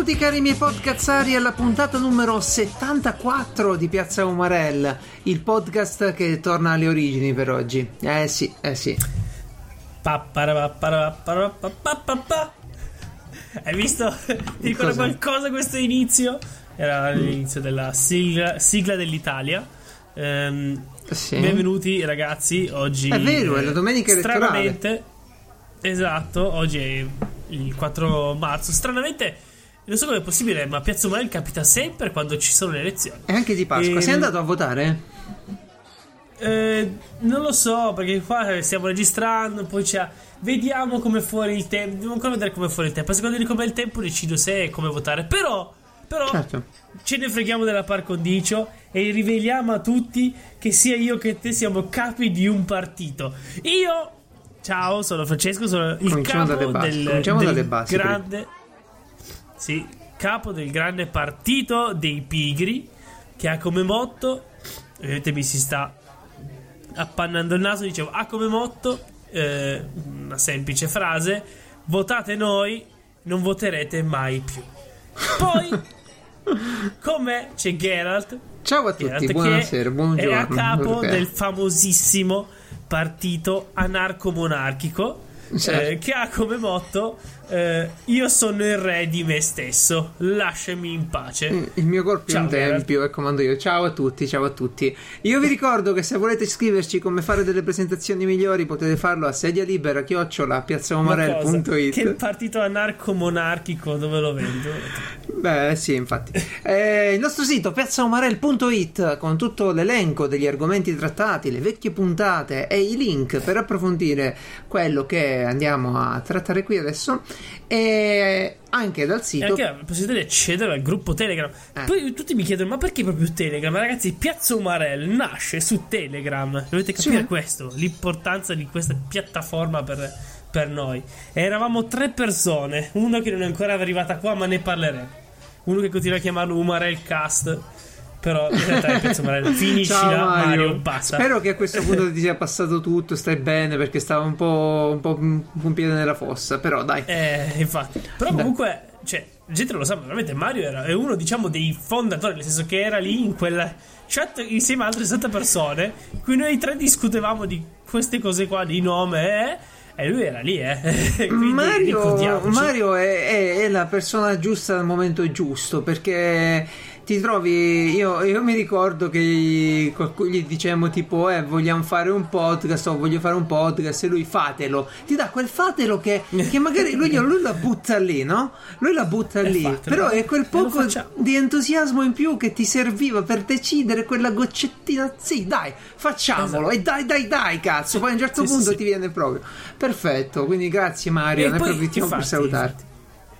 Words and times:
Benvenuti 0.00 0.24
cari 0.24 0.40
miei 0.40 0.54
podcazzari 0.54 1.34
alla 1.36 1.52
puntata 1.52 1.98
numero 1.98 2.40
74 2.40 3.76
di 3.76 3.86
Piazza 3.86 4.24
Umarell, 4.24 4.96
il 5.24 5.40
podcast 5.40 6.14
che 6.14 6.40
torna 6.40 6.70
alle 6.70 6.88
origini 6.88 7.34
per 7.34 7.50
oggi. 7.50 7.86
Eh 8.00 8.26
sì, 8.26 8.50
eh 8.62 8.74
sì. 8.74 8.96
Hai 13.62 13.74
visto? 13.74 14.10
Ti 14.24 14.68
ricorda 14.68 14.94
qualcosa 14.94 15.50
questo 15.50 15.76
inizio? 15.76 16.38
Era 16.76 17.10
l'inizio 17.10 17.60
della 17.60 17.92
sigla, 17.92 18.58
sigla 18.58 18.96
dell'Italia. 18.96 19.68
Ehm, 20.14 20.82
sì. 21.10 21.36
Benvenuti 21.36 22.02
ragazzi, 22.06 22.70
oggi 22.72 23.10
è 23.10 23.20
vero, 23.20 23.56
è 23.56 23.60
la 23.60 23.72
domenica 23.72 24.16
stranamente, 24.16 25.02
Esatto, 25.82 26.54
oggi 26.54 26.78
è 26.78 27.06
il 27.48 27.74
4 27.74 28.32
marzo. 28.32 28.72
Stranamente 28.72 29.48
non 29.84 29.96
so 29.96 30.06
come 30.06 30.18
è 30.18 30.22
possibile, 30.22 30.66
ma 30.66 30.80
Piazza 30.80 31.06
Umarell 31.06 31.28
capita 31.28 31.64
sempre 31.64 32.12
quando 32.12 32.36
ci 32.36 32.52
sono 32.52 32.72
le 32.72 32.80
elezioni. 32.80 33.22
E 33.26 33.32
anche 33.32 33.54
di 33.54 33.66
Pasqua. 33.66 33.98
E... 33.98 34.00
Sei 34.02 34.14
ehm, 34.14 34.22
andato 34.22 34.38
a 34.38 34.42
votare? 34.42 35.00
Eh, 36.38 36.92
non 37.20 37.42
lo 37.42 37.52
so, 37.52 37.92
perché 37.94 38.20
qua 38.20 38.60
stiamo 38.62 38.86
registrando, 38.86 39.64
poi 39.64 39.82
c'è... 39.82 40.08
Vediamo 40.42 41.00
come 41.00 41.20
fuori 41.20 41.54
il 41.54 41.68
tempo. 41.68 42.00
Devo 42.00 42.12
ancora 42.14 42.30
vedere 42.30 42.52
come 42.52 42.68
fuori 42.68 42.88
il 42.88 42.94
tempo. 42.94 43.12
Secondo 43.12 43.36
me 43.36 43.44
come 43.44 43.64
il 43.64 43.72
tempo 43.72 44.00
decido 44.00 44.36
se 44.36 44.62
e 44.62 44.70
come 44.70 44.88
votare. 44.88 45.24
Però, 45.24 45.70
però 46.08 46.30
certo. 46.30 46.64
ce 47.02 47.18
ne 47.18 47.28
freghiamo 47.28 47.64
della 47.64 47.82
par 47.82 48.04
condicio 48.04 48.68
e 48.90 49.10
riveliamo 49.10 49.72
a 49.72 49.80
tutti 49.80 50.34
che 50.58 50.72
sia 50.72 50.96
io 50.96 51.18
che 51.18 51.38
te 51.38 51.52
siamo 51.52 51.88
capi 51.88 52.30
di 52.30 52.46
un 52.46 52.64
partito. 52.64 53.34
Io 53.62 54.12
Ciao, 54.62 55.02
sono 55.02 55.24
Francesco, 55.24 55.66
sono 55.66 55.92
il 55.92 56.10
Cominciamo 56.10 56.44
capo 56.46 56.70
del, 56.78 57.20
del 57.22 57.64
basi, 57.64 57.96
grande 57.96 58.46
sì, 59.60 59.86
capo 60.16 60.52
del 60.52 60.70
grande 60.70 61.06
partito 61.06 61.92
dei 61.92 62.22
pigri 62.26 62.88
che 63.36 63.46
ha 63.46 63.58
come 63.58 63.82
motto 63.82 64.44
vedete 64.98 65.32
mi 65.32 65.42
si 65.42 65.58
sta 65.58 65.94
appannando 66.94 67.54
il 67.56 67.60
naso 67.60 67.84
dicevo 67.84 68.10
ha 68.10 68.24
come 68.24 68.46
motto 68.46 68.98
eh, 69.30 69.84
una 70.04 70.38
semplice 70.38 70.88
frase 70.88 71.44
votate 71.84 72.36
noi 72.36 72.84
non 73.22 73.42
voterete 73.42 74.02
mai 74.02 74.40
più 74.40 74.62
poi 75.38 75.68
come 77.02 77.48
c'è 77.54 77.76
Geralt 77.76 78.38
ciao 78.62 78.86
a 78.86 78.92
tutti 78.92 79.04
Geralt 79.04 79.32
buonasera 79.32 79.90
buongiorno 79.90 80.30
è 80.30 80.34
a 80.34 80.46
capo 80.46 80.96
okay. 80.96 81.10
del 81.10 81.26
famosissimo 81.26 82.46
partito 82.88 83.70
anarco-monarchico 83.74 85.28
certo. 85.58 85.90
eh, 85.90 85.98
che 85.98 86.12
ha 86.12 86.28
come 86.28 86.56
motto 86.56 87.18
eh, 87.50 87.90
io 88.06 88.28
sono 88.28 88.64
il 88.64 88.78
re 88.78 89.08
di 89.08 89.24
me 89.24 89.40
stesso, 89.40 90.12
lasciami 90.18 90.92
in 90.92 91.08
pace. 91.08 91.50
Mm, 91.50 91.62
il 91.74 91.86
mio 91.86 92.04
corpo 92.04 92.30
è 92.32 92.38
un 92.38 92.48
tempio 92.48 93.02
e 93.02 93.10
comando 93.10 93.42
io. 93.42 93.56
Ciao 93.56 93.84
a 93.84 93.90
tutti, 93.90 94.28
ciao 94.28 94.44
a 94.44 94.50
tutti. 94.50 94.96
Io 95.22 95.40
vi 95.40 95.48
ricordo 95.48 95.92
che 95.92 96.04
se 96.04 96.16
volete 96.16 96.46
scriverci 96.46 97.00
come 97.00 97.22
fare 97.22 97.42
delle 97.42 97.62
presentazioni 97.62 98.24
migliori 98.24 98.66
potete 98.66 98.96
farlo 98.96 99.26
a 99.26 99.32
sedia 99.32 99.64
libera 99.64 100.04
chiocciola 100.04 100.62
piazzaomarel.it. 100.62 101.92
Che 101.92 102.08
partito 102.14 102.60
anarco-monarchico 102.60 103.96
dove 103.96 104.20
lo 104.20 104.32
vendo? 104.32 104.68
Beh, 105.26 105.74
sì, 105.74 105.94
infatti. 105.94 106.32
Eh, 106.62 107.14
il 107.14 107.20
nostro 107.20 107.44
sito 107.44 107.72
piazzaomarel.it 107.72 109.16
con 109.16 109.36
tutto 109.36 109.72
l'elenco 109.72 110.26
degli 110.28 110.46
argomenti 110.46 110.94
trattati, 110.94 111.50
le 111.50 111.60
vecchie 111.60 111.90
puntate 111.90 112.68
e 112.68 112.80
i 112.80 112.96
link 112.96 113.40
per 113.40 113.56
approfondire 113.56 114.36
quello 114.68 115.04
che 115.06 115.42
andiamo 115.42 115.98
a 115.98 116.20
trattare 116.20 116.62
qui 116.62 116.78
adesso 116.78 117.22
e 117.66 118.56
anche 118.70 119.06
dal 119.06 119.24
sito. 119.24 119.44
E 119.44 119.48
anche 119.48 119.62
la 119.62 119.76
possibilità 119.84 120.12
di 120.14 120.26
accedere 120.26 120.72
al 120.72 120.82
gruppo 120.82 121.14
Telegram. 121.14 121.50
Eh. 121.74 121.84
Poi 121.84 122.12
tutti 122.12 122.34
mi 122.34 122.42
chiedono: 122.42 122.70
ma 122.70 122.76
perché 122.78 123.02
proprio 123.02 123.32
Telegram? 123.32 123.74
Ragazzi, 123.76 124.12
Piazza 124.12 124.54
Umarell 124.54 125.08
nasce 125.08 125.60
su 125.60 125.84
Telegram. 125.88 126.66
Dovete 126.68 126.92
capire 126.92 127.18
sì. 127.18 127.24
questo: 127.24 127.72
l'importanza 127.74 128.54
di 128.54 128.66
questa 128.66 128.96
piattaforma 129.08 129.82
per, 129.82 130.12
per 130.50 130.68
noi. 130.68 131.02
E 131.32 131.42
eravamo 131.42 131.86
tre 131.86 132.10
persone. 132.10 132.90
Uno 132.92 133.20
che 133.20 133.30
non 133.30 133.42
è 133.42 133.46
ancora 133.46 133.74
arrivata 133.74 134.16
qua, 134.16 134.34
ma 134.34 134.46
ne 134.46 134.58
parleremo. 134.58 135.08
Uno 135.64 135.80
che 135.80 135.90
continua 135.90 136.16
a 136.16 136.20
chiamarlo 136.20 136.56
Umarell 136.56 137.02
Cast 137.02 137.58
però 138.20 138.50
in 138.50 138.66
realtà 138.66 138.88
è 138.88 139.00
pezzo 139.00 139.22
Mario. 139.22 139.50
Finiscila, 139.52 140.26
Mario. 140.26 140.46
Mario. 140.46 140.74
basta. 140.76 141.16
Spero 141.16 141.40
che 141.40 141.50
a 141.50 141.54
questo 141.54 141.82
punto 141.82 142.12
ti 142.12 142.20
sia 142.20 142.34
passato 142.34 142.80
tutto, 142.80 143.16
stai 143.16 143.36
bene 143.36 143.76
perché 143.76 143.98
stava 143.98 144.24
un 144.24 144.36
po', 144.36 144.90
un 144.92 145.00
po' 145.00 145.16
un 145.18 145.72
piede 145.72 145.94
nella 145.94 146.14
fossa. 146.14 146.58
Però 146.60 146.84
dai. 146.84 147.02
Eh, 147.06 147.54
infatti. 147.56 148.00
Però 148.16 148.32
comunque, 148.32 148.82
cioè, 149.04 149.24
la 149.46 149.54
gente 149.54 149.72
lo 149.72 149.84
sa, 149.84 149.96
veramente 149.96 150.34
Mario 150.34 150.62
era, 150.62 150.84
è 150.84 150.92
uno, 150.92 151.16
diciamo, 151.16 151.48
dei 151.48 151.76
fondatori, 151.78 152.34
nel 152.34 152.44
senso 152.44 152.66
che 152.66 152.82
era 152.82 152.98
lì 152.98 153.24
in 153.24 153.34
quella 153.34 153.74
chat 154.06 154.44
insieme 154.46 154.84
a 154.84 154.86
altre 154.86 155.04
sette 155.04 155.28
persone, 155.28 155.92
in 156.10 156.20
cui 156.22 156.36
noi 156.36 156.58
tre 156.58 156.76
discutevamo 156.76 157.46
di 157.46 157.64
queste 157.88 158.18
cose 158.18 158.46
qua, 158.46 158.64
di 158.64 158.80
nome, 158.80 159.50
eh. 159.52 159.78
E 159.96 160.08
lui 160.08 160.22
era 160.22 160.40
lì, 160.40 160.58
eh. 160.58 161.28
Mario, 161.30 162.40
Mario 162.44 162.94
è, 162.94 163.26
è, 163.26 163.56
è 163.64 163.68
la 163.68 163.86
persona 163.86 164.38
giusta 164.38 164.78
al 164.78 164.84
momento 164.84 165.30
giusto 165.30 165.82
perché 165.82 166.66
ti 167.10 167.18
trovi, 167.18 167.92
io, 167.92 168.22
io, 168.22 168.40
mi 168.40 168.54
ricordo 168.54 169.10
che 169.10 169.18
gli 169.18 170.44
dicevamo 170.46 170.90
tipo, 170.90 171.28
eh, 171.28 171.42
vogliamo 171.42 171.82
fare 171.82 172.08
un 172.08 172.28
podcast 172.28 172.86
o 172.86 172.96
voglio 172.96 173.18
fare 173.18 173.34
un 173.34 173.46
podcast 173.46 174.04
e 174.04 174.06
lui 174.06 174.24
fatelo, 174.24 174.88
ti 175.06 175.16
dà 175.16 175.28
quel 175.28 175.48
fatelo 175.48 175.98
che, 175.98 176.22
che 176.48 176.58
magari 176.60 176.92
lui, 176.92 177.10
lui, 177.10 177.40
la 177.40 177.52
butta 177.52 177.98
lì, 177.98 178.22
no? 178.22 178.52
Lui 178.78 178.92
la 178.92 179.06
butta 179.06 179.42
lì, 179.42 179.62
fatelo. 179.62 179.80
però 179.82 180.08
è 180.10 180.24
quel 180.24 180.46
poco 180.46 180.86
di 181.16 181.34
entusiasmo 181.34 182.04
in 182.04 182.12
più 182.12 182.36
che 182.36 182.52
ti 182.52 182.64
serviva 182.64 183.22
per 183.22 183.42
decidere 183.42 184.04
quella 184.04 184.30
goccettina, 184.30 185.12
sì 185.18 185.48
dai, 185.48 185.72
facciamolo 185.96 186.70
esatto. 186.70 186.78
e 186.78 186.80
dai 186.80 187.06
dai 187.06 187.26
dai 187.26 187.58
cazzo, 187.58 187.98
poi 187.98 188.10
a 188.10 188.12
un 188.12 188.18
certo 188.20 188.46
sì, 188.46 188.52
punto 188.52 188.70
sì, 188.70 188.76
ti 188.76 188.84
viene 188.84 189.10
proprio. 189.10 189.42
Perfetto, 189.76 190.46
quindi 190.46 190.68
grazie 190.68 191.10
Mario, 191.10 191.46
e 191.46 191.48
ne 191.48 191.56
approfittiamo 191.56 192.08
per 192.08 192.24
salutarti. 192.24 192.84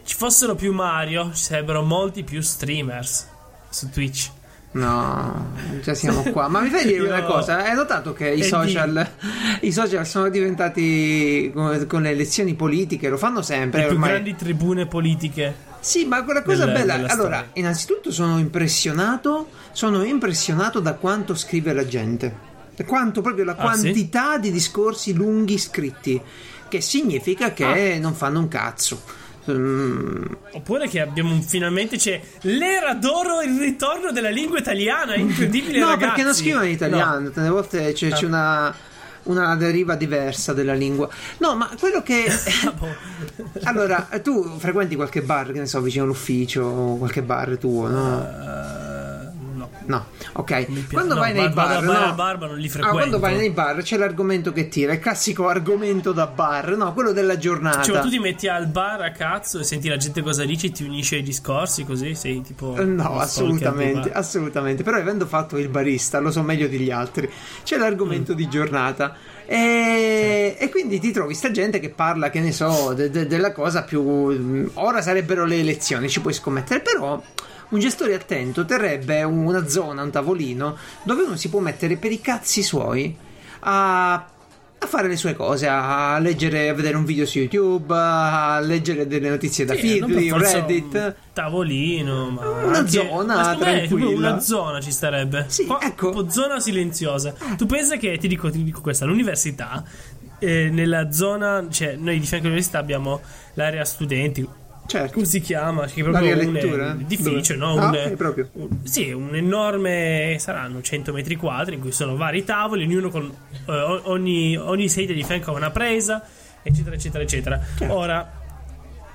Ci 0.03 0.16
fossero 0.16 0.56
più 0.56 0.72
Mario, 0.72 1.30
ci 1.32 1.42
sarebbero 1.44 1.82
molti 1.82 2.25
più 2.25 2.41
streamers 2.41 3.38
su 3.70 3.88
Twitch. 3.88 4.31
No, 4.72 5.53
già 5.82 5.94
siamo 5.94 6.22
qua. 6.31 6.47
Ma 6.47 6.60
mi 6.60 6.69
fai 6.69 6.86
dire 6.86 7.00
una 7.08 7.25
cosa? 7.25 7.64
Hai 7.64 7.75
notato 7.75 8.12
che 8.12 8.28
i 8.31 8.42
social, 8.42 9.08
i 9.62 9.72
social, 9.72 10.06
sono 10.06 10.28
diventati 10.28 11.50
con, 11.53 12.03
le 12.03 12.10
elezioni 12.10 12.54
politiche, 12.54 13.09
lo 13.09 13.16
fanno 13.16 13.42
sempre. 13.42 13.80
Le 13.80 13.86
più 13.86 13.94
ormai. 13.94 14.10
grandi 14.10 14.36
tribune 14.36 14.86
politiche. 14.86 15.69
Sì, 15.80 16.04
ma 16.04 16.22
quella 16.22 16.42
cosa 16.42 16.66
delle, 16.66 16.78
bella. 16.78 16.94
Allora, 16.94 17.12
storia. 17.12 17.50
innanzitutto 17.54 18.12
sono 18.12 18.38
impressionato. 18.38 19.48
Sono 19.72 20.04
impressionato 20.04 20.78
da 20.80 20.94
quanto 20.94 21.34
scrive 21.34 21.72
la 21.72 21.86
gente. 21.86 22.48
Da 22.76 22.84
quanto 22.84 23.22
proprio 23.22 23.44
la 23.44 23.53
ah, 23.53 23.62
quantità 23.62 24.34
sì? 24.34 24.41
di 24.41 24.53
discorsi 24.53 25.14
lunghi 25.14 25.59
scritti. 25.59 26.20
Che 26.69 26.80
significa 26.80 27.53
che 27.53 27.94
ah. 27.94 27.98
non 27.98 28.14
fanno 28.14 28.38
un 28.38 28.48
cazzo. 28.48 29.03
Mm. 29.50 30.24
Oppure 30.52 30.88
che 30.88 31.00
abbiamo 31.00 31.40
finalmente 31.40 31.96
c'è 31.96 32.20
l'era 32.42 32.94
d'oro, 32.94 33.40
il 33.42 33.58
ritorno 33.58 34.12
della 34.12 34.30
lingua 34.30 34.58
italiana. 34.58 35.14
È 35.14 35.18
incredibile. 35.18 35.78
no, 35.78 35.86
ragazzi. 35.86 36.04
perché 36.04 36.22
non 36.22 36.34
scrivono 36.34 36.64
in 36.64 36.70
italiano. 36.72 37.20
No. 37.20 37.30
Tante 37.30 37.50
volte 37.50 37.92
c'è, 37.92 38.10
ah. 38.10 38.14
c'è 38.14 38.24
una 38.26 38.74
una 39.22 39.54
deriva 39.54 39.94
diversa 39.96 40.52
della 40.52 40.74
lingua. 40.74 41.08
No, 41.38 41.54
ma 41.54 41.70
quello 41.78 42.02
che. 42.02 42.26
Boh. 42.78 42.94
allora, 43.64 44.08
tu 44.22 44.58
frequenti 44.58 44.96
qualche 44.96 45.22
bar, 45.22 45.52
che 45.52 45.60
ne 45.60 45.66
so, 45.66 45.80
vicino 45.80 46.04
all'ufficio, 46.04 46.62
o 46.62 46.96
qualche 46.96 47.22
bar 47.22 47.56
tuo, 47.58 47.88
no? 47.88 48.16
Uh 48.16 48.99
No, 49.90 50.06
ok. 50.34 50.88
Quando 50.92 51.14
no, 51.14 51.20
vai 51.20 51.32
nei 51.32 51.48
bar, 51.48 51.82
no. 51.82 51.91
al 51.91 52.15
bar, 52.15 52.38
non 52.38 52.56
li 52.56 52.68
frequento. 52.68 52.97
Ah, 52.97 53.00
quando 53.00 53.18
vai 53.18 53.36
nei 53.36 53.50
bar 53.50 53.82
c'è 53.82 53.97
l'argomento 53.97 54.53
che 54.53 54.68
tira, 54.68 54.92
il 54.92 55.00
classico 55.00 55.48
argomento 55.48 56.12
da 56.12 56.28
bar, 56.28 56.76
no, 56.76 56.92
quello 56.92 57.10
della 57.10 57.36
giornata. 57.36 57.82
Cioè, 57.82 58.00
tu 58.00 58.09
ti 58.09 58.20
metti 58.20 58.47
al 58.47 58.68
bar 58.68 59.00
a 59.00 59.10
cazzo 59.10 59.59
e 59.59 59.65
senti 59.65 59.88
la 59.88 59.97
gente 59.97 60.22
cosa 60.22 60.44
dice 60.44 60.68
e 60.68 60.70
ti 60.70 60.84
unisci 60.84 61.16
ai 61.16 61.22
discorsi 61.24 61.84
così, 61.84 62.15
sei 62.15 62.41
tipo 62.41 62.76
eh, 62.76 62.84
No, 62.84 63.18
assolutamente, 63.18 64.12
assolutamente, 64.12 64.84
però 64.84 64.97
avendo 64.97 65.26
fatto 65.26 65.59
il 65.59 65.68
barista, 65.68 66.20
lo 66.20 66.30
so 66.30 66.42
meglio 66.42 66.68
degli 66.68 66.92
altri. 66.92 67.28
C'è 67.65 67.76
l'argomento 67.76 68.32
mm. 68.32 68.36
di 68.36 68.48
giornata. 68.48 69.16
E, 69.44 70.54
sì. 70.56 70.65
e, 70.65 70.68
quindi 70.68 71.00
ti 71.00 71.10
trovi 71.10 71.34
sta 71.34 71.50
gente 71.50 71.80
che 71.80 71.91
parla, 71.91 72.30
che 72.30 72.38
ne 72.38 72.53
so, 72.53 72.92
de, 72.94 73.10
de, 73.10 73.26
della 73.26 73.50
cosa 73.50 73.82
più. 73.82 74.70
Ora 74.74 75.03
sarebbero 75.03 75.44
le 75.44 75.59
elezioni, 75.59 76.09
ci 76.09 76.20
puoi 76.20 76.32
scommettere, 76.32 76.78
però 76.78 77.20
un 77.70 77.78
gestore 77.78 78.14
attento 78.14 78.64
terrebbe 78.64 79.22
una 79.22 79.66
zona, 79.68 80.02
un 80.02 80.10
tavolino, 80.10 80.76
dove 81.02 81.22
uno 81.22 81.36
si 81.36 81.48
può 81.48 81.60
mettere 81.60 81.96
per 81.96 82.12
i 82.12 82.20
cazzi 82.20 82.62
suoi 82.62 83.16
a, 83.60 84.14
a 84.14 84.86
fare 84.86 85.08
le 85.08 85.16
sue 85.16 85.34
cose, 85.34 85.66
a 85.68 86.18
leggere, 86.18 86.68
a 86.68 86.74
vedere 86.74 86.96
un 86.96 87.04
video 87.04 87.26
su 87.26 87.38
YouTube, 87.38 87.94
a 87.94 88.58
leggere 88.60 89.06
delle 89.06 89.28
notizie 89.28 89.64
da 89.64 89.74
sì, 89.74 89.80
Feedly, 89.80 90.32
Reddit. 90.32 90.94
Un 90.94 91.14
tavolino, 91.32 92.30
ma 92.30 92.48
una 92.48 92.78
anche, 92.78 92.90
zona 92.90 93.34
ma 93.34 93.56
tranquilla. 93.56 94.30
Una 94.30 94.40
zona 94.40 94.80
ci 94.80 94.90
starebbe. 94.90 95.44
Sì, 95.48 95.66
Qua, 95.66 95.80
ecco. 95.82 96.28
Zona 96.30 96.60
silenziosa. 96.60 97.34
Tu 97.56 97.66
pensa 97.66 97.96
che, 97.96 98.16
ti 98.18 98.26
dico, 98.26 98.50
ti 98.50 98.64
dico 98.64 98.80
questa, 98.80 99.04
l'università, 99.04 99.84
eh, 100.38 100.70
nella 100.70 101.12
zona, 101.12 101.66
cioè 101.70 101.96
noi 101.96 102.18
di 102.18 102.26
fianco 102.26 102.46
all'università 102.46 102.78
abbiamo 102.78 103.20
l'area 103.54 103.84
studenti, 103.84 104.48
Certo. 104.91 105.13
come 105.13 105.25
si 105.25 105.41
chiama? 105.41 105.87
Che 105.87 106.03
proprio 106.03 106.37
un 106.37 106.57
edificio, 107.01 107.54
no? 107.54 107.77
Ah, 107.78 107.91
Un, 107.91 108.16
un- 108.54 108.78
sì, 108.83 109.13
un 109.13 109.34
enorme, 109.37 110.37
saranno 110.41 110.83
100 110.83 111.13
metri 111.13 111.37
quadri 111.37 111.77
in 111.77 111.81
cui 111.81 111.92
sono 111.92 112.16
vari 112.16 112.42
tavoli, 112.45 112.83
ognuno 112.83 113.09
con 113.09 113.33
eh, 113.66 113.72
ogni, 113.72 114.57
ogni 114.57 114.89
sedia 114.89 115.15
di 115.15 115.22
fianco 115.22 115.53
a 115.53 115.54
una 115.54 115.71
presa, 115.71 116.27
eccetera, 116.63 116.97
eccetera, 116.97 117.22
eccetera. 117.22 117.60
Certo. 117.78 117.95
Ora, 117.95 118.33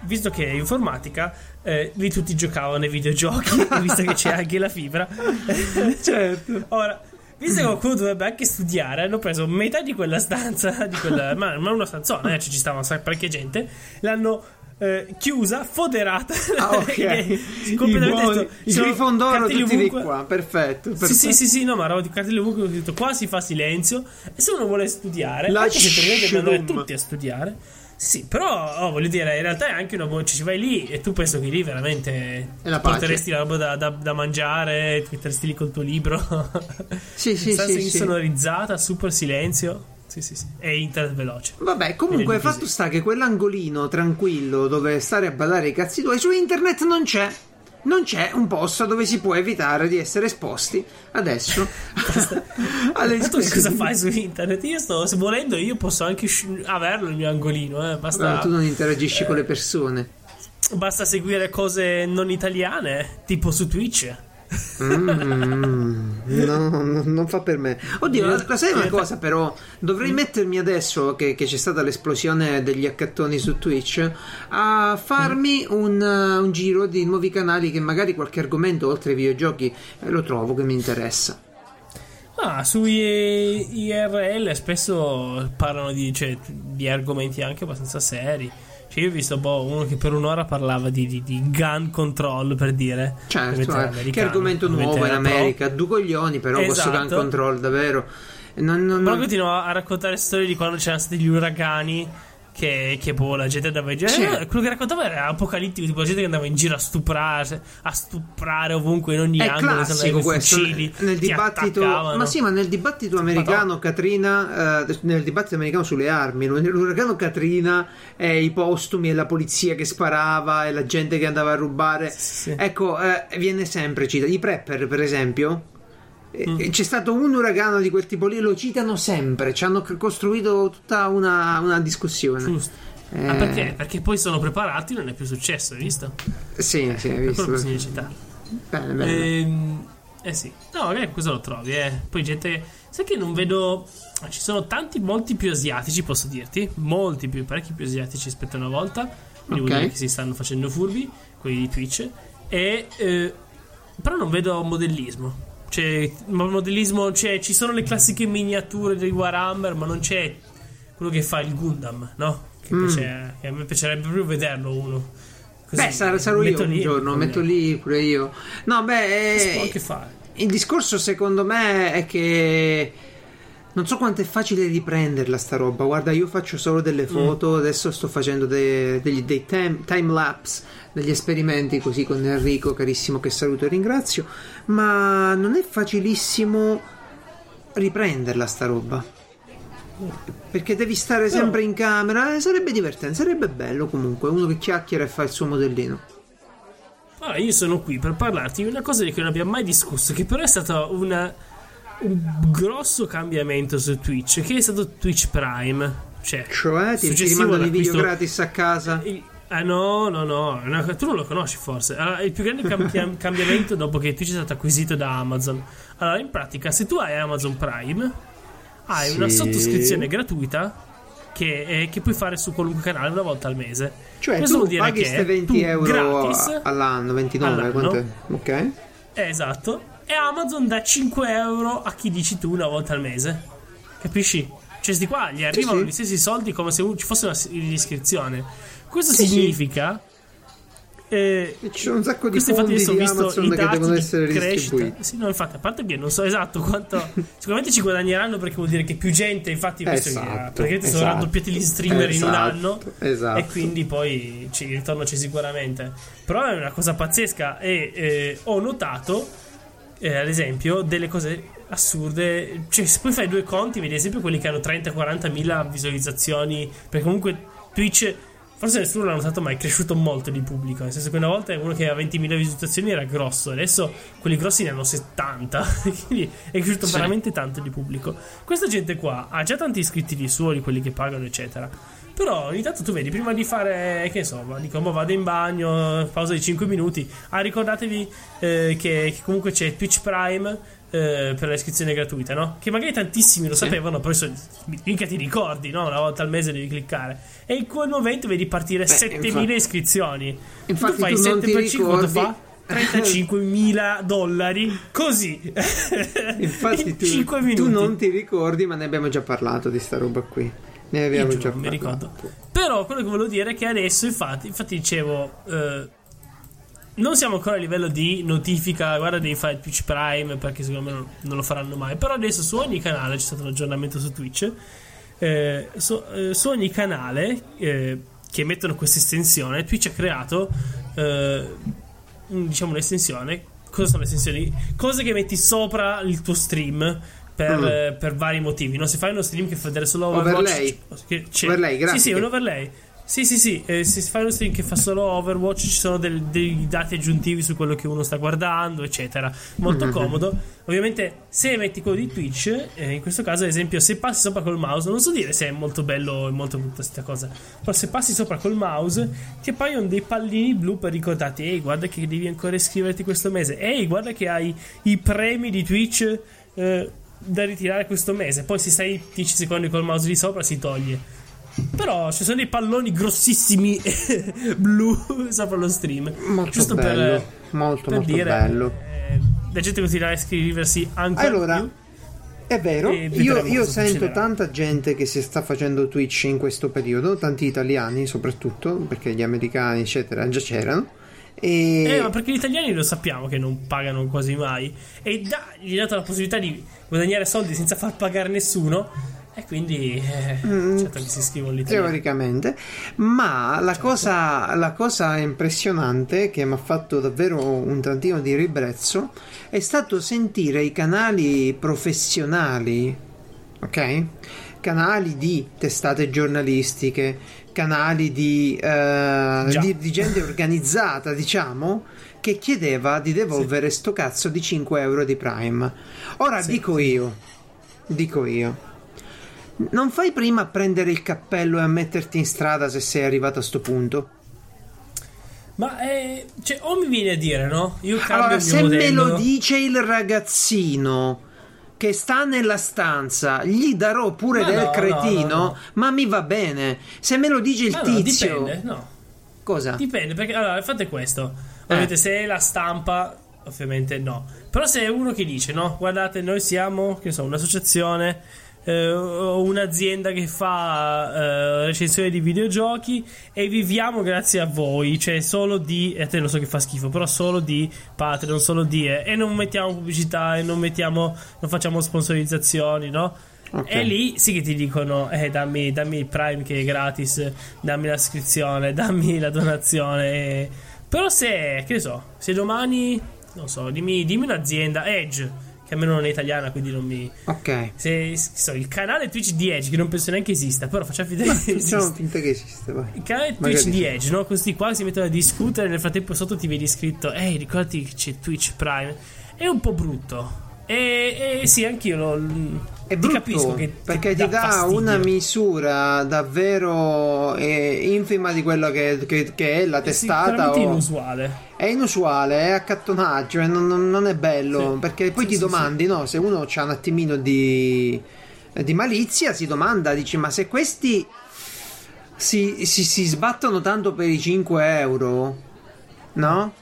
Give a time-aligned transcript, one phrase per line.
[0.01, 4.69] visto che è informatica, eh, lì tutti giocavano ai videogiochi, visto che c'è anche la
[4.69, 5.05] fibra.
[6.01, 6.65] Certo.
[6.69, 7.01] Ora,
[7.37, 11.57] visto che qualcuno dovrebbe anche studiare, hanno preso metà di quella stanza, di quella, ma,
[11.59, 13.67] ma una stanzona, eh, cioè ci stava parecchia gente,
[13.99, 14.41] l'hanno
[14.77, 16.33] eh, chiusa, foderata.
[16.57, 17.75] Ah, ok.
[17.75, 20.01] Completamente buoni- detto, i grifondoro tutti di ovunque.
[20.01, 20.25] qua.
[20.25, 20.91] Perfetto.
[20.91, 21.13] Sì, perfetto.
[21.13, 22.63] sì, sì, sì, no, ma eravamo di cartelli ovunque.
[22.63, 24.03] Ho detto qua si fa silenzio.
[24.35, 27.55] E se uno vuole studiare, La anche se andare tutti a studiare.
[27.97, 30.25] Sì, però oh, voglio dire, in realtà è anche una buona.
[30.25, 33.89] Ci vai lì e tu penso che lì veramente la porteresti la roba da, da-
[33.89, 36.21] da mangiare, ti metteresti lì col tuo libro.
[37.15, 37.81] Sì, sì, sì, sì.
[37.83, 39.93] insonorizzata, super silenzio.
[40.15, 40.45] Sì, sì, sì.
[40.59, 41.53] E internet veloce.
[41.57, 42.71] Vabbè, comunque, fatto così.
[42.71, 47.29] sta che quell'angolino tranquillo dove stare a badare i cazzi tuoi su internet non c'è.
[47.83, 51.67] Non c'è un posto dove si può evitare di essere esposti adesso
[52.93, 54.63] alle Ma tu che cosa fai su internet?
[54.63, 57.91] Io sto, se volendo, io posso anche sci- averlo il mio angolino.
[57.91, 57.97] Eh.
[57.97, 60.09] Basta, No, tu non interagisci con le persone.
[60.71, 64.15] basta seguire cose non italiane, tipo su Twitch.
[64.81, 67.79] Mm, no, no, non fa per me.
[67.99, 69.53] Oddio, Io- la sai una cosa però?
[69.79, 74.11] Dovrei mettermi adesso che, che c'è stata l'esplosione degli accattoni su Twitch
[74.49, 79.15] a farmi un, uh, un giro di nuovi canali che magari qualche argomento oltre ai
[79.15, 81.41] videogiochi eh, lo trovo che mi interessa.
[82.41, 88.51] Ma su I- IRL spesso parlano di, cioè, di argomenti anche abbastanza seri.
[88.95, 92.55] Cioè, io ho visto boh, uno che per un'ora parlava di, di- di gun control
[92.55, 93.15] per dire.
[93.27, 95.29] Certo, eh, che argomento nuovo in era pro.
[95.29, 97.15] America, due coglioni però questo gun Esatto.
[97.17, 98.05] control davvero.
[98.55, 102.07] Non, non- Però non- continuava a raccontare storie di quando c'erano stati gli uragani.
[102.55, 104.09] Che, che boh, la gente andava in giro.
[104.09, 104.23] Sì.
[104.23, 107.91] Quello che raccontava era apocalittico, tipo la gente che andava in giro a stuprare, a
[107.91, 109.73] stuprare ovunque in ogni È angolo.
[109.73, 115.23] classico questo fucili, nel ti dibattito, ma sì, ma nel dibattito americano Katrina, eh, nel
[115.23, 120.71] dibattito americano sulle armi, nell'uragano Katrina, eh, i postumi e la polizia che sparava e
[120.71, 122.09] la gente che andava a rubare.
[122.09, 122.55] Sì.
[122.57, 124.31] Ecco, eh, viene sempre citato.
[124.31, 125.73] I prepper, per esempio.
[126.37, 126.69] Eh, Mm.
[126.69, 129.53] C'è stato un uragano di quel tipo lì, lo citano sempre.
[129.53, 132.43] Ci hanno costruito tutta una, una discussione.
[132.43, 132.73] Giusto.
[133.11, 133.73] Eh, Ah, perché?
[133.77, 136.13] Perché poi sono preparati, non è più successo, hai visto?
[136.57, 137.43] Sì, sì, hai visto.
[137.43, 138.13] quello bisogna citare.
[138.69, 139.11] Bene, bene.
[139.15, 139.85] Ehm,
[140.23, 141.91] eh sì, no, magari cosa lo trovi, eh.
[142.09, 142.63] Poi gente.
[142.89, 143.87] Sai che non vedo.
[144.29, 146.67] Ci sono tanti, molti più asiatici, posso dirti.
[146.75, 149.07] Molti più, parecchi più asiatici rispetto a una volta.
[149.45, 149.77] Quindi vuol Ok.
[149.77, 151.09] dire che si stanno facendo furbi,
[151.39, 152.09] quelli di Twitch.
[152.47, 152.87] E.
[152.97, 153.33] eh,
[154.01, 155.44] però non vedo modellismo.
[155.69, 160.35] Cioè, mo- modellismo, cioè, ci sono le classiche miniature del Warhammer, ma non c'è
[160.95, 162.47] quello che fa il Gundam, no?
[162.61, 162.85] Che, Mm.
[162.85, 165.09] piace- che a me piacerebbe proprio vederlo uno.
[165.69, 168.31] Così, Beh, sarò, sarò io un lì, giorno, metto lì pure io.
[168.65, 170.07] No, beh, Si può eh, anche fare.
[170.35, 172.93] il discorso secondo me è che
[173.73, 175.83] non so quanto è facile riprenderla sta roba.
[175.83, 176.83] Guarda, io faccio solo Mm.
[176.83, 180.63] delle foto, adesso sto facendo dei, degli, dei time, time lapse,
[180.95, 184.25] degli esperimenti così con Enrico, carissimo, che saluto e ringrazio,
[184.67, 186.79] ma non è facilissimo
[187.73, 189.03] riprenderla sta roba.
[190.51, 195.03] Perché devi stare sempre in camera, eh, sarebbe divertente, sarebbe bello comunque, uno che chiacchiera
[195.03, 195.99] e fa il suo modellino.
[197.19, 200.13] Allora, io sono qui per parlarti di una cosa di cui non abbiamo mai discusso,
[200.13, 201.33] che però è stato una-
[201.99, 202.19] un
[202.51, 205.93] grosso cambiamento su Twitch, che è stato Twitch Prime.
[206.21, 209.01] Cioè, Cioè, ti, ti rimandano i video gratis a casa.
[209.03, 211.95] il- Ah no, no, no, una- tu non lo conosci forse.
[211.95, 215.63] Allora, il più grande cam- cambiamento dopo che Twitch è stato acquisito da Amazon.
[215.97, 218.11] Allora, in pratica, se tu hai Amazon Prime,
[218.87, 219.17] hai Sì.
[219.17, 220.83] una sottoscrizione gratuita
[221.31, 223.91] che, eh, che puoi fare su qualunque canale una volta al mese.
[224.19, 226.31] Cioè, Questo vuol dire paghi che queste 20 tu euro
[226.63, 228.05] all'anno, 29, all'anno.
[228.31, 228.47] Ok.
[228.47, 228.71] Eh,
[229.29, 229.93] esatto.
[230.05, 233.41] E Amazon dà 5 euro a chi dici tu una volta al mese.
[234.01, 234.49] Capisci?
[234.85, 235.85] Cioè, sti qua gli arrivano sì.
[235.85, 237.35] gli stessi soldi come se ci fosse una
[237.71, 238.43] iscrizione.
[238.87, 239.99] Questo Sì, significa.
[241.07, 243.93] eh, ci sono un sacco di infatti fondi ho di visto Amazon i che devono
[243.95, 244.91] essere crescita.
[244.99, 247.01] Sì, no, infatti, a parte che non so esatto quanto.
[247.37, 250.99] sicuramente ci guadagneranno perché vuol dire che più gente, infatti, questo Esatto, era, praticamente sono
[251.01, 251.13] esatto.
[251.15, 252.79] raddoppiati gli streamer in un Esatto, anno.
[252.99, 253.39] esatto.
[253.39, 255.91] E quindi poi ci, il ritorno c'è sicuramente.
[256.25, 259.27] Però è una cosa pazzesca e eh, ho notato,
[259.99, 262.65] eh, ad esempio, delle cose assurde.
[262.69, 266.71] Cioè, se poi fai due conti, vedi ad esempio quelli che hanno 30-40 mila visualizzazioni,
[266.89, 267.37] perché comunque
[267.73, 268.15] Twitch...
[268.57, 270.83] Forse nessuno l'ha notato, ma è cresciuto molto di pubblico.
[270.83, 273.91] Nel senso che una volta uno che aveva 20.000 visualizzazioni era grosso, adesso
[274.21, 275.65] quelli grossi ne hanno 70.
[276.07, 276.93] Quindi è cresciuto Sì.
[276.93, 278.15] veramente tanto di pubblico.
[278.45, 281.69] Questa gente qua ha già tanti iscritti di suoi, quelli che pagano, eccetera.
[282.15, 286.09] Però ogni tanto tu vedi, prima di fare, che insomma, dico, boh, vado in bagno,
[286.13, 287.07] pausa di 5 minuti.
[287.31, 290.57] Ah, ricordatevi eh, che, che, comunque c'è Twitch Prime
[290.89, 292.57] eh, per l'iscrizione gratuita, no?
[292.59, 293.65] Che magari tantissimi lo sì.
[293.65, 294.31] sapevano, però so,
[294.83, 295.87] mica ti ricordi, no?
[295.87, 297.19] Una volta al mese devi cliccare.
[297.45, 300.37] E in quel momento vedi partire Beh, 7000 infatti, iscrizioni.
[300.67, 302.35] Infatti, tu fai tu 7 per 5, quanto fa?
[302.67, 305.39] 35.000 dollari così
[306.39, 307.23] infatti tu,
[307.53, 310.51] tu, non ti ricordi ma ne abbiamo già parlato di sta roba qui
[310.89, 312.11] ne abbiamo giuro, già parlato mi ricordo
[312.51, 315.87] però quello che volevo dire è che adesso infatti, infatti dicevo eh,
[316.95, 320.95] non siamo ancora a livello di notifica guarda devi fare Twitch Prime perché secondo me
[320.95, 324.11] non, non lo faranno mai però adesso su ogni canale c'è stato un aggiornamento su
[324.11, 324.51] Twitch
[325.17, 330.49] eh, su, eh, su, ogni canale eh, che mettono questa estensione Twitch ha creato
[330.95, 331.47] eh,
[332.27, 333.53] diciamo un'estensione.
[333.69, 334.53] Cosa sono le estensioni?
[334.75, 337.01] Cose che metti sopra il tuo stream
[337.35, 337.99] per, mm.
[337.99, 338.77] per vari motivi.
[338.77, 338.85] No?
[338.85, 340.79] Se fai uno stream che fa vedere solo Overwatch, overlay.
[341.29, 341.99] C'è, overlay, grazie.
[341.99, 342.71] Sì, sì, un overlay.
[343.07, 343.61] Sì, sì, sì.
[343.67, 347.43] Eh, se fai uno stream che fa solo Overwatch, ci sono del, dei dati aggiuntivi
[347.43, 349.31] su quello che uno sta guardando, eccetera.
[349.57, 349.93] Molto mm-hmm.
[349.93, 350.35] comodo.
[350.65, 354.41] Ovviamente, se metti quello di Twitch, eh, in questo caso, ad esempio, se passi sopra
[354.41, 357.71] col mouse, non so dire se è molto bello o molto brutta questa cosa, però
[357.71, 359.07] se passi sopra col mouse,
[359.43, 363.59] ti appaiono dei pallini blu per ricordarti, ehi, guarda che devi ancora iscriverti questo mese,
[363.59, 366.19] ehi, guarda che hai i premi di Twitch.
[366.55, 368.43] Eh, da ritirare questo mese.
[368.43, 371.24] Poi se stai 10 secondi col mouse di sopra si toglie.
[371.75, 373.79] Però ci sono dei palloni grossissimi
[374.57, 376.11] blu sopra lo stream.
[376.27, 378.71] Molto Giusto bello, per, molto, per molto dire, bello.
[379.09, 379.19] Eh,
[379.53, 381.69] la gente continuerà a iscriversi anche allora, più.
[382.47, 384.11] È vero, io, io sento succederà.
[384.11, 389.23] tanta gente che si sta facendo Twitch in questo periodo, tanti italiani soprattutto, perché gli
[389.23, 390.87] americani eccetera già c'erano.
[391.39, 391.83] E...
[391.83, 394.73] Eh, ma perché gli italiani lo sappiamo che non pagano quasi mai.
[395.01, 398.89] E da, gli ha dato la possibilità di guadagnare soldi senza far pagare nessuno
[399.37, 401.87] e quindi eh, mm, certo che si scrivono l'italiano.
[401.87, 402.55] Teoricamente,
[402.95, 403.89] ma la, certo.
[403.89, 409.11] cosa, la cosa impressionante che mi ha fatto davvero un tantino di ribrezzo
[409.49, 412.95] è stato sentire i canali professionali,
[413.59, 414.05] ok?
[414.61, 417.17] Canali di testate giornalistiche,
[417.51, 421.83] canali di, uh, di, di gente organizzata, diciamo,
[422.21, 423.79] che chiedeva di devolvere sì.
[423.79, 425.73] sto cazzo di 5 euro di Prime.
[426.17, 427.15] Ora sì, dico io,
[427.85, 428.73] dico io
[429.71, 433.39] non fai prima a prendere il cappello e a metterti in strada se sei arrivato
[433.39, 434.09] a sto punto?
[435.55, 437.77] Ma eh, cioè, o mi viene a dire, no?
[437.81, 439.05] Io cambio allora, se modello.
[439.05, 441.21] me lo dice il ragazzino
[441.77, 446.05] che sta nella stanza, gli darò pure ma del no, cretino, no, no, ma mi
[446.05, 446.77] va bene.
[446.99, 448.87] Se me lo dice il tizio, dipende, no.
[449.43, 449.71] Cosa?
[449.73, 451.33] Dipende, perché allora, fate questo.
[451.63, 451.97] Ovviamente, eh.
[451.97, 454.25] se è la stampa, ovviamente no.
[454.49, 455.77] Però se è uno che dice, no?
[455.77, 458.21] Guardate, noi siamo, che so, un'associazione
[458.65, 465.57] eh, un'azienda che fa eh, recensioni di videogiochi e viviamo grazie a voi, cioè solo
[465.57, 468.87] di, e a te lo so che fa schifo, però solo di Patreon, solo di,
[468.87, 473.15] eh, e non mettiamo pubblicità e non mettiamo, non facciamo sponsorizzazioni, no?
[473.51, 473.81] Okay.
[473.81, 477.31] E lì sì che ti dicono: eh, dammi, dammi, il Prime che è gratis,
[477.61, 480.49] dammi l'iscrizione, dammi la donazione.
[480.89, 482.99] Però se, che so, se domani,
[483.33, 487.09] non so, dimmi, dimmi un'azienda, Edge che almeno non è italiana, quindi non mi.
[487.25, 487.71] Ok.
[487.75, 491.23] Se, so, il canale Twitch di Edge, che non penso neanche esista, però facciamo finta
[491.23, 491.77] che esista.
[491.77, 492.85] Facciamo finta che esista, vai.
[492.93, 494.25] Il canale Twitch Magari di Edge, no?
[494.25, 497.95] Questi qua si mettono a discutere, nel frattempo sotto ti vedi scritto, ehi, ricordati che
[497.95, 498.95] c'è Twitch Prime.
[499.35, 500.43] È un po' brutto.
[500.67, 502.74] E, e sì, anch'io lo.
[502.87, 504.77] È brutto, capisco che perché ti, ti dà fastidio.
[504.77, 510.51] una misura davvero eh, infima di quello che, che, che è la testata.
[510.51, 510.61] È o...
[510.61, 511.43] inusuale.
[511.55, 514.73] È inusuale, è accattonaggio, eh, non, non, è bello.
[514.73, 514.79] Sì.
[514.79, 516.05] Perché poi sì, ti sì, domandi, no?
[516.05, 517.99] Se uno ha un attimino di,
[518.53, 521.03] di malizia, si domanda, dici, ma se questi
[522.15, 525.37] si, si, si sbattono tanto per i 5 euro,
[526.13, 526.53] no?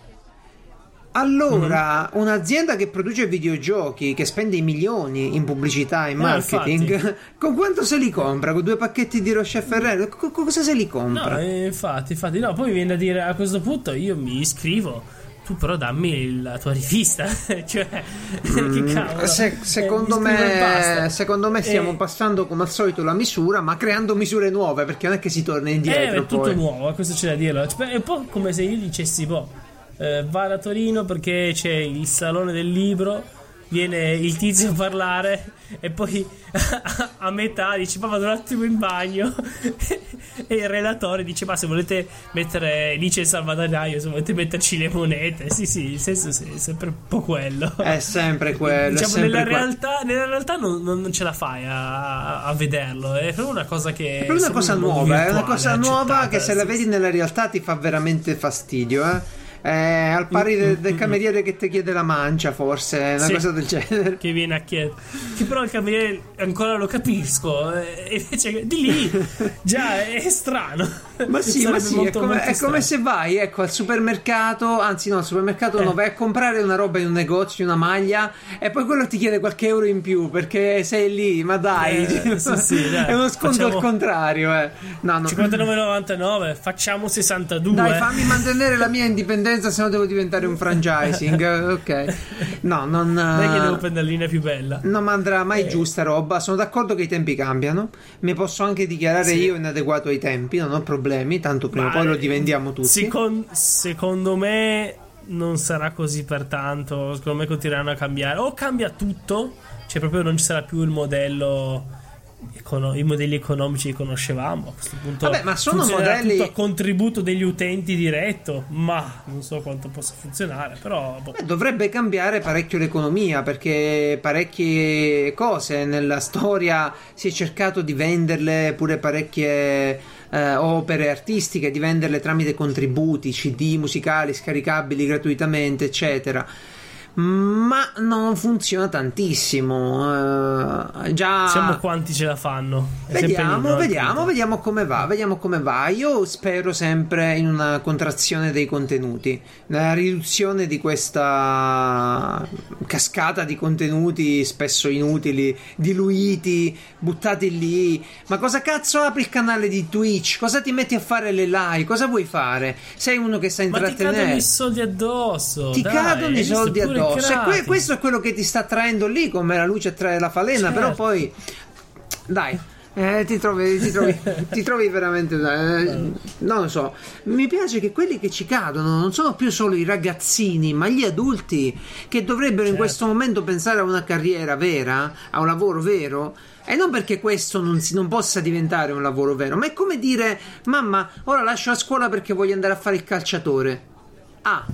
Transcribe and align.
Allora, 1.15 2.09
mm-hmm. 2.11 2.21
un'azienda 2.21 2.75
che 2.75 2.87
produce 2.87 3.27
videogiochi, 3.27 4.13
che 4.13 4.25
spende 4.25 4.59
milioni 4.61 5.35
in 5.35 5.43
pubblicità 5.43 6.07
e 6.07 6.11
eh, 6.11 6.15
marketing, 6.15 6.91
infatti. 6.91 7.15
con 7.37 7.55
quanto 7.55 7.83
se 7.83 7.97
li 7.97 8.09
compra? 8.09 8.53
Con 8.53 8.63
due 8.63 8.77
pacchetti 8.77 9.21
di 9.21 9.31
Roche 9.31 9.61
Ferrero? 9.61 10.07
Con 10.07 10.31
cosa 10.31 10.63
se 10.63 10.73
li 10.73 10.87
compra? 10.87 11.33
No, 11.33 11.39
eh, 11.39 11.65
infatti, 11.65 12.13
infatti, 12.13 12.39
no, 12.39 12.53
poi 12.53 12.71
viene 12.71 12.89
da 12.89 12.95
dire 12.95 13.21
a 13.21 13.35
questo 13.35 13.61
punto 13.61 13.93
io 13.93 14.15
mi 14.15 14.39
iscrivo. 14.39 15.21
Tu 15.45 15.57
però 15.57 15.75
dammi 15.75 16.41
la 16.41 16.57
tua 16.57 16.71
rivista, 16.71 17.27
cioè, 17.67 17.85
mm, 18.49 18.73
che 18.73 18.93
cavolo. 18.93 19.27
Se, 19.27 19.57
secondo, 19.61 20.17
eh, 20.17 20.21
me, 20.21 21.09
secondo 21.09 21.51
me 21.51 21.61
stiamo 21.61 21.91
eh, 21.91 21.95
passando 21.95 22.47
come 22.47 22.63
al 22.63 22.69
solito 22.69 23.03
la 23.03 23.13
misura, 23.13 23.59
ma 23.59 23.75
creando 23.75 24.15
misure 24.15 24.49
nuove, 24.49 24.85
perché 24.85 25.07
non 25.07 25.17
è 25.17 25.19
che 25.19 25.29
si 25.29 25.43
torna 25.43 25.69
indietro. 25.69 26.01
Eh, 26.01 26.23
è 26.23 26.25
tutto 26.25 26.41
poi. 26.43 26.55
nuovo, 26.55 26.91
questo 26.93 27.13
c'è 27.13 27.27
da 27.27 27.35
dirlo. 27.35 27.67
Cioè, 27.67 27.89
è 27.89 27.95
un 27.95 28.03
po' 28.03 28.23
come 28.29 28.53
se 28.53 28.63
io 28.63 28.77
dicessi, 28.77 29.25
boh, 29.25 29.49
eh, 29.97 30.25
va 30.27 30.47
da 30.47 30.57
Torino 30.57 31.05
perché 31.05 31.51
c'è 31.53 31.71
il 31.71 32.05
salone 32.07 32.51
del 32.51 32.69
libro 32.69 33.41
viene 33.73 34.13
il 34.13 34.37
tizio 34.37 34.69
a 34.69 34.73
parlare 34.73 35.51
e 35.79 35.89
poi 35.89 36.25
a 37.17 37.31
metà 37.31 37.75
dice 37.75 37.97
ma 37.97 38.05
vado 38.05 38.25
un 38.25 38.31
attimo 38.31 38.63
in 38.63 38.77
bagno. 38.77 39.33
E 40.47 40.55
il 40.55 40.67
relatore 40.67 41.23
dice 41.23 41.45
ma 41.45 41.55
se 41.55 41.67
volete 41.67 42.07
mettere 42.31 42.95
lì 42.95 43.09
c'è 43.09 43.21
il 43.21 43.27
salvadanaio 43.27 43.99
se 43.99 44.09
volete 44.09 44.33
metterci 44.33 44.77
le 44.79 44.89
monete. 44.89 45.49
Sì 45.51 45.67
sì 45.67 45.91
il 45.91 45.99
senso 45.99 46.29
è 46.29 46.57
sempre 46.57 46.87
un 46.87 46.95
po' 47.07 47.21
quello. 47.21 47.71
È 47.77 47.99
sempre 47.99 48.53
quello 48.57 48.95
diciamo 48.95 49.13
sempre 49.13 49.29
nella, 49.29 49.43
quello. 49.43 49.57
realtà, 49.57 49.99
nella 50.03 50.25
realtà 50.25 50.55
non, 50.55 50.81
non, 50.81 51.11
ce 51.11 51.23
la 51.23 51.33
fai 51.33 51.65
a, 51.65 52.43
a, 52.45 52.53
vederlo 52.53 53.13
è 53.13 53.31
proprio 53.33 53.49
una 53.49 53.65
cosa 53.65 53.91
che 53.91 54.25
è 54.25 54.29
una 54.29 54.51
cosa 54.51 54.73
nuova 54.73 55.27
è 55.27 55.29
una 55.29 55.43
cosa 55.43 55.75
nuova 55.75 56.27
che 56.27 56.39
se 56.39 56.55
la 56.55 56.65
vedi 56.65 56.85
nella 56.85 57.11
realtà 57.11 57.47
ti 57.47 57.59
fa 57.59 57.75
veramente 57.75 58.35
fastidio 58.35 59.03
eh 59.05 59.41
eh, 59.65 59.71
al 59.71 60.27
pari 60.27 60.57
del, 60.57 60.77
del 60.79 60.95
cameriere 60.95 61.41
che 61.41 61.55
ti 61.55 61.69
chiede 61.69 61.93
la 61.93 62.03
mancia, 62.03 62.51
forse, 62.51 62.97
una 62.97 63.19
sì, 63.19 63.33
cosa 63.33 63.51
del 63.51 63.65
genere. 63.65 64.17
Che 64.17 64.31
viene 64.33 64.55
a 64.55 64.59
chiedere. 64.59 64.93
Che 65.37 65.45
però 65.45 65.63
il 65.63 65.71
cameriere 65.71 66.21
ancora 66.39 66.75
lo 66.75 66.85
capisco. 66.85 67.73
E 67.73 68.07
eh, 68.09 68.15
invece 68.19 68.67
di 68.67 68.81
lì 68.81 69.25
già 69.61 70.03
è 70.05 70.29
strano. 70.29 70.85
Ma 71.33 71.41
sì, 71.41 71.65
ma 71.67 71.79
sì, 71.79 72.03
è, 72.03 72.11
come, 72.11 72.43
è 72.43 72.55
come, 72.57 72.81
se 72.81 72.99
vai 72.99 73.37
ecco, 73.37 73.61
al 73.61 73.71
supermercato, 73.71 74.79
anzi 74.79 75.09
no, 75.09 75.17
al 75.17 75.25
supermercato 75.25 75.79
eh. 75.79 75.83
no, 75.83 75.93
vai 75.93 76.07
a 76.07 76.13
comprare 76.13 76.61
una 76.61 76.75
roba 76.75 76.99
in 76.99 77.07
un 77.07 77.13
negozio, 77.13 77.63
una 77.65 77.75
maglia, 77.75 78.31
e 78.59 78.69
poi 78.69 78.85
quello 78.85 79.07
ti 79.07 79.17
chiede 79.17 79.39
qualche 79.39 79.67
euro 79.67 79.85
in 79.85 80.01
più 80.01 80.29
perché 80.29 80.83
sei 80.83 81.13
lì, 81.13 81.43
ma 81.43 81.57
dai, 81.57 82.05
eh, 82.05 82.39
sì, 82.39 82.57
sì, 82.57 82.89
dai. 82.91 83.05
è 83.05 83.13
uno 83.13 83.29
sconto 83.29 83.57
Facciamo... 83.57 83.75
al 83.75 83.81
contrario. 83.81 84.53
Eh. 84.53 84.71
No, 85.01 85.19
no. 85.19 85.27
59,99, 85.27 86.55
facciamo 86.55 87.07
62. 87.07 87.73
Dai, 87.73 87.97
fammi 87.97 88.23
mantenere 88.23 88.77
la 88.77 88.87
mia 88.87 89.05
indipendenza 89.05 89.69
se 89.69 89.81
no 89.81 89.89
devo 89.89 90.05
diventare 90.05 90.45
un 90.45 90.57
franchising. 90.57 91.41
ok, 91.71 92.15
no, 92.61 92.85
non. 92.85 93.13
Non 93.13 93.41
è 93.41 93.51
che 93.51 93.59
devo 93.59 93.77
prendere 93.77 94.05
la 94.05 94.11
linea 94.11 94.27
più 94.27 94.41
bella. 94.41 94.79
Non 94.83 95.07
andrà 95.07 95.43
mai 95.43 95.61
eh. 95.61 95.67
giù 95.67 95.83
sta 95.83 96.03
roba. 96.03 96.39
Sono 96.39 96.57
d'accordo 96.57 96.95
che 96.95 97.03
i 97.03 97.07
tempi 97.07 97.35
cambiano. 97.35 97.89
Mi 98.19 98.33
posso 98.33 98.63
anche 98.63 98.87
dichiarare 98.87 99.29
sì. 99.29 99.43
io 99.43 99.55
inadeguato 99.55 100.09
ai 100.09 100.19
tempi, 100.19 100.57
non 100.57 100.73
ho 100.73 100.81
problemi. 100.81 101.12
Tanto 101.39 101.69
prima 101.69 101.87
o 101.87 101.91
poi 101.91 102.05
lo 102.05 102.15
divendiamo 102.15 102.73
tutti. 102.73 102.87
Second, 102.87 103.51
secondo 103.51 104.35
me 104.35 104.95
non 105.25 105.57
sarà 105.57 105.91
così 105.91 106.25
per 106.25 106.45
tanto. 106.45 107.15
Secondo 107.15 107.39
me 107.39 107.47
continueranno 107.47 107.91
a 107.91 107.95
cambiare. 107.95 108.39
O 108.39 108.53
cambia 108.53 108.89
tutto, 108.89 109.53
cioè 109.87 109.99
proprio 109.99 110.21
non 110.21 110.37
ci 110.37 110.43
sarà 110.43 110.63
più 110.63 110.81
il 110.81 110.89
modello 110.89 112.01
econo- 112.53 112.95
i 112.95 113.03
modelli 113.03 113.35
economici 113.35 113.89
che 113.89 113.93
conoscevamo. 113.93 114.69
A 114.69 114.73
questo 114.73 114.97
punto 115.01 115.29
Vabbè, 115.29 115.43
ma 115.43 115.55
sono 115.55 115.85
modelli 115.85 116.39
a 116.39 116.49
contributo 116.51 117.21
degli 117.21 117.43
utenti 117.43 117.95
diretto, 117.95 118.65
ma 118.69 119.23
non 119.25 119.41
so 119.41 119.61
quanto 119.61 119.89
possa 119.89 120.13
funzionare, 120.17 120.77
però 120.81 121.19
boh. 121.21 121.31
Beh, 121.31 121.45
dovrebbe 121.45 121.89
cambiare 121.89 122.39
parecchio 122.39 122.77
l'economia 122.77 123.41
perché 123.41 124.17
parecchie 124.21 125.33
cose 125.33 125.85
nella 125.85 126.19
storia 126.19 126.93
si 127.13 127.29
è 127.29 127.31
cercato 127.31 127.81
di 127.81 127.93
venderle 127.93 128.73
pure 128.75 128.97
parecchie 128.97 129.99
eh, 130.29 130.55
opere 130.55 131.09
artistiche, 131.09 131.71
di 131.71 131.79
venderle 131.79 132.19
tramite 132.19 132.53
contributi, 132.53 133.31
CD 133.31 133.75
musicali 133.77 134.33
scaricabili 134.33 135.05
gratuitamente, 135.05 135.85
eccetera 135.85 136.45
ma 137.15 137.91
non 137.97 138.35
funziona 138.35 138.87
tantissimo. 138.87 140.93
Uh, 141.03 141.13
già... 141.13 141.47
Siamo 141.47 141.77
quanti 141.77 142.13
ce 142.13 142.25
la 142.25 142.35
fanno. 142.35 142.87
È 143.05 143.13
vediamo, 143.13 143.75
vediamo, 143.75 144.25
vediamo 144.25 144.59
come 144.59 144.85
va. 144.85 145.05
Vediamo 145.05 145.37
come 145.37 145.59
va. 145.59 145.89
Io 145.89 146.25
spero 146.25 146.73
sempre 146.73 147.37
in 147.37 147.47
una 147.47 147.79
contrazione 147.79 148.51
dei 148.51 148.65
contenuti, 148.65 149.39
nella 149.67 149.93
riduzione 149.93 150.65
di 150.65 150.79
questa 150.79 152.47
cascata 152.87 153.43
di 153.43 153.55
contenuti 153.55 154.43
spesso 154.43 154.87
inutili, 154.87 155.55
diluiti, 155.75 156.75
buttati 156.97 157.57
lì. 157.57 158.03
Ma 158.27 158.39
cosa 158.39 158.61
cazzo 158.61 158.99
apri 158.99 159.21
il 159.21 159.29
canale 159.29 159.67
di 159.67 159.87
Twitch? 159.87 160.39
Cosa 160.39 160.61
ti 160.61 160.71
metti 160.71 160.95
a 160.95 160.99
fare 160.99 161.31
le 161.31 161.45
live? 161.45 161.83
Cosa 161.83 162.07
vuoi 162.07 162.23
fare? 162.23 162.75
Sei 162.95 163.17
uno 163.17 163.37
che 163.37 163.49
sta 163.49 163.61
intrattenendo. 163.61 164.03
Ma 164.03 164.11
ti 164.11 164.17
cadono 164.17 164.35
i 164.35 164.41
soldi 164.41 164.81
addosso. 164.81 165.69
Ti 165.71 165.81
dai, 165.81 165.93
cadono 165.93 166.39
i 166.39 166.43
soldi 166.43 166.81
addosso 166.81 167.01
addosso. 167.11 167.41
Que- 167.43 167.63
questo 167.63 167.93
è 167.93 167.99
quello 167.99 168.19
che 168.19 168.33
ti 168.33 168.43
sta 168.43 168.59
attraendo 168.59 169.07
lì, 169.07 169.29
come 169.29 169.57
la 169.57 169.65
luce 169.65 169.89
attrae 169.89 170.19
la 170.19 170.29
falena. 170.29 170.71
Certo. 170.71 170.79
Però 170.79 170.93
poi, 170.93 171.31
dai. 172.25 172.59
Eh, 172.95 173.23
ti, 173.25 173.39
trovi, 173.39 173.79
ti, 173.79 173.89
trovi, 173.89 174.15
ti 174.51 174.61
trovi 174.61 174.87
veramente. 174.87 175.33
Eh, 175.35 176.11
non 176.39 176.61
lo 176.61 176.67
so. 176.67 176.93
Mi 177.23 177.47
piace 177.47 177.79
che 177.79 177.91
quelli 177.91 178.19
che 178.19 178.29
ci 178.29 178.45
cadono 178.45 178.99
non 178.99 179.11
sono 179.11 179.35
più 179.35 179.49
solo 179.49 179.73
i 179.73 179.83
ragazzini, 179.83 180.73
ma 180.73 180.87
gli 180.87 181.03
adulti 181.03 181.75
che 182.07 182.23
dovrebbero 182.23 182.67
certo. 182.67 182.71
in 182.71 182.77
questo 182.77 183.07
momento 183.07 183.43
pensare 183.43 183.79
a 183.79 183.83
una 183.83 184.03
carriera 184.03 184.55
vera, 184.55 185.11
a 185.31 185.39
un 185.39 185.47
lavoro 185.47 185.81
vero. 185.81 186.35
E 186.65 186.75
non 186.75 186.91
perché 186.91 187.19
questo 187.19 187.61
non, 187.61 187.81
si, 187.81 187.95
non 187.95 188.07
possa 188.07 188.39
diventare 188.39 188.91
un 188.91 189.01
lavoro 189.01 189.33
vero, 189.33 189.57
ma 189.57 189.65
è 189.65 189.73
come 189.73 189.97
dire: 189.97 190.39
Mamma, 190.65 191.09
ora 191.23 191.41
lascio 191.41 191.71
la 191.71 191.75
scuola 191.75 192.09
perché 192.09 192.33
voglio 192.33 192.53
andare 192.53 192.73
a 192.73 192.77
fare 192.77 192.95
il 192.95 193.03
calciatore. 193.03 193.87
Ah, 194.43 194.65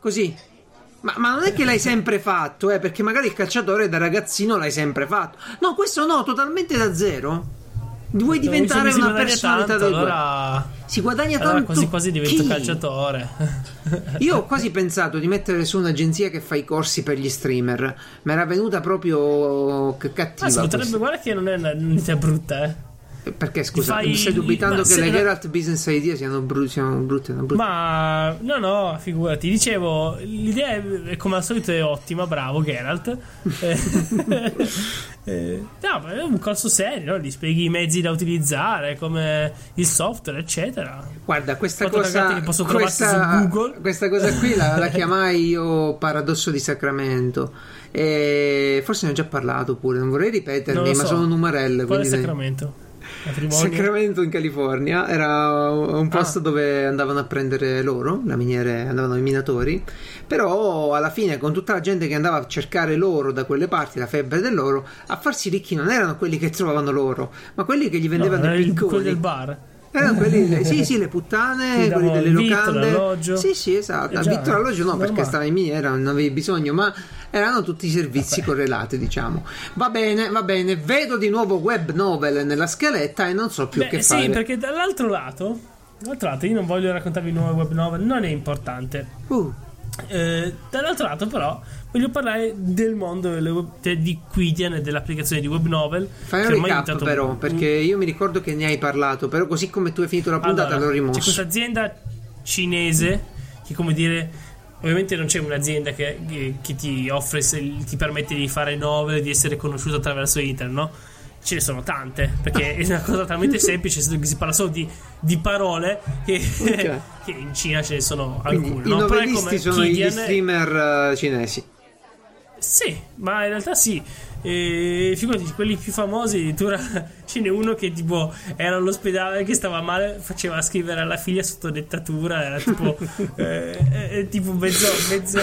così 0.00 0.34
ma, 1.00 1.14
ma, 1.16 1.34
non 1.34 1.44
è 1.44 1.52
che 1.52 1.64
l'hai 1.64 1.78
sempre 1.78 2.18
fatto, 2.18 2.70
eh, 2.70 2.78
perché 2.78 3.02
magari 3.02 3.28
il 3.28 3.32
calciatore 3.32 3.88
da 3.88 3.98
ragazzino 3.98 4.56
l'hai 4.56 4.72
sempre 4.72 5.06
fatto. 5.06 5.38
No, 5.60 5.74
questo 5.74 6.06
no, 6.06 6.24
totalmente 6.24 6.76
da 6.76 6.94
zero. 6.94 7.56
Vuoi 8.10 8.38
diventare 8.38 8.92
una 8.94 9.12
personalità 9.12 9.76
tanto, 9.76 9.84
del 9.84 9.94
allora... 9.94 10.66
Si 10.86 11.02
guadagna 11.02 11.36
allora 11.36 11.52
tanto. 11.52 11.66
quasi 11.66 11.88
quasi 11.88 12.10
divento 12.10 12.42
Chi? 12.42 12.48
calciatore. 12.48 13.28
Io 14.18 14.38
ho 14.38 14.44
quasi 14.46 14.70
pensato 14.70 15.18
di 15.18 15.28
mettere 15.28 15.66
su 15.66 15.78
un'agenzia 15.78 16.30
che 16.30 16.40
fa 16.40 16.54
i 16.54 16.64
corsi 16.64 17.02
per 17.02 17.18
gli 17.18 17.28
streamer. 17.28 18.00
Mi 18.22 18.32
era 18.32 18.46
venuta 18.46 18.80
proprio 18.80 19.94
cattiva. 19.98 20.34
Ma 20.40 20.48
si 20.48 20.58
potrebbe, 20.58 20.96
guarda 20.96 21.18
che 21.18 21.34
non 21.34 21.48
è 21.48 21.56
un'idea 21.56 22.16
brutta, 22.16 22.64
eh. 22.64 22.87
Perché 23.36 23.64
scusa, 23.64 23.94
fai... 23.94 24.14
stai 24.14 24.32
dubitando 24.32 24.82
che 24.82 25.00
le 25.00 25.10
Geralt 25.10 25.48
Business 25.48 25.86
Idea 25.86 26.16
siano, 26.16 26.40
bru- 26.40 26.68
siano 26.68 26.96
brutte, 27.00 27.32
brutte? 27.32 27.54
Ma 27.54 28.36
no, 28.40 28.58
no, 28.58 28.96
figurati. 28.98 29.48
Dicevo, 29.48 30.16
l'idea 30.20 30.82
è, 31.04 31.16
come 31.16 31.36
al 31.36 31.44
solito 31.44 31.72
è 31.72 31.82
ottima, 31.82 32.26
bravo 32.26 32.62
Geralt. 32.62 33.16
Eh, 33.60 33.76
eh, 35.24 35.64
no, 35.82 36.06
è 36.08 36.22
un 36.22 36.38
corso 36.38 36.68
serio, 36.68 37.12
no? 37.12 37.18
gli 37.18 37.30
spieghi 37.30 37.64
i 37.64 37.68
mezzi 37.68 38.00
da 38.00 38.10
utilizzare, 38.10 38.96
come 38.96 39.52
il 39.74 39.86
software, 39.86 40.38
eccetera. 40.38 41.06
Guarda, 41.24 41.56
questa 41.56 41.88
cosa, 41.88 42.34
che 42.34 42.40
posso 42.42 42.64
questa, 42.64 43.40
su 43.40 43.48
Google. 43.48 43.80
questa 43.80 44.08
cosa 44.08 44.32
qui 44.34 44.54
la, 44.54 44.78
la 44.78 44.88
chiamai 44.90 45.48
io 45.48 45.94
paradosso 45.96 46.50
di 46.50 46.58
Sacramento. 46.58 47.52
E 47.90 48.82
forse 48.84 49.06
ne 49.06 49.12
ho 49.12 49.14
già 49.14 49.24
parlato 49.24 49.76
pure, 49.76 49.98
non 49.98 50.10
vorrei 50.10 50.30
ripetermi, 50.30 50.94
so. 50.94 51.02
ma 51.02 51.08
sono 51.08 51.26
numerelle. 51.26 51.84
Qual 51.84 52.00
è 52.00 52.04
Sacramento? 52.04 52.86
Sacramento 53.48 54.22
in 54.22 54.30
California 54.30 55.08
era 55.08 55.70
un 55.70 56.08
posto 56.08 56.38
ah. 56.38 56.42
dove 56.42 56.86
andavano 56.86 57.18
a 57.18 57.24
prendere 57.24 57.82
l'oro, 57.82 58.22
la 58.24 58.36
miniere, 58.36 58.86
andavano 58.86 59.16
i 59.16 59.20
minatori, 59.20 59.82
però 60.26 60.94
alla 60.94 61.10
fine 61.10 61.38
con 61.38 61.52
tutta 61.52 61.72
la 61.72 61.80
gente 61.80 62.06
che 62.06 62.14
andava 62.14 62.38
a 62.38 62.46
cercare 62.46 62.96
l'oro 62.96 63.32
da 63.32 63.44
quelle 63.44 63.68
parti, 63.68 63.98
la 63.98 64.06
febbre 64.06 64.40
dell'oro, 64.40 64.86
a 65.06 65.16
farsi 65.16 65.48
ricchi 65.48 65.74
non 65.74 65.90
erano 65.90 66.16
quelli 66.16 66.38
che 66.38 66.50
trovavano 66.50 66.90
l'oro, 66.90 67.32
ma 67.54 67.64
quelli 67.64 67.88
che 67.88 67.98
gli 67.98 68.08
vendevano 68.08 68.46
no, 68.46 68.54
i 68.54 68.64
piccoli. 68.64 68.88
Quelli 68.88 69.04
del 69.04 69.16
bar. 69.16 69.58
Erano 69.98 70.18
quelli, 70.18 70.64
sì, 70.64 70.84
sì, 70.84 70.98
le 70.98 71.08
puttane, 71.08 71.88
quelli 71.90 72.12
delle 72.12 72.30
locande. 72.30 73.36
Sì, 73.36 73.54
sì, 73.54 73.76
esatto. 73.76 74.18
Eh 74.18 74.20
già, 74.20 74.30
Vitto 74.30 74.50
l'alloggio 74.50 74.84
no, 74.84 74.96
perché 74.96 75.24
stava 75.24 75.44
in 75.44 75.54
miniera, 75.54 75.90
non 75.90 76.06
avevi 76.08 76.30
bisogno, 76.30 76.74
ma 76.74 76.92
erano 77.30 77.62
tutti 77.62 77.86
i 77.86 77.90
servizi 77.90 78.40
Vabbè. 78.40 78.52
correlati, 78.52 78.98
diciamo. 78.98 79.44
Va 79.74 79.88
bene, 79.88 80.28
va 80.28 80.42
bene. 80.42 80.76
Vedo 80.76 81.16
di 81.16 81.30
nuovo 81.30 81.56
web 81.56 81.92
novel 81.92 82.44
nella 82.44 82.66
scaletta 82.66 83.28
e 83.28 83.32
non 83.32 83.50
so 83.50 83.68
più 83.68 83.80
Beh, 83.82 83.88
che 83.88 84.02
sì, 84.02 84.08
fare. 84.08 84.22
Sì, 84.24 84.28
perché 84.30 84.58
dall'altro 84.58 85.08
lato, 85.08 85.58
dall'altro 85.98 86.28
lato, 86.28 86.46
io 86.46 86.54
non 86.54 86.66
voglio 86.66 86.92
raccontarvi 86.92 87.32
nuove 87.32 87.52
web 87.52 87.72
novel, 87.72 88.02
non 88.02 88.24
è 88.24 88.28
importante. 88.28 89.06
Uh. 89.28 89.52
Eh, 90.06 90.54
dall'altro 90.70 91.06
lato, 91.06 91.26
però, 91.26 91.60
voglio 91.90 92.10
parlare 92.10 92.52
del 92.56 92.94
mondo 92.94 93.30
web, 93.30 93.80
di 93.80 94.20
Quidian 94.30 94.74
e 94.74 94.80
dell'applicazione 94.80 95.40
di 95.40 95.46
web 95.46 95.66
novel. 95.66 96.08
Fai 96.08 96.46
un 96.46 96.62
recap, 96.62 97.02
però, 97.02 97.30
un... 97.30 97.38
perché 97.38 97.66
io 97.66 97.96
mi 97.96 98.04
ricordo 98.04 98.40
che 98.40 98.54
ne 98.54 98.66
hai 98.66 98.78
parlato, 98.78 99.28
però, 99.28 99.46
così 99.46 99.70
come 99.70 99.92
tu 99.92 100.02
hai 100.02 100.08
finito 100.08 100.30
la 100.30 100.40
puntata, 100.40 100.74
allora, 100.74 100.86
l'ho 100.86 100.90
rimosso. 100.92 101.18
C'è 101.18 101.24
questa 101.24 101.42
azienda 101.42 101.94
cinese 102.42 103.36
che, 103.66 103.74
come 103.74 103.92
dire 103.92 104.46
Ovviamente 104.80 105.16
non 105.16 105.26
c'è 105.26 105.40
un'azienda 105.40 105.90
che, 105.90 106.20
che, 106.28 106.54
che 106.60 106.76
ti 106.76 107.08
offre, 107.10 107.40
ti 107.40 107.96
permette 107.96 108.36
di 108.36 108.46
fare 108.46 108.76
novel, 108.76 109.22
di 109.22 109.30
essere 109.30 109.56
conosciuto 109.56 109.96
attraverso 109.96 110.38
internet, 110.38 110.74
no? 110.74 110.90
Ce 111.42 111.56
ne 111.56 111.60
sono 111.60 111.82
tante, 111.82 112.32
perché 112.40 112.76
è 112.78 112.84
una 112.84 113.00
cosa 113.00 113.24
talmente 113.24 113.58
semplice, 113.58 114.00
si 114.00 114.36
parla 114.36 114.54
solo 114.54 114.68
di, 114.68 114.88
di 115.18 115.38
parole 115.38 116.00
che, 116.24 116.40
okay. 116.60 117.00
che, 117.24 117.30
in 117.32 117.52
Cina 117.54 117.82
ce 117.82 117.94
ne 117.94 118.00
sono 118.00 118.40
Quindi 118.44 118.68
alcune. 118.68 118.86
I 118.86 118.88
no? 118.88 118.98
novelisti 119.00 119.58
sono 119.58 119.82
Kidian... 119.82 120.10
gli 120.10 120.12
streamer 120.12 121.10
uh, 121.10 121.16
cinesi. 121.16 121.64
Sì, 122.58 122.96
ma 123.16 123.44
in 123.44 123.50
realtà 123.50 123.74
sì. 123.74 124.02
E 124.40 125.14
figurati, 125.16 125.52
quelli 125.52 125.74
più 125.74 125.90
famosi, 125.90 126.36
addirittura 126.36 126.78
ce 127.26 127.40
n'è 127.40 127.48
uno 127.48 127.74
che 127.74 127.92
tipo 127.92 128.32
era 128.54 128.76
all'ospedale 128.76 129.42
che 129.42 129.54
stava 129.54 129.80
male, 129.80 130.18
faceva 130.20 130.62
scrivere 130.62 131.00
alla 131.00 131.16
figlia 131.16 131.42
sotto 131.42 131.70
dettatura, 131.70 132.44
era 132.44 132.58
tipo, 132.58 132.96
eh, 133.34 133.76
eh, 134.10 134.28
tipo 134.28 134.52
mezzo, 134.52 134.86
mezzo 135.10 135.40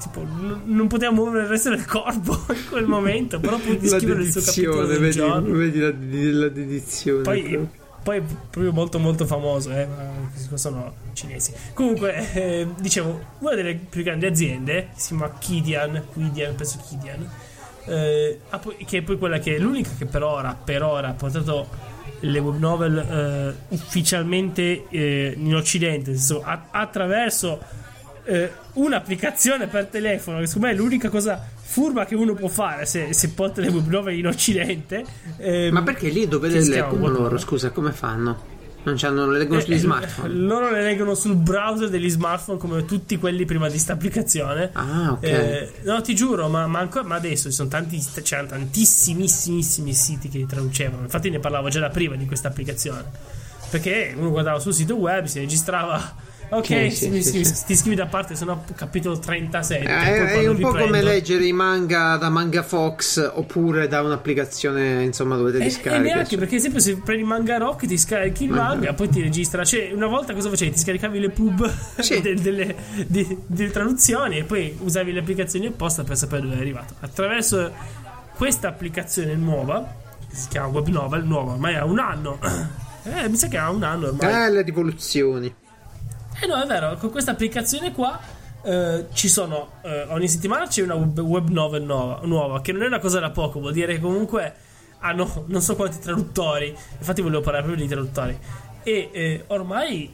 tipo, 0.00 0.20
n- 0.22 0.62
non 0.64 0.86
poteva 0.86 1.10
muovere 1.10 1.42
il 1.42 1.48
resto 1.48 1.70
del 1.70 1.84
corpo 1.84 2.44
in 2.54 2.68
quel 2.68 2.86
momento, 2.86 3.40
però 3.40 3.58
poi 3.58 3.80
scrivere 3.84 4.22
il 4.22 4.30
suo 4.30 4.42
capitolo 4.42 4.86
del 4.86 4.98
vedi, 5.00 5.16
giorno. 5.16 5.56
vedi 5.56 5.78
la, 5.80 5.92
la 6.38 6.48
dedizione. 6.48 7.22
Poi, 7.22 7.68
poi 8.04 8.20
proprio 8.20 8.70
molto 8.70 8.98
molto 8.98 9.24
famoso, 9.24 9.70
eh, 9.70 9.88
sono 10.54 10.94
cinesi. 11.14 11.54
Comunque, 11.72 12.32
eh, 12.34 12.68
dicevo, 12.78 13.18
una 13.38 13.54
delle 13.54 13.74
più 13.74 14.02
grandi 14.02 14.26
aziende, 14.26 14.88
si 14.94 15.08
chiama 15.08 15.32
Kidian, 15.38 16.08
Kidian 16.12 16.54
penso 16.54 16.78
Kidian, 16.86 17.30
eh, 17.86 18.40
che 18.84 18.98
è 18.98 19.02
poi 19.02 19.16
quella 19.16 19.38
che 19.38 19.56
è 19.56 19.58
l'unica 19.58 19.90
che 19.96 20.04
per 20.04 20.22
ora, 20.22 20.54
per 20.54 20.82
ora 20.82 21.08
ha 21.08 21.12
portato 21.14 21.92
le 22.20 22.38
web 22.38 22.58
novel 22.58 22.98
eh, 22.98 23.74
ufficialmente 23.74 24.86
eh, 24.90 25.34
in 25.36 25.54
occidente, 25.54 26.10
nel 26.10 26.18
senso, 26.18 26.44
attraverso 26.44 27.58
eh, 28.24 28.52
un'applicazione 28.74 29.66
per 29.66 29.86
telefono, 29.86 30.40
che 30.40 30.46
secondo 30.46 30.66
me 30.66 30.74
è 30.74 30.76
l'unica 30.76 31.08
cosa 31.08 31.42
furba 31.66 32.04
che 32.04 32.14
uno 32.14 32.34
può 32.34 32.48
fare 32.48 32.84
se, 32.84 33.12
se 33.14 33.30
porta 33.30 33.60
le 33.60 33.68
web 33.68 34.08
in 34.08 34.26
occidente. 34.26 35.04
Ehm, 35.38 35.72
Ma 35.72 35.82
perché 35.82 36.08
lì 36.08 36.28
dove 36.28 36.48
le 36.48 36.62
leggono 36.62 37.08
loro? 37.08 37.38
Scusa, 37.38 37.70
come 37.70 37.92
fanno? 37.92 38.52
Non 38.84 38.96
c'hanno, 38.98 39.26
le 39.26 39.38
leggono 39.38 39.60
eh, 39.60 39.62
sugli 39.62 39.78
smartphone? 39.78 40.34
Loro 40.34 40.70
le 40.70 40.82
leggono 40.82 41.14
sul 41.14 41.36
browser 41.36 41.88
degli 41.88 42.10
smartphone 42.10 42.58
come 42.58 42.84
tutti 42.84 43.16
quelli 43.16 43.46
prima 43.46 43.70
di 43.70 43.78
sta 43.78 43.94
applicazione. 43.94 44.70
Ah, 44.74 45.12
ok. 45.12 45.22
Eh, 45.22 45.72
no, 45.84 46.02
ti 46.02 46.14
giuro, 46.14 46.48
ma, 46.48 46.66
ma, 46.66 46.80
ancora, 46.80 47.02
ma 47.02 47.14
adesso 47.14 47.48
ci 47.48 47.54
sono 47.54 47.70
tanti, 47.70 47.98
c'erano 48.22 48.48
tantissimissimi 48.48 49.94
siti 49.94 50.28
che 50.28 50.36
li 50.36 50.46
traducevano. 50.46 51.02
Infatti 51.02 51.30
ne 51.30 51.38
parlavo 51.38 51.70
già 51.70 51.80
da 51.80 51.88
prima 51.88 52.14
di 52.14 52.26
questa 52.26 52.48
applicazione. 52.48 53.04
Perché 53.70 54.14
uno 54.16 54.30
guardava 54.30 54.58
sul 54.58 54.74
sito 54.74 54.96
web, 54.96 55.24
si 55.24 55.38
registrava 55.38 56.14
Ok, 56.50 56.92
sì, 56.92 56.92
sì, 56.92 57.22
sì, 57.22 57.44
sì, 57.44 57.64
ti 57.66 57.76
scrivi 57.76 57.96
da 57.96 58.06
parte, 58.06 58.36
sono 58.36 58.52
a 58.52 58.72
capitolo 58.74 59.18
37. 59.18 59.84
Eh, 59.84 60.42
è 60.42 60.46
un 60.46 60.58
po' 60.58 60.72
come 60.72 61.02
leggere 61.02 61.44
i 61.46 61.52
manga 61.52 62.16
da 62.16 62.28
Manga 62.28 62.62
Fox 62.62 63.30
oppure 63.34 63.88
da 63.88 64.02
un'applicazione 64.02 65.02
insomma 65.02 65.36
dove 65.36 65.52
te 65.52 65.58
li 65.58 65.70
scarichi. 65.70 66.10
E 66.10 66.12
neanche 66.14 66.36
perché, 66.36 66.56
esempio, 66.56 66.80
se 66.80 66.96
prendi 66.96 67.24
Manga 67.24 67.58
Rock 67.58 67.86
ti 67.86 67.98
scarichi 67.98 68.44
il 68.44 68.50
manga, 68.50 68.92
poi 68.94 69.08
ti 69.08 69.20
registra. 69.20 69.64
Cioè, 69.64 69.90
una 69.92 70.06
volta 70.06 70.32
cosa 70.34 70.48
facevi? 70.48 70.72
Ti 70.72 70.78
scaricavi 70.78 71.18
le 71.18 71.30
pub 71.30 71.72
de, 72.22 72.34
delle, 72.34 72.74
de, 73.06 73.38
delle 73.46 73.70
traduzioni 73.70 74.38
e 74.38 74.44
poi 74.44 74.76
usavi 74.80 75.12
le 75.12 75.20
applicazioni 75.20 75.66
apposta 75.66 76.04
per 76.04 76.16
sapere 76.16 76.42
dove 76.42 76.54
è 76.54 76.60
arrivato. 76.60 76.94
Attraverso 77.00 77.72
questa 78.36 78.68
applicazione 78.68 79.34
nuova, 79.34 79.94
che 80.28 80.36
si 80.36 80.48
chiama 80.48 80.68
Web 80.68 80.88
Novel, 80.88 81.24
nuova, 81.24 81.52
ormai 81.52 81.74
ha 81.74 81.84
un 81.84 81.98
anno. 81.98 82.38
Eh, 83.06 83.28
mi 83.28 83.36
sa 83.36 83.48
che 83.48 83.58
ha 83.58 83.68
un 83.68 83.82
anno 83.82 84.06
ormai. 84.06 84.46
Eh, 84.46 84.50
le 84.50 84.62
rivoluzioni. 84.62 85.54
Eh 86.40 86.46
no, 86.46 86.60
è 86.60 86.66
vero, 86.66 86.96
con 86.96 87.10
questa 87.10 87.30
applicazione 87.32 87.92
qua 87.92 88.18
eh, 88.62 89.06
ci 89.12 89.28
sono 89.28 89.72
eh, 89.82 90.06
ogni 90.08 90.28
settimana 90.28 90.66
c'è 90.66 90.82
una 90.82 90.94
web, 90.94 91.48
novel 91.48 91.82
nuova, 91.82 92.20
nuova, 92.24 92.60
che 92.60 92.72
non 92.72 92.82
è 92.82 92.86
una 92.86 92.98
cosa 92.98 93.20
da 93.20 93.30
poco, 93.30 93.60
vuol 93.60 93.72
dire 93.72 94.00
comunque 94.00 94.54
hanno 95.00 95.44
non 95.48 95.60
so 95.60 95.76
quanti 95.76 95.98
traduttori. 95.98 96.74
Infatti 96.98 97.20
volevo 97.20 97.42
parlare 97.42 97.64
proprio 97.64 97.86
di 97.86 97.92
traduttori. 97.92 98.38
E 98.82 99.10
eh, 99.12 99.44
ormai 99.48 100.10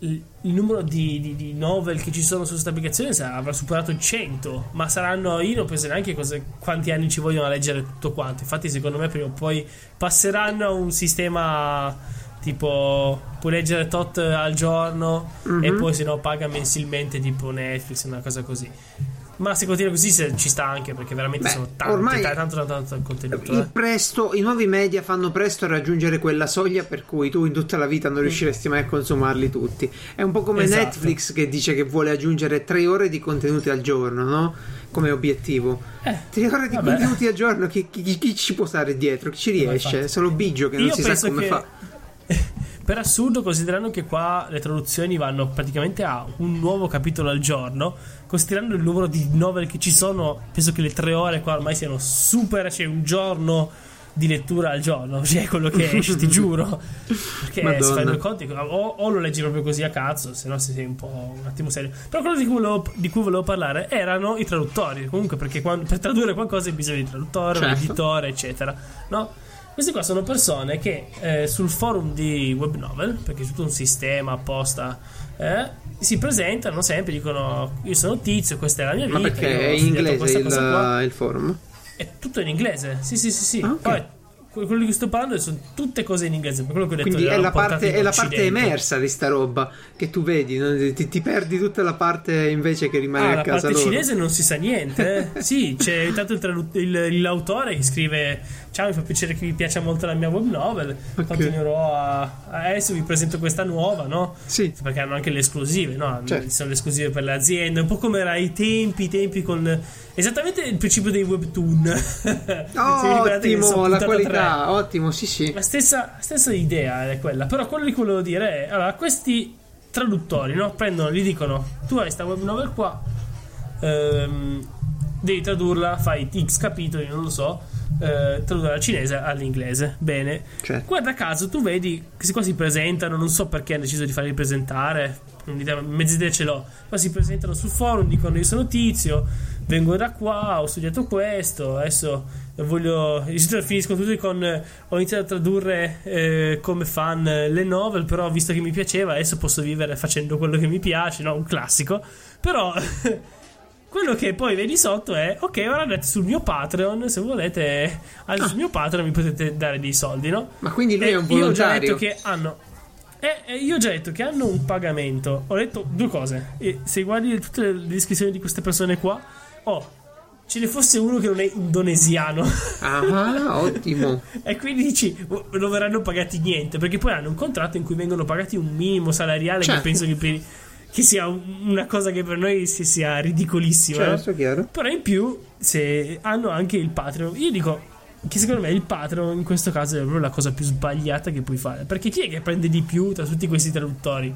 il, 0.00 0.22
il 0.42 0.52
numero 0.52 0.82
di, 0.82 1.18
di, 1.20 1.34
di, 1.34 1.54
novel 1.54 2.02
che 2.02 2.12
ci 2.12 2.22
sono 2.22 2.44
su 2.44 2.50
questa 2.52 2.70
applicazione 2.70 3.10
avrà 3.24 3.52
superato 3.52 3.90
il 3.90 3.98
100, 3.98 4.70
ma 4.72 4.88
saranno, 4.88 5.40
io 5.40 5.56
non 5.56 5.66
penso 5.66 5.86
neanche 5.86 6.14
cosa, 6.14 6.38
quanti 6.58 6.90
anni 6.90 7.08
ci 7.08 7.20
vogliono 7.20 7.46
a 7.46 7.48
leggere 7.48 7.82
tutto 7.82 8.12
quanto. 8.12 8.42
Infatti 8.42 8.68
secondo 8.68 8.98
me 8.98 9.08
prima 9.08 9.26
o 9.26 9.30
poi 9.30 9.66
passeranno 9.96 10.66
a 10.66 10.70
un 10.70 10.90
sistema 10.90 11.96
tipo 12.44 13.20
puoi 13.40 13.52
leggere 13.52 13.88
tot 13.88 14.18
al 14.18 14.52
giorno 14.52 15.30
mm-hmm. 15.48 15.64
e 15.64 15.72
poi 15.72 15.94
se 15.94 16.04
no 16.04 16.18
paga 16.18 16.46
mensilmente 16.46 17.18
tipo 17.18 17.50
Netflix 17.50 18.04
una 18.04 18.20
cosa 18.20 18.42
così 18.42 18.70
ma 19.36 19.54
se 19.54 19.66
continua 19.66 19.90
così 19.90 20.10
se, 20.10 20.36
ci 20.36 20.48
sta 20.48 20.66
anche 20.66 20.94
perché 20.94 21.14
veramente 21.14 21.46
Beh, 21.46 21.52
sono 21.52 21.68
tanti, 21.76 21.92
ormai 21.92 22.20
tanto, 22.20 22.56
tanto, 22.56 22.72
tanto, 22.72 23.00
contenuto 23.02 23.58
eh. 23.58 23.66
presto, 23.72 24.32
i 24.34 24.40
nuovi 24.40 24.66
media 24.66 25.02
fanno 25.02 25.32
presto 25.32 25.64
a 25.64 25.68
raggiungere 25.68 26.18
quella 26.18 26.46
soglia 26.46 26.84
per 26.84 27.04
cui 27.04 27.30
tu 27.30 27.44
in 27.44 27.52
tutta 27.52 27.76
la 27.76 27.86
vita 27.86 28.08
non 28.08 28.20
riusciresti 28.20 28.68
mai 28.68 28.80
a 28.80 28.86
consumarli 28.86 29.50
tutti 29.50 29.90
è 30.14 30.22
un 30.22 30.30
po' 30.30 30.42
come 30.42 30.64
esatto. 30.64 30.84
Netflix 30.84 31.32
che 31.32 31.48
dice 31.48 31.74
che 31.74 31.82
vuole 31.82 32.10
aggiungere 32.10 32.64
tre 32.64 32.86
ore 32.86 33.08
di 33.08 33.18
contenuti 33.18 33.70
al 33.70 33.80
giorno 33.80 34.22
no? 34.22 34.54
come 34.92 35.10
obiettivo 35.10 35.82
eh, 36.04 36.16
tre 36.30 36.46
ore 36.46 36.68
di 36.68 36.76
vabbè. 36.76 36.90
contenuti 36.90 37.26
al 37.26 37.34
giorno 37.34 37.66
chi, 37.66 37.88
chi, 37.90 38.02
chi, 38.02 38.18
chi, 38.18 38.36
ci 38.36 38.54
può 38.54 38.66
stare 38.66 38.96
dietro? 38.96 39.30
chi 39.30 39.38
ci 39.38 39.50
riesce? 39.50 40.06
solo 40.06 40.30
Biggio 40.30 40.68
che 40.68 40.76
non 40.76 40.86
Io 40.86 40.94
si 40.94 41.02
sa 41.02 41.18
come 41.18 41.42
che... 41.42 41.48
fa 41.48 41.64
per 42.84 42.98
assurdo, 42.98 43.42
considerando 43.42 43.90
che 43.90 44.04
qua 44.04 44.46
le 44.50 44.60
traduzioni 44.60 45.16
vanno 45.16 45.48
praticamente 45.48 46.04
a 46.04 46.26
un 46.38 46.58
nuovo 46.58 46.86
capitolo 46.86 47.30
al 47.30 47.38
giorno, 47.38 47.96
considerando 48.26 48.74
il 48.74 48.82
numero 48.82 49.06
di 49.06 49.28
novel 49.32 49.66
che 49.66 49.78
ci 49.78 49.90
sono, 49.90 50.40
penso 50.52 50.72
che 50.72 50.82
le 50.82 50.92
tre 50.92 51.14
ore 51.14 51.40
qua 51.40 51.54
ormai 51.54 51.74
siano 51.74 51.98
super. 51.98 52.68
C'è 52.68 52.84
un 52.84 53.02
giorno 53.04 53.70
di 54.16 54.28
lettura 54.28 54.70
al 54.70 54.80
giorno, 54.80 55.22
cioè 55.26 55.46
quello 55.48 55.68
che 55.68 55.90
esce, 55.90 56.16
ti 56.16 56.28
giuro. 56.28 56.80
Perché 57.06 57.62
Madonna. 57.62 57.84
si 57.84 57.92
fanno 57.92 58.12
i 58.12 58.18
conti, 58.18 58.44
o, 58.44 58.86
o, 58.98 59.08
lo 59.10 59.18
leggi 59.18 59.40
proprio 59.40 59.62
così 59.62 59.82
a 59.82 59.90
cazzo, 59.90 60.32
se 60.34 60.48
no 60.48 60.58
sei 60.58 60.84
un 60.84 60.94
po' 60.94 61.34
un 61.36 61.46
attimo 61.46 61.68
serio. 61.68 61.90
Però 62.08 62.22
quello 62.22 62.38
di 62.38 62.44
cui 62.44 62.54
volevo, 62.54 62.86
di 62.94 63.10
cui 63.10 63.22
volevo 63.22 63.42
parlare 63.42 63.90
erano 63.90 64.36
i 64.36 64.44
traduttori. 64.44 65.06
Comunque, 65.06 65.36
perché 65.36 65.60
quando, 65.60 65.84
per 65.86 65.98
tradurre 65.98 66.32
qualcosa 66.32 66.68
hai 66.68 66.74
bisogno 66.74 67.02
di 67.02 67.10
traduttore, 67.10 67.58
certo. 67.58 67.76
editore, 67.76 68.28
eccetera. 68.28 68.74
No? 69.08 69.32
Queste 69.74 69.90
qua 69.90 70.04
sono 70.04 70.22
persone 70.22 70.78
che 70.78 71.06
eh, 71.20 71.46
sul 71.48 71.68
forum 71.68 72.14
di 72.14 72.54
web 72.56 72.76
novel, 72.76 73.18
perché 73.22 73.42
è 73.42 73.46
tutto 73.46 73.62
un 73.62 73.70
sistema 73.70 74.30
apposta, 74.32 75.00
eh, 75.36 75.68
si 75.98 76.16
presentano 76.16 76.80
sempre, 76.80 77.12
dicono 77.12 77.80
io 77.82 77.94
sono 77.94 78.20
tizio, 78.20 78.56
questa 78.56 78.82
è 78.82 78.86
la 78.86 78.94
mia 78.94 79.06
vita. 79.06 79.18
Ma 79.18 79.28
perché 79.28 79.58
è 79.58 79.68
in 79.70 79.86
inglese 79.86 80.38
il, 80.38 81.02
il, 81.02 81.10
forum? 81.10 81.58
È 81.96 82.08
tutto 82.20 82.40
in 82.40 82.48
inglese, 82.48 82.98
sì 83.00 83.16
sì 83.16 83.32
sì 83.32 83.44
sì. 83.44 83.60
Ah, 83.62 83.72
okay. 83.72 84.04
Poi 84.54 84.66
quello 84.66 84.78
di 84.78 84.84
cui 84.84 84.94
sto 84.94 85.08
parlando 85.08 85.36
sono 85.38 85.58
tutte 85.74 86.04
cose 86.04 86.26
in 86.26 86.34
inglese. 86.34 86.62
Quello 86.62 86.86
che 86.86 86.94
ho 86.94 86.96
detto, 86.96 87.08
Quindi 87.08 87.26
è 87.26 87.36
la, 87.36 87.50
parte, 87.50 87.92
è 87.92 88.02
la 88.02 88.12
parte 88.14 88.44
emersa 88.44 88.98
di 88.98 89.08
sta 89.08 89.26
roba 89.26 89.68
che 89.96 90.10
tu 90.10 90.22
vedi, 90.22 90.58
no? 90.58 90.76
ti, 90.92 91.08
ti, 91.08 91.20
perdi 91.20 91.58
tutta 91.58 91.82
la 91.82 91.94
parte 91.94 92.50
invece 92.50 92.88
che 92.88 93.00
rimane 93.00 93.34
ah, 93.34 93.40
a 93.40 93.42
casa. 93.42 93.54
La 93.54 93.60
parte 93.62 93.72
loro. 93.72 93.90
cinese 93.90 94.14
non 94.14 94.30
si 94.30 94.44
sa 94.44 94.54
niente. 94.54 95.32
Eh? 95.34 95.42
sì, 95.42 95.74
c'è 95.76 96.02
intanto 96.02 96.34
il, 96.34 96.68
il, 96.74 97.20
l'autore 97.20 97.74
che 97.74 97.82
scrive 97.82 98.40
ciao 98.74 98.88
mi 98.88 98.92
fa 98.92 99.02
piacere 99.02 99.34
che 99.34 99.46
vi 99.46 99.52
piaccia 99.52 99.78
molto 99.78 100.04
la 100.04 100.14
mia 100.14 100.28
web 100.28 100.50
novel 100.50 100.96
okay. 101.12 101.24
continuerò 101.24 101.94
a 101.94 102.28
adesso 102.50 102.92
vi 102.92 103.02
presento 103.02 103.38
questa 103.38 103.62
nuova 103.62 104.06
no? 104.08 104.34
sì 104.46 104.74
perché 104.82 104.98
hanno 104.98 105.14
anche 105.14 105.30
le 105.30 105.38
esclusive 105.38 105.94
no? 105.94 106.20
Certo. 106.24 106.50
sono 106.50 106.70
le 106.70 106.74
esclusive 106.74 107.10
per 107.10 107.22
le 107.22 107.34
aziende 107.34 107.78
un 107.78 107.86
po' 107.86 107.98
come 107.98 108.18
era 108.18 108.34
i 108.34 108.52
tempi 108.52 109.04
i 109.04 109.08
tempi 109.08 109.42
con 109.42 109.80
esattamente 110.14 110.62
il 110.62 110.76
principio 110.76 111.12
dei 111.12 111.22
webtoon 111.22 111.86
oh, 112.76 113.22
ottimo 113.22 113.86
la 113.86 114.02
qualità 114.02 114.64
3. 114.64 114.72
ottimo 114.72 115.12
sì 115.12 115.26
sì 115.26 115.52
la 115.52 115.62
stessa, 115.62 116.16
stessa 116.18 116.52
idea 116.52 117.08
è 117.08 117.20
quella 117.20 117.46
però 117.46 117.68
quello 117.68 117.84
che 117.84 117.94
volevo 117.94 118.22
dire 118.22 118.66
è 118.66 118.72
allora 118.72 118.92
questi 118.94 119.56
traduttori 119.92 120.52
no? 120.52 120.72
prendono 120.72 121.12
gli 121.12 121.22
dicono 121.22 121.64
tu 121.86 121.94
hai 121.94 122.02
questa 122.02 122.24
web 122.24 122.42
novel 122.42 122.72
qua 122.72 123.00
ehm, 123.78 124.68
devi 125.20 125.40
tradurla 125.42 125.96
fai 125.96 126.28
x 126.44 126.56
capitoli 126.56 127.06
non 127.06 127.22
lo 127.22 127.30
so 127.30 127.73
eh, 128.00 128.42
tradurre 128.44 128.68
dal 128.68 128.80
cinese 128.80 129.16
all'inglese. 129.16 129.96
Bene. 129.98 130.42
Certo. 130.62 130.86
Guarda 130.86 131.14
caso, 131.14 131.48
tu 131.48 131.62
vedi 131.62 131.98
che 131.98 132.16
questi 132.16 132.32
qua 132.32 132.42
si 132.42 132.54
presentano, 132.54 133.16
non 133.16 133.28
so 133.28 133.46
perché 133.46 133.74
hanno 133.74 133.82
deciso 133.82 134.04
di 134.04 134.12
farli 134.12 134.32
presentare, 134.34 135.18
mezza 135.44 136.14
idea 136.14 136.30
ce 136.30 136.44
l'ho, 136.44 136.64
ma 136.88 136.96
si 136.96 137.10
presentano 137.10 137.54
sul 137.54 137.70
forum, 137.70 138.08
dicono 138.08 138.36
io 138.36 138.44
sono 138.44 138.66
tizio, 138.66 139.26
vengo 139.66 139.96
da 139.96 140.12
qua, 140.12 140.60
ho 140.60 140.66
studiato 140.66 141.04
questo, 141.04 141.76
adesso 141.76 142.24
voglio... 142.56 143.24
finisco 143.62 143.94
tutto 143.94 144.16
con... 144.16 144.62
ho 144.88 144.96
iniziato 144.96 145.22
a 145.22 145.26
tradurre 145.26 146.00
eh, 146.04 146.58
come 146.62 146.84
fan 146.84 147.22
le 147.22 147.64
novel, 147.64 148.04
però 148.04 148.30
visto 148.30 148.52
che 148.52 148.60
mi 148.60 148.70
piaceva, 148.70 149.12
adesso 149.12 149.36
posso 149.36 149.62
vivere 149.62 149.96
facendo 149.96 150.38
quello 150.38 150.58
che 150.58 150.66
mi 150.66 150.78
piace, 150.78 151.22
no? 151.22 151.34
Un 151.34 151.44
classico. 151.44 152.02
Però... 152.40 152.72
Quello 153.94 154.16
che 154.16 154.34
poi 154.34 154.56
vedi 154.56 154.76
sotto 154.76 155.14
è: 155.14 155.36
Ok, 155.38 155.58
ora 155.68 155.82
andate 155.82 156.04
sul 156.04 156.24
mio 156.24 156.40
Patreon. 156.40 157.08
Se 157.08 157.20
volete, 157.20 158.00
al 158.24 158.40
ah. 158.40 158.52
mio 158.56 158.68
Patreon 158.68 159.06
mi 159.06 159.12
potete 159.12 159.56
dare 159.56 159.78
dei 159.78 159.92
soldi, 159.92 160.30
no? 160.30 160.48
Ma 160.58 160.72
quindi 160.72 160.96
lui 160.96 161.06
e 161.06 161.10
è 161.10 161.14
un 161.14 161.26
volontario. 161.28 161.44
Io 161.44 161.48
ho 161.48 161.52
già 161.52 161.78
detto 161.78 161.94
che 161.94 162.16
hanno. 162.22 162.58
Eh, 163.20 163.54
io 163.54 163.76
ho 163.76 163.78
già 163.78 163.90
detto 163.90 164.10
che 164.10 164.24
hanno 164.24 164.46
un 164.46 164.64
pagamento. 164.64 165.44
Ho 165.46 165.54
detto 165.54 165.86
due 165.88 166.08
cose. 166.08 166.54
E 166.58 166.80
se 166.82 167.04
guardi 167.04 167.38
tutte 167.38 167.70
le 167.70 167.86
descrizioni 167.86 168.32
di 168.32 168.40
queste 168.40 168.62
persone 168.62 168.98
qua, 168.98 169.20
oh, 169.62 169.88
ce 170.44 170.58
ne 170.58 170.66
fosse 170.66 170.98
uno 170.98 171.20
che 171.20 171.28
non 171.28 171.38
è 171.38 171.48
indonesiano. 171.54 172.44
Ah, 172.80 173.60
ottimo. 173.60 174.22
e 174.42 174.56
quindi 174.56 174.82
dici, 174.82 175.24
oh, 175.28 175.46
non 175.52 175.70
verranno 175.70 176.02
pagati 176.02 176.40
niente, 176.40 176.78
perché 176.78 176.98
poi 176.98 177.12
hanno 177.12 177.28
un 177.28 177.36
contratto 177.36 177.76
in 177.76 177.84
cui 177.84 177.94
vengono 177.94 178.24
pagati 178.24 178.56
un 178.56 178.74
minimo 178.74 179.12
salariale 179.12 179.62
certo. 179.62 179.80
che 179.80 179.88
penso 179.88 180.04
che 180.04 180.16
per 180.16 180.40
che 180.94 181.02
sia 181.02 181.26
una 181.26 181.86
cosa 181.86 182.12
che 182.12 182.22
per 182.22 182.38
noi 182.38 182.68
sia 182.68 183.18
ridicolissima. 183.18 183.96
Certo, 183.96 184.32
chiaro. 184.32 184.68
Però 184.70 184.88
in 184.88 185.02
più, 185.02 185.36
se 185.58 186.20
hanno 186.22 186.50
anche 186.50 186.76
il 186.76 186.88
Patreon, 186.88 187.34
io 187.34 187.50
dico 187.50 187.82
che 188.28 188.38
secondo 188.38 188.60
me 188.60 188.70
il 188.70 188.82
Patreon 188.82 189.38
in 189.38 189.42
questo 189.42 189.72
caso 189.72 189.96
è 189.96 189.98
proprio 190.02 190.20
la 190.20 190.30
cosa 190.30 190.52
più 190.52 190.64
sbagliata 190.64 191.32
che 191.32 191.42
puoi 191.42 191.56
fare. 191.56 191.82
Perché 191.84 192.10
chi 192.10 192.20
è 192.20 192.28
che 192.28 192.40
prende 192.42 192.68
di 192.68 192.82
più 192.82 193.10
tra 193.10 193.24
tutti 193.24 193.48
questi 193.48 193.72
traduttori? 193.72 194.32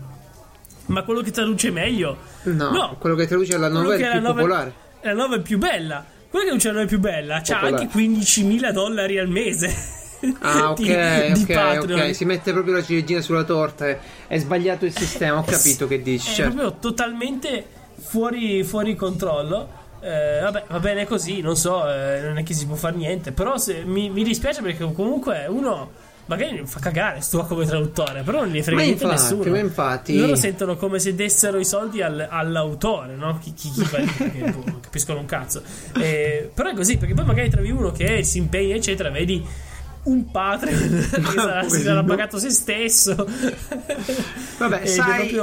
Ma 0.87 1.05
quello 1.05 1.21
che 1.21 1.31
traduce 1.31 1.71
meglio? 1.71 2.17
No, 2.43 2.71
no 2.71 2.97
quello 2.99 3.15
che 3.15 3.29
traduce 3.29 3.57
la 3.57 3.69
novella 3.69 4.11
più 4.11 4.21
novel, 4.21 4.35
popolare. 4.35 4.73
È 4.99 5.07
la 5.07 5.15
novella 5.15 5.43
più 5.43 5.59
bella. 5.59 6.05
Quella 6.29 6.45
che 6.45 6.59
traduce 6.59 6.67
la 6.67 6.73
novella 6.73 6.91
più 6.91 6.99
bella 6.99 7.41
c'ha 7.41 7.61
anche 7.61 7.87
15.000 7.87 8.73
dollari 8.73 9.17
al 9.21 9.29
mese. 9.29 9.73
Ah, 10.41 10.71
ok, 10.73 10.77
di, 11.33 11.45
di 11.45 11.55
ok. 11.55 12.15
Si 12.15 12.25
mette 12.25 12.53
proprio 12.53 12.75
la 12.75 12.83
ciliegina 12.83 13.21
sulla 13.21 13.45
torta. 13.45 13.87
È, 13.87 13.99
è 14.27 14.39
sbagliato 14.39 14.85
il 14.85 14.97
sistema, 14.97 15.39
ho 15.39 15.45
capito 15.45 15.87
che 15.87 16.03
dici. 16.03 16.31
È 16.31 16.35
certo. 16.35 16.55
proprio 16.55 16.79
totalmente 16.81 17.67
fuori, 18.01 18.63
fuori 18.65 18.95
controllo. 18.95 19.77
Eh, 20.01 20.41
vabbè, 20.43 20.65
va 20.69 20.79
bene 20.79 21.07
così, 21.07 21.41
non 21.41 21.57
so, 21.57 21.89
eh, 21.91 22.21
non 22.21 22.39
è 22.39 22.43
che 22.45 22.55
si 22.55 22.67
può 22.67 22.77
fare 22.77 22.97
niente. 22.97 23.33
Però 23.33 23.57
se, 23.59 23.83
mi, 23.85 24.11
mi, 24.11 24.23
dispiace 24.23 24.63
perché 24.63 24.93
comunque 24.93 25.47
uno 25.49 26.07
magari 26.27 26.63
fa 26.67 26.79
cagare 26.79 27.21
sto 27.21 27.45
come 27.45 27.65
traduttore, 27.65 28.23
però 28.23 28.41
non 28.41 28.51
gli 28.51 28.63
frega 28.63 28.83
niente 28.83 29.05
infatti, 29.05 29.23
nessuno. 29.23 29.51
Ma 29.51 29.59
infatti... 29.59 30.17
Loro 30.17 30.37
sentono 30.37 30.77
come 30.77 30.99
se 30.99 31.15
dessero 31.15 31.59
i 31.59 31.65
soldi 31.65 32.01
al, 32.03 32.27
all'autore, 32.31 33.17
no? 33.17 33.39
Chi, 33.39 33.53
chi, 33.55 33.71
chi 33.71 33.85
fa 33.85 33.99
che, 34.07 34.51
boh, 34.51 34.79
capiscono 34.81 35.19
un 35.19 35.27
cazzo. 35.27 35.63
Eh, 35.97 36.51
però 36.53 36.71
è 36.71 36.75
così, 36.75 36.97
perché 36.97 37.15
poi 37.15 37.25
magari 37.25 37.51
trovi 37.51 37.71
uno 37.71 37.91
che 37.91 38.23
si 38.23 38.39
impegna, 38.39 38.77
eccetera, 38.77 39.11
vedi 39.11 39.45
un 40.09 40.31
Patreon 40.31 41.09
che 41.13 41.33
sarà, 41.35 41.69
si 41.69 41.81
sarà 41.83 42.03
pagato 42.03 42.39
se 42.39 42.51
stesso. 42.51 43.15
Vabbè, 44.59 44.87
sai, 44.87 45.39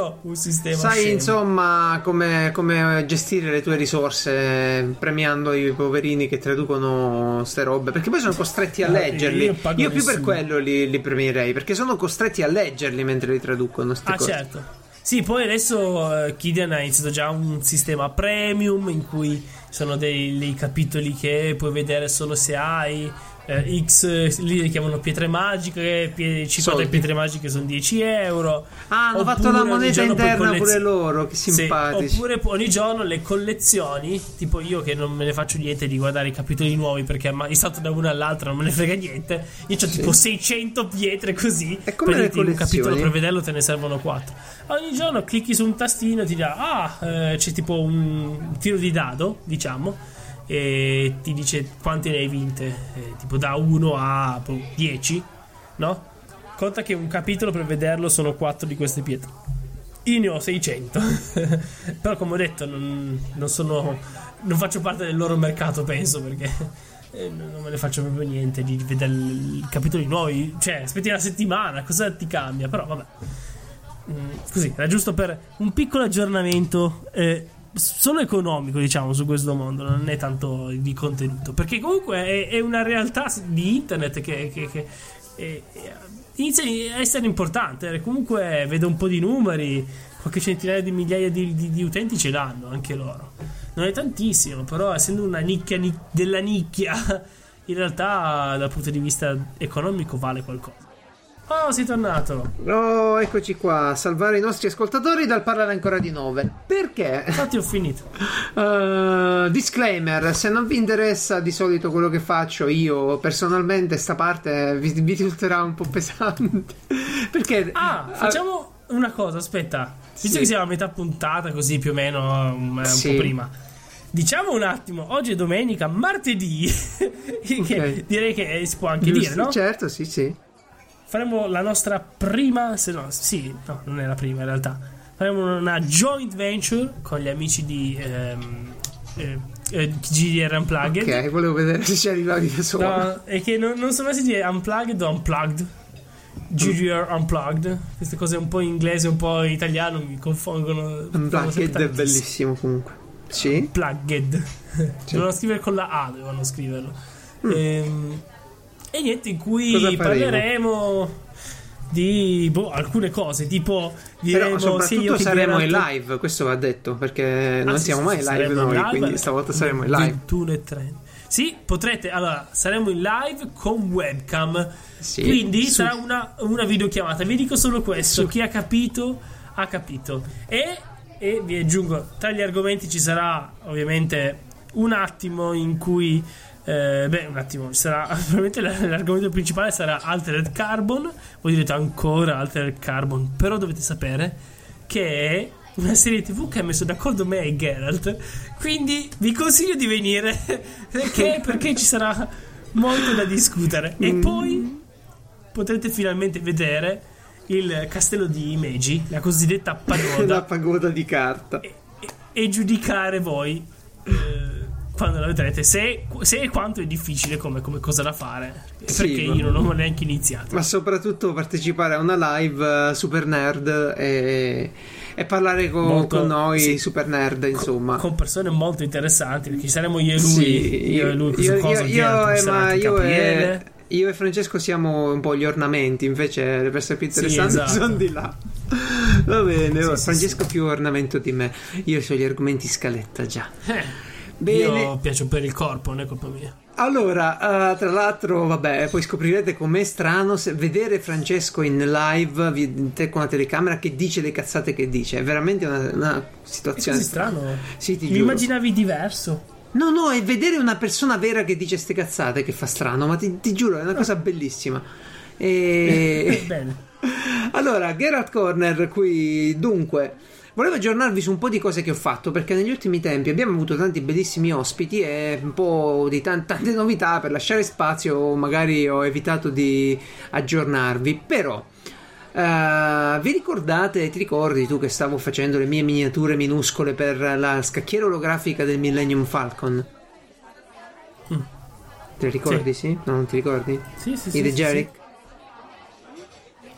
sai 0.74 1.12
insomma 1.12 2.02
come, 2.04 2.52
come, 2.52 3.06
gestire 3.08 3.52
le 3.52 3.62
tue 3.62 3.76
risorse 3.76 4.96
premiando 4.98 5.54
i 5.54 5.72
poverini 5.72 6.28
che 6.28 6.40
traducono 6.40 7.44
ste 7.46 7.64
robe 7.64 7.92
perché 7.92 8.10
poi 8.10 8.20
sono 8.20 8.34
costretti 8.34 8.84
a 8.84 8.90
leggerli. 8.90 9.46
Io, 9.46 9.56
io 9.76 9.90
più 9.90 10.04
per 10.04 10.20
quello 10.20 10.58
li, 10.58 10.90
li, 10.90 11.00
premierei 11.00 11.54
perché 11.54 11.76
sono 11.76 11.96
costretti 11.96 12.42
a 12.42 12.48
leggerli 12.48 13.04
mentre 13.04 13.32
li 13.32 13.40
traducono. 13.40 13.94
Ah, 14.04 14.18
cose. 14.18 14.32
certo. 14.32 14.84
Sì, 15.02 15.22
poi 15.22 15.44
adesso 15.44 15.78
uh, 15.78 16.36
Kidian 16.36 16.72
ha 16.72 16.80
iniziato 16.80 17.12
già 17.12 17.30
un 17.30 17.62
sistema 17.62 18.10
premium 18.10 18.90
in 18.90 19.08
cui 19.08 19.46
sono 19.70 19.98
dei, 19.98 20.36
dei 20.36 20.56
capitoli 20.56 21.14
che 21.14 21.54
puoi 21.56 21.72
vedere 21.72 22.08
solo 22.10 22.34
se 22.34 22.56
hai 22.56 23.12
eh, 23.46 23.84
X 23.86 24.40
lì 24.40 24.62
le 24.62 24.70
chiamano 24.70 25.00
pietre 25.00 25.28
magiche, 25.28 26.12
pie, 26.14 26.48
50 26.48 26.88
pietre 26.90 27.14
magiche 27.14 27.50
sono 27.50 27.66
10 27.66 28.02
euro. 28.02 28.66
Ah, 28.88 29.10
hanno 29.10 29.24
fatto 29.24 29.52
la 29.52 29.64
moneta 29.64 30.02
interna 30.02 30.38
collez- 30.38 30.58
pure 30.58 30.80
loro, 30.80 31.28
che 31.28 31.36
simpatici. 31.36 32.10
Sì, 32.10 32.16
oppure 32.16 32.40
ogni 32.44 32.70
giorno 32.70 33.04
le 33.04 33.22
collezioni, 33.22 34.22
tipo 34.38 34.60
io 34.60 34.82
che 34.82 34.96
non 34.96 35.12
me 35.12 35.26
ne 35.26 35.34
faccio 35.34 35.58
niente 35.58 35.88
di 35.88 35.98
guardare 35.98 36.30
i 36.30 36.32
capitoli 36.32 36.76
nuovi 36.76 37.04
perché 37.04 37.34
è 37.48 37.54
stato 37.54 37.80
da 37.80 37.92
una 37.92 38.10
all'altra 38.10 38.50
non 38.50 38.60
me 38.60 38.66
ne 38.66 38.72
frega 38.72 38.96
niente. 38.96 39.46
Io 39.68 39.76
ho 39.76 39.80
sì. 39.80 39.90
tipo 39.90 40.12
600 40.12 40.88
pietre 40.88 41.34
così. 41.34 41.78
E 41.84 41.96
come 41.96 42.28
per 42.30 42.48
un 42.48 42.54
capitolo 42.56 42.96
per 42.96 43.12
vederlo 43.12 43.42
te 43.42 43.52
ne 43.52 43.62
servono 43.62 44.00
4. 44.00 44.36
Ogni 44.68 44.96
giorno 44.96 45.24
clicchi 45.24 45.54
su 45.54 45.64
un 45.64 45.76
tastino 45.76 46.24
e 46.24 46.26
ti 46.26 46.36
dà 46.36 46.56
ah, 46.56 47.06
eh, 47.06 47.36
c'è 47.38 47.52
tipo 47.52 47.80
un 47.80 48.56
tiro 48.60 48.78
di 48.78 48.92
dado, 48.92 49.40
diciamo 49.44 50.14
e 50.48 51.16
ti 51.22 51.34
dice 51.34 51.68
quante 51.82 52.10
ne 52.10 52.18
hai 52.18 52.28
vinte, 52.28 52.66
eh, 52.66 53.14
tipo 53.18 53.38
da 53.38 53.56
1 53.56 53.96
a 53.96 54.42
10, 54.76 55.24
no? 55.78 56.14
Conta 56.56 56.84
che 56.84 56.94
un 56.94 57.08
capitolo 57.08 57.52
per 57.52 57.66
vederlo 57.66 58.08
sono 58.10 58.34
4 58.34 58.68
di 58.68 58.76
queste 58.76 59.02
pietre. 59.02 59.30
Io 60.04 60.20
ne 60.20 60.28
ho 60.30 60.40
600, 60.40 61.00
però 62.00 62.16
come 62.16 62.34
ho 62.34 62.38
detto 62.38 62.66
non, 62.66 63.20
non, 63.34 63.50
sono, 63.50 63.98
non 64.42 64.58
faccio 64.58 64.80
parte 64.80 65.06
del 65.06 65.18
loro 65.18 65.36
mercato, 65.36 65.84
penso, 65.84 66.22
perché 66.22 66.50
eh, 67.12 67.30
non 67.30 67.62
me 67.64 67.70
ne 67.70 67.78
faccio 67.78 68.02
proprio 68.04 68.28
niente 68.28 68.64
di 68.64 68.78
vedere 68.86 69.12
i 69.12 69.66
capitoli 69.70 70.06
nuovi. 70.06 70.56
Cioè, 70.60 70.82
aspetti 70.84 71.10
una 71.10 71.20
settimana, 71.20 71.84
cosa 71.84 72.12
ti 72.12 72.28
cambia? 72.28 72.68
Però 72.68 72.86
vabbè. 72.86 73.06
Mm, 74.12 74.30
così, 74.52 74.72
era 74.76 74.86
giusto 74.86 75.14
per 75.14 75.38
un 75.58 75.74
piccolo 75.74 76.04
aggiornamento. 76.04 77.08
Eh, 77.12 77.48
solo 77.76 78.22
economico, 78.22 78.80
diciamo, 78.80 79.14
su 79.14 79.26
questo 79.26 79.54
mondo, 79.54 79.84
non 79.84 80.08
è 80.08 80.18
tanto 80.18 80.70
di 80.70 80.94
contenuto. 80.94 81.54
Perché 81.54 81.80
comunque 81.80 82.24
è, 82.24 82.50
è 82.50 82.60
una 82.60 82.84
realtà 82.84 83.32
di 83.46 83.76
internet 83.76 84.22
che, 84.22 84.50
che, 84.54 84.70
che 84.70 84.88
è, 85.36 85.62
inizia 86.36 86.64
a 86.96 87.00
essere 87.00 87.26
importante. 87.26 87.92
Eh. 87.92 88.02
Comunque 88.02 88.66
vedo 88.68 88.88
un 88.88 88.96
po' 88.96 89.08
di 89.08 89.20
numeri, 89.20 89.86
qualche 90.22 90.40
centinaia 90.40 90.82
di 90.82 90.92
migliaia 90.92 91.30
di, 91.30 91.54
di, 91.54 91.70
di 91.70 91.84
utenti 91.84 92.18
ce 92.18 92.30
l'hanno 92.30 92.70
anche 92.70 92.96
loro. 92.96 93.34
Non 93.76 93.86
è 93.86 93.92
tantissimo, 93.92 94.64
però 94.64 94.94
essendo 94.94 95.24
una 95.24 95.40
nicchia 95.40 95.78
nic- 95.78 96.00
della 96.12 96.40
nicchia, 96.40 96.96
in 97.66 97.76
realtà 97.76 98.56
dal 98.58 98.70
punto 98.70 98.90
di 98.90 99.00
vista 99.00 99.38
economico 99.58 100.18
vale 100.18 100.44
qualcosa. 100.44 100.85
Oh, 101.48 101.72
sei 101.72 101.86
tornato. 101.86 102.54
Oh, 102.66 103.22
eccoci 103.22 103.56
qua 103.56 103.90
a 103.90 103.96
salvare 103.96 104.40
i 104.40 104.42
nostri 104.42 104.68
ascoltatori 104.68 105.28
dal 105.28 105.44
parlare 105.44 105.74
ancora 105.74 106.00
di 106.00 106.10
novel. 106.10 106.52
Perché? 106.66 107.24
Infatti 107.28 107.58
ho 107.58 107.62
finito. 107.62 108.10
Uh, 108.56 109.48
disclaimer, 109.54 110.36
se 110.36 110.50
non 110.50 110.66
vi 110.66 110.78
interessa 110.78 111.40
di 111.40 111.52
solito 111.52 111.92
quello 111.92 112.10
che 112.10 112.20
faccio 112.20 112.68
io 112.68 113.20
personalmente, 113.20 113.98
sta 113.98 114.16
parte 114.16 114.76
vi, 114.80 114.92
vi 114.94 115.14
risulterà 115.14 115.62
un 115.62 115.76
po' 115.76 115.86
pesante. 115.88 116.64
Perché... 117.30 117.70
Ah, 117.74 118.10
facciamo 118.12 118.72
una 118.88 119.12
cosa, 119.12 119.38
aspetta. 119.38 119.96
Visto 120.14 120.30
sì. 120.30 120.40
che 120.40 120.46
siamo 120.46 120.64
a 120.64 120.68
metà 120.68 120.90
puntata, 120.90 121.52
così 121.52 121.78
più 121.78 121.92
o 121.92 121.94
meno 121.94 122.54
um, 122.56 122.78
un 122.78 122.86
sì. 122.86 123.12
po' 123.12 123.18
prima. 123.18 123.48
Diciamo 124.10 124.52
un 124.52 124.64
attimo, 124.64 125.14
oggi 125.14 125.34
è 125.34 125.36
domenica, 125.36 125.88
martedì, 125.88 126.74
okay. 127.60 128.06
direi 128.08 128.34
che 128.34 128.64
si 128.66 128.78
può 128.78 128.88
anche 128.88 129.12
Giusto, 129.12 129.30
dire, 129.30 129.36
no? 129.36 129.52
Certo, 129.52 129.90
sì, 129.90 130.06
sì 130.06 130.44
faremo 131.06 131.48
la 131.48 131.62
nostra 131.62 132.00
prima, 132.00 132.76
se 132.78 132.92
no, 132.92 133.06
sì, 133.10 133.54
no, 133.66 133.82
non 133.86 134.00
è 134.00 134.06
la 134.06 134.16
prima 134.16 134.42
in 134.42 134.46
realtà. 134.48 134.78
Faremo 135.16 135.58
una 135.58 135.80
joint 135.80 136.36
venture 136.36 136.96
con 137.02 137.20
gli 137.20 137.30
amici 137.30 137.64
di 137.66 137.98
ehm, 137.98 138.74
eh, 139.16 139.40
eh, 139.72 139.88
GDR 139.88 140.56
Unplugged. 140.58 141.08
Ok, 141.08 141.30
volevo 141.30 141.54
vedere 141.54 141.84
se 141.84 141.96
ci 141.96 142.10
arrivavi 142.10 142.54
da 142.54 142.62
solo. 142.62 142.88
No, 142.88 143.22
è 143.24 143.42
che 143.42 143.58
non, 143.58 143.78
non 143.78 143.94
so 143.94 144.04
mai 144.04 144.14
se 144.14 144.24
dire 144.24 144.44
Unplugged 144.44 145.02
o 145.02 145.10
Unplugged. 145.10 145.66
GDR 146.48 147.08
Unplugged. 147.12 147.80
Queste 147.98 148.16
cose 148.16 148.38
un 148.38 148.48
po' 148.48 148.60
in 148.60 148.70
inglese, 148.70 149.08
un 149.08 149.16
po' 149.16 149.44
in 149.44 149.52
italiano 149.52 150.00
mi 150.00 150.18
confongono. 150.18 151.08
Unplugged 151.12 151.76
è 151.78 151.90
bellissimo 151.90 152.54
comunque. 152.56 152.94
Sì. 153.28 153.56
Unplugged. 153.56 154.44
Sì. 154.76 154.92
Dovevano 155.12 155.32
scrivere 155.32 155.60
con 155.60 155.76
la 155.76 155.90
A, 155.90 156.10
dovevano 156.10 156.44
scriverlo. 156.44 156.94
Mm. 157.46 157.52
Ehm, 157.52 158.22
e 158.98 159.02
niente, 159.02 159.30
in 159.30 159.38
cui 159.38 159.96
parleremo 159.98 161.24
di 161.90 162.50
boh, 162.52 162.72
alcune 162.72 163.10
cose, 163.10 163.48
tipo 163.48 163.94
diremo 164.20 164.56
Però 164.56 164.60
soprattutto 164.60 165.18
sì, 165.18 165.24
saremo 165.24 165.60
in 165.60 165.70
live, 165.70 166.18
questo 166.18 166.46
va 166.46 166.56
detto, 166.56 166.96
perché 166.96 167.62
ah, 167.62 167.64
non 167.64 167.78
sì, 167.78 167.86
siamo 167.86 168.02
sì, 168.02 168.06
mai 168.06 168.18
live 168.18 168.54
noi, 168.54 168.76
live, 168.76 168.90
quindi 168.90 169.18
stavolta 169.18 169.54
saremo 169.54 169.84
in 169.84 169.92
live. 169.92 170.06
21 170.06 170.52
e 170.52 170.64
30. 170.64 171.00
Sì, 171.28 171.56
potrete, 171.66 172.10
allora, 172.10 172.48
saremo 172.52 172.90
in 172.90 173.02
live 173.02 173.50
con 173.54 173.92
webcam, 173.92 174.70
sì, 175.00 175.24
quindi 175.24 175.66
su. 175.66 175.74
sarà 175.74 175.96
una, 175.96 176.36
una 176.40 176.66
videochiamata. 176.66 177.24
Vi 177.24 177.36
dico 177.36 177.56
solo 177.56 177.82
questo, 177.82 178.22
su. 178.22 178.28
chi 178.28 178.42
ha 178.42 178.48
capito, 178.48 179.20
ha 179.54 179.68
capito. 179.68 180.24
E, 180.48 180.78
e 181.18 181.42
vi 181.44 181.58
aggiungo, 181.58 182.10
tra 182.20 182.32
gli 182.32 182.42
argomenti 182.42 182.90
ci 182.90 183.00
sarà 183.00 183.52
ovviamente 183.64 184.44
un 184.74 184.92
attimo 184.92 185.54
in 185.54 185.78
cui 185.78 186.24
eh, 186.66 187.06
beh, 187.08 187.28
un 187.28 187.38
attimo, 187.38 187.72
sarà, 187.74 188.08
probabilmente 188.28 188.60
l'argomento 188.62 189.30
principale 189.30 189.72
sarà 189.72 190.02
Altered 190.02 190.52
Carbon. 190.52 191.12
Voi 191.42 191.54
direte 191.54 191.74
ancora 191.74 192.38
Altered 192.40 192.80
Carbon, 192.80 193.36
però 193.36 193.58
dovete 193.58 193.82
sapere 193.82 194.36
che 194.88 195.30
è 195.30 195.50
una 195.76 195.94
serie 195.94 196.22
TV 196.22 196.48
che 196.50 196.60
ha 196.60 196.64
messo 196.64 196.84
d'accordo 196.84 197.26
me 197.26 197.40
e 197.40 197.56
Geralt. 197.56 198.18
Quindi 198.58 199.10
vi 199.20 199.32
consiglio 199.32 199.76
di 199.76 199.86
venire 199.86 200.36
perché, 200.92 201.40
perché 201.44 201.76
ci 201.76 201.86
sarà 201.86 202.28
molto 202.72 203.14
da 203.14 203.26
discutere. 203.26 203.96
E 204.00 204.14
mm. 204.14 204.22
poi 204.22 204.82
potrete 205.52 205.90
finalmente 205.90 206.40
vedere 206.40 207.14
il 207.48 207.86
castello 207.90 208.26
di 208.26 208.58
Meiji, 208.58 209.04
la 209.10 209.20
cosiddetta 209.20 209.76
pagoda. 209.86 210.34
la 210.34 210.42
pagoda 210.42 210.90
di 210.90 211.06
carta. 211.06 211.60
E, 211.60 211.74
e, 212.00 212.08
e 212.34 212.50
giudicare 212.50 213.20
voi. 213.20 213.74
Eh, 214.96 214.98
quando 214.98 215.20
la 215.20 215.28
vedrete. 215.28 215.64
Se, 215.64 216.06
se 216.22 216.42
e 216.42 216.50
quanto 216.50 216.82
è 216.82 216.86
difficile 216.86 217.38
come, 217.38 217.62
come 217.62 217.80
cosa 217.80 218.02
da 218.02 218.14
fare 218.14 218.64
sì, 218.86 219.02
perché 219.02 219.22
io 219.22 219.52
non 219.52 219.66
ho 219.66 219.72
neanche 219.74 220.04
iniziato. 220.04 220.56
ma 220.56 220.62
soprattutto 220.62 221.34
partecipare 221.34 221.96
a 221.96 222.00
una 222.00 222.38
live 222.38 222.90
uh, 222.90 222.94
super 222.94 223.26
nerd 223.26 223.94
e, 223.98 224.72
e 225.14 225.26
parlare 225.26 225.70
con, 225.70 225.84
molto, 225.86 226.20
con 226.20 226.28
noi 226.28 226.60
sì, 226.60 226.78
super 226.78 227.08
nerd 227.08 227.44
insomma. 227.44 227.98
con, 227.98 228.10
con, 228.10 228.18
persone 228.18 228.50
molto 228.50 228.84
interessanti 228.84 229.50
perché 229.50 229.68
saremo 229.68 230.00
io 230.00 230.16
e 230.16 230.20
lui 230.20 230.30
sì, 230.30 230.92
io, 230.94 231.06
io, 231.06 231.08
e 231.08 231.14
lui 231.14 231.34
io, 231.38 231.56
io, 231.56 231.82
io, 231.84 232.30
eh, 232.30 232.42
ma 232.44 232.74
io 232.74 232.98
e, 233.00 233.62
io 233.88 234.08
e 234.08 234.14
Francesco 234.14 234.60
siamo 234.60 235.12
un 235.12 235.20
po' 235.20 235.36
gli 235.36 235.46
ornamenti 235.46 236.06
invece 236.06 236.62
le 236.62 236.70
persone 236.70 236.98
più 236.98 237.08
interessanti 237.08 237.56
esatto. 237.56 237.72
sono 237.72 237.96
di 237.96 238.12
là. 238.12 238.36
Va 239.26 239.42
bene 239.42 239.82
sì, 239.82 240.04
Francesco 240.04 240.46
più 240.46 240.66
ornamento 240.66 241.20
di 241.20 241.32
me. 241.32 241.52
Io 241.86 242.00
ho 242.00 242.14
gli 242.14 242.24
argomenti 242.24 242.68
scaletta 242.68 243.26
già. 243.26 243.50
Eh 243.68 244.14
Bene. 244.38 244.82
Io 244.82 244.98
piaccio 244.98 245.28
per 245.28 245.44
il 245.44 245.54
corpo, 245.54 245.92
non 245.92 246.02
è 246.02 246.06
colpa 246.06 246.28
mia. 246.28 246.54
Allora, 246.76 247.72
uh, 247.72 247.78
tra 247.78 247.90
l'altro, 247.90 248.48
vabbè, 248.48 248.90
poi 248.90 249.02
scoprirete 249.02 249.56
com'è 249.56 249.84
strano 249.86 250.36
vedere 250.54 251.00
Francesco 251.00 251.62
in 251.62 251.78
live 251.78 252.92
te 252.94 253.10
con 253.10 253.22
la 253.22 253.28
telecamera 253.28 253.80
che 253.80 253.96
dice 253.96 254.20
le 254.20 254.32
cazzate 254.32 254.74
che 254.74 254.90
dice. 254.90 255.20
È 255.20 255.24
veramente 255.24 255.66
una, 255.66 255.90
una 255.94 256.28
situazione. 256.44 256.98
È 256.98 257.02
strano. 257.02 257.58
Sì, 257.78 257.98
ti 257.98 258.06
Mi 258.06 258.12
giuro. 258.12 258.24
immaginavi 258.24 258.74
diverso. 258.74 259.54
No, 259.72 259.90
no, 259.90 260.12
è 260.12 260.22
vedere 260.24 260.58
una 260.58 260.76
persona 260.76 261.18
vera 261.18 261.44
che 261.44 261.56
dice 261.56 261.78
ste 261.78 261.94
cazzate 261.94 262.44
che 262.44 262.52
fa 262.52 262.66
strano, 262.66 263.08
ma 263.08 263.16
ti, 263.16 263.40
ti 263.40 263.54
giuro, 263.54 263.78
è 263.78 263.82
una 263.82 263.96
cosa 263.96 264.16
bellissima. 264.16 264.82
E... 265.38 266.46
Bene. 266.48 266.76
Allora, 267.52 267.94
Geralt 267.96 268.32
Corner 268.32 268.88
qui, 268.88 269.58
dunque, 269.60 270.16
volevo 270.56 270.76
aggiornarvi 270.76 271.22
su 271.22 271.32
un 271.32 271.38
po' 271.38 271.50
di 271.50 271.60
cose 271.60 271.82
che 271.82 271.92
ho 271.92 271.96
fatto 271.96 272.32
perché 272.32 272.56
negli 272.56 272.70
ultimi 272.70 273.00
tempi 273.00 273.30
abbiamo 273.30 273.52
avuto 273.52 273.76
tanti 273.76 274.02
bellissimi 274.02 274.52
ospiti 274.52 275.02
e 275.02 275.40
un 275.42 275.54
po' 275.54 276.08
di 276.10 276.22
t- 276.22 276.46
tante 276.46 276.72
novità 276.72 277.20
per 277.20 277.32
lasciare 277.32 277.62
spazio, 277.62 278.36
magari 278.36 278.88
ho 278.88 279.06
evitato 279.06 279.50
di 279.50 280.00
aggiornarvi, 280.32 281.22
però 281.26 281.58
uh, 281.58 283.20
vi 283.20 283.32
ricordate, 283.32 284.10
ti 284.10 284.18
ricordi 284.18 284.66
tu 284.66 284.80
che 284.80 284.90
stavo 284.90 285.18
facendo 285.18 285.58
le 285.58 285.66
mie 285.66 285.82
miniature 285.82 286.36
minuscole 286.36 286.94
per 286.94 287.20
la 287.38 287.62
scacchiera 287.62 288.06
olografica 288.06 288.64
del 288.64 288.80
Millennium 288.80 289.26
Falcon? 289.26 289.86
Mm. 291.34 291.40
Te 292.18 292.26
le 292.28 292.32
ricordi, 292.32 292.74
sì? 292.74 292.88
sì? 292.88 292.98
No, 293.04 293.14
non 293.14 293.26
ti 293.26 293.36
ricordi? 293.36 293.78
Sì, 293.98 294.16
sì, 294.16 294.30
I 294.30 294.32
sì. 294.32 294.44
sì, 294.44 294.54
Jeric? 294.54 294.90
Sì. 294.94 295.04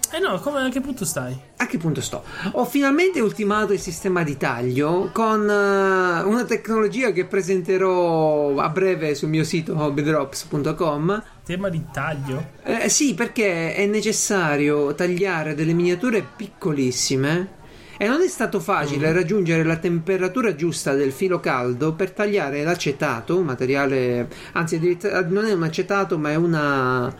Eh 0.10 0.20
no, 0.20 0.40
come, 0.40 0.62
a 0.62 0.70
che 0.70 0.80
punto 0.80 1.04
stai? 1.04 1.38
A 1.58 1.66
che 1.66 1.78
punto 1.78 2.00
sto? 2.00 2.24
Ho 2.54 2.64
finalmente 2.64 3.20
ultimato 3.20 3.74
il 3.74 3.80
sistema 3.80 4.24
di 4.24 4.38
taglio 4.38 5.10
con 5.12 5.42
uh, 5.42 6.28
una 6.28 6.46
tecnologia 6.46 7.12
che 7.12 7.26
presenterò 7.26 8.56
a 8.56 8.70
breve 8.70 9.16
sul 9.16 9.28
mio 9.28 9.44
sito 9.44 9.76
hobbydrops.com. 9.78 11.24
Tema 11.44 11.68
di 11.68 11.84
taglio? 11.92 12.52
Eh, 12.64 12.88
sì, 12.88 13.16
perché 13.16 13.76
è 13.76 13.86
necessario 13.86 14.96
tagliare 14.96 15.56
delle 15.56 15.74
miniature 15.74 16.26
piccolissime 16.36 17.56
e 17.98 18.08
non 18.08 18.22
è 18.22 18.28
stato 18.30 18.62
facile 18.62 19.12
mm. 19.12 19.14
raggiungere 19.14 19.64
la 19.64 19.78
temperatura 19.78 20.56
giusta 20.56 20.94
del 20.94 21.12
filo 21.12 21.42
caldo 21.42 21.94
per 21.94 22.12
tagliare 22.12 22.64
l'acetato, 22.64 23.38
un 23.38 23.46
materiale, 23.46 24.30
anzi 24.54 24.98
non 25.28 25.46
è 25.46 25.52
un 25.52 25.64
acetato 25.64 26.18
ma 26.18 26.32
è 26.32 26.36
una... 26.36 27.14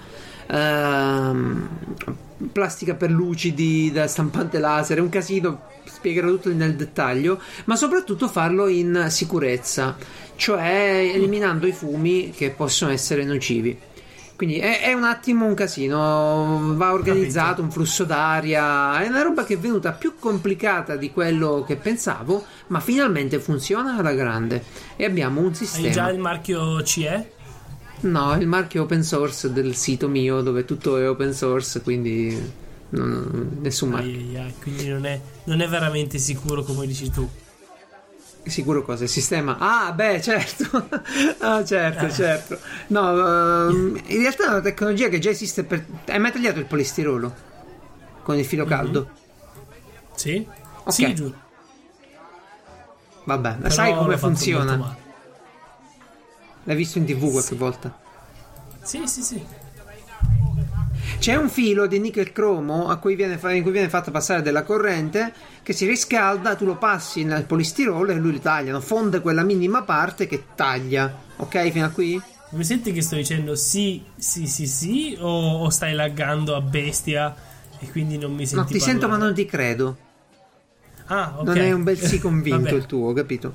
Uh, 0.50 2.26
plastica 2.52 2.96
per 2.96 3.10
lucidi 3.10 3.92
da 3.92 4.08
stampante 4.08 4.60
laser, 4.60 4.98
è 4.98 5.02
un 5.02 5.10
casino, 5.10 5.62
spiegherò 5.86 6.30
tutto 6.30 6.54
nel 6.54 6.76
dettaglio, 6.76 7.42
ma 7.66 7.76
soprattutto 7.76 8.28
farlo 8.28 8.68
in 8.68 9.08
sicurezza, 9.10 9.96
cioè 10.36 11.12
eliminando 11.14 11.68
i 11.68 11.72
fumi 11.72 12.32
che 12.32 12.52
possono 12.52 12.92
essere 12.92 13.24
nocivi. 13.24 13.78
Quindi 14.38 14.60
è, 14.60 14.82
è 14.82 14.94
un 14.94 15.04
attimo 15.04 15.48
un 15.48 15.56
casino, 15.56 16.74
va 16.76 16.94
organizzato 16.94 17.64
un 17.64 17.72
flusso 17.72 18.04
d'aria, 18.04 19.02
è 19.02 19.08
una 19.08 19.24
roba 19.24 19.44
che 19.44 19.56
è 19.56 19.58
venuta 19.58 19.94
più 19.94 20.14
complicata 20.20 20.96
di 20.96 21.12
quello 21.12 21.64
che 21.66 21.76
pensavo, 21.76 22.46
ma 22.68 22.80
finalmente 22.80 23.40
funziona 23.40 23.98
alla 23.98 24.14
grande 24.14 24.64
e 24.96 25.06
abbiamo 25.06 25.42
un 25.42 25.56
sistema. 25.56 25.88
Hai 25.88 25.92
già 25.92 26.10
il 26.10 26.20
marchio 26.20 26.84
CE? 26.84 27.32
No, 28.02 28.36
il 28.36 28.48
marchio 28.48 28.84
open 28.84 29.04
source 29.04 29.52
del 29.52 29.76
sito 29.76 30.08
mio 30.08 30.42
dove 30.42 30.66
tutto 30.66 30.98
è 30.98 31.10
open 31.10 31.34
source, 31.34 31.82
quindi 31.82 32.66
non, 32.90 33.58
nessun 33.62 33.90
marchio. 33.90 34.12
Ai, 34.12 34.38
ai, 34.38 34.54
quindi 34.62 34.88
non 34.88 35.06
è, 35.06 35.20
non 35.46 35.62
è, 35.62 35.68
veramente 35.68 36.18
sicuro 36.20 36.64
come 36.64 36.86
dici 36.86 37.10
tu. 37.10 37.28
Sicuro 38.44 38.84
cosa? 38.84 39.04
Il 39.04 39.10
sistema? 39.10 39.58
Ah, 39.60 39.92
beh, 39.92 40.22
certo. 40.22 40.88
ah, 41.40 41.66
certo, 41.66 42.06
eh. 42.06 42.12
certo. 42.12 42.60
No, 42.88 43.12
uh, 43.12 43.72
in 43.72 44.20
realtà 44.20 44.46
è 44.46 44.50
una 44.50 44.62
tecnologia 44.62 45.10
che 45.10 45.20
già 45.20 45.32
esiste 45.32 45.64
per... 45.64 45.86
Hai 46.06 46.20
mai 46.20 46.32
tagliato 46.32 46.60
il 46.60 46.66
polistirolo? 46.66 47.36
Con 48.24 48.38
il 48.38 48.46
filo 48.46 48.66
caldo? 48.66 49.02
Mm-hmm. 49.02 50.16
Sì. 50.16 50.48
Ok. 50.84 50.94
Sì, 50.94 51.14
giù. 51.14 51.34
Vabbè, 53.26 53.56
Però 53.56 53.70
sai 53.70 53.94
come 53.96 54.18
funziona? 54.18 55.06
L'hai 56.68 56.76
visto 56.76 56.98
in 56.98 57.06
tv 57.06 57.32
qualche 57.32 57.56
volta? 57.56 57.98
Sì, 58.84 59.02
sì, 59.08 59.22
sì. 59.22 59.42
C'è 61.18 61.36
un 61.36 61.50
filo 61.50 61.88
di 61.88 61.98
nickel 61.98 62.34
cromo 62.34 62.96
cui 62.98 63.16
viene, 63.16 63.40
in 63.56 63.64
cui 63.64 63.72
viene 63.72 63.88
fatta 63.88 64.12
passare 64.12 64.42
della 64.42 64.64
corrente 64.64 65.34
che 65.64 65.72
si 65.72 65.88
riscalda, 65.88 66.56
tu 66.56 66.66
lo 66.66 66.76
passi 66.76 67.24
nel 67.24 67.46
polistirolo 67.46 68.12
e 68.12 68.16
lui 68.16 68.34
lo 68.34 68.40
taglia, 68.40 68.78
fonde 68.82 69.22
quella 69.22 69.44
minima 69.44 69.84
parte 69.84 70.28
che 70.28 70.44
taglia. 70.56 71.14
Ok, 71.38 71.70
fino 71.70 71.86
a 71.86 71.90
qui? 71.90 72.22
Mi 72.50 72.64
senti 72.66 72.92
che 72.92 73.02
sto 73.02 73.16
dicendo 73.16 73.56
sì, 73.56 74.04
sì, 74.16 74.46
sì, 74.46 74.68
sì 74.68 75.18
o, 75.20 75.60
o 75.64 75.70
stai 75.70 75.94
laggando 75.94 76.54
a 76.56 76.62
bestia 76.62 77.34
e 77.80 77.90
quindi 77.92 78.18
non 78.18 78.34
mi 78.34 78.46
senti 78.46 78.56
No, 78.56 78.66
ti 78.66 78.78
parlare? 78.78 79.00
sento 79.00 79.08
ma 79.08 79.18
non 79.18 79.34
ti 79.34 79.46
credo. 79.46 79.98
Ah, 81.08 81.34
okay. 81.38 81.46
Non 81.46 81.58
è 81.58 81.72
un 81.72 81.84
bel 81.84 81.98
sì 81.98 82.20
convinto 82.20 82.76
il 82.76 82.86
tuo, 82.86 83.14
capito? 83.14 83.54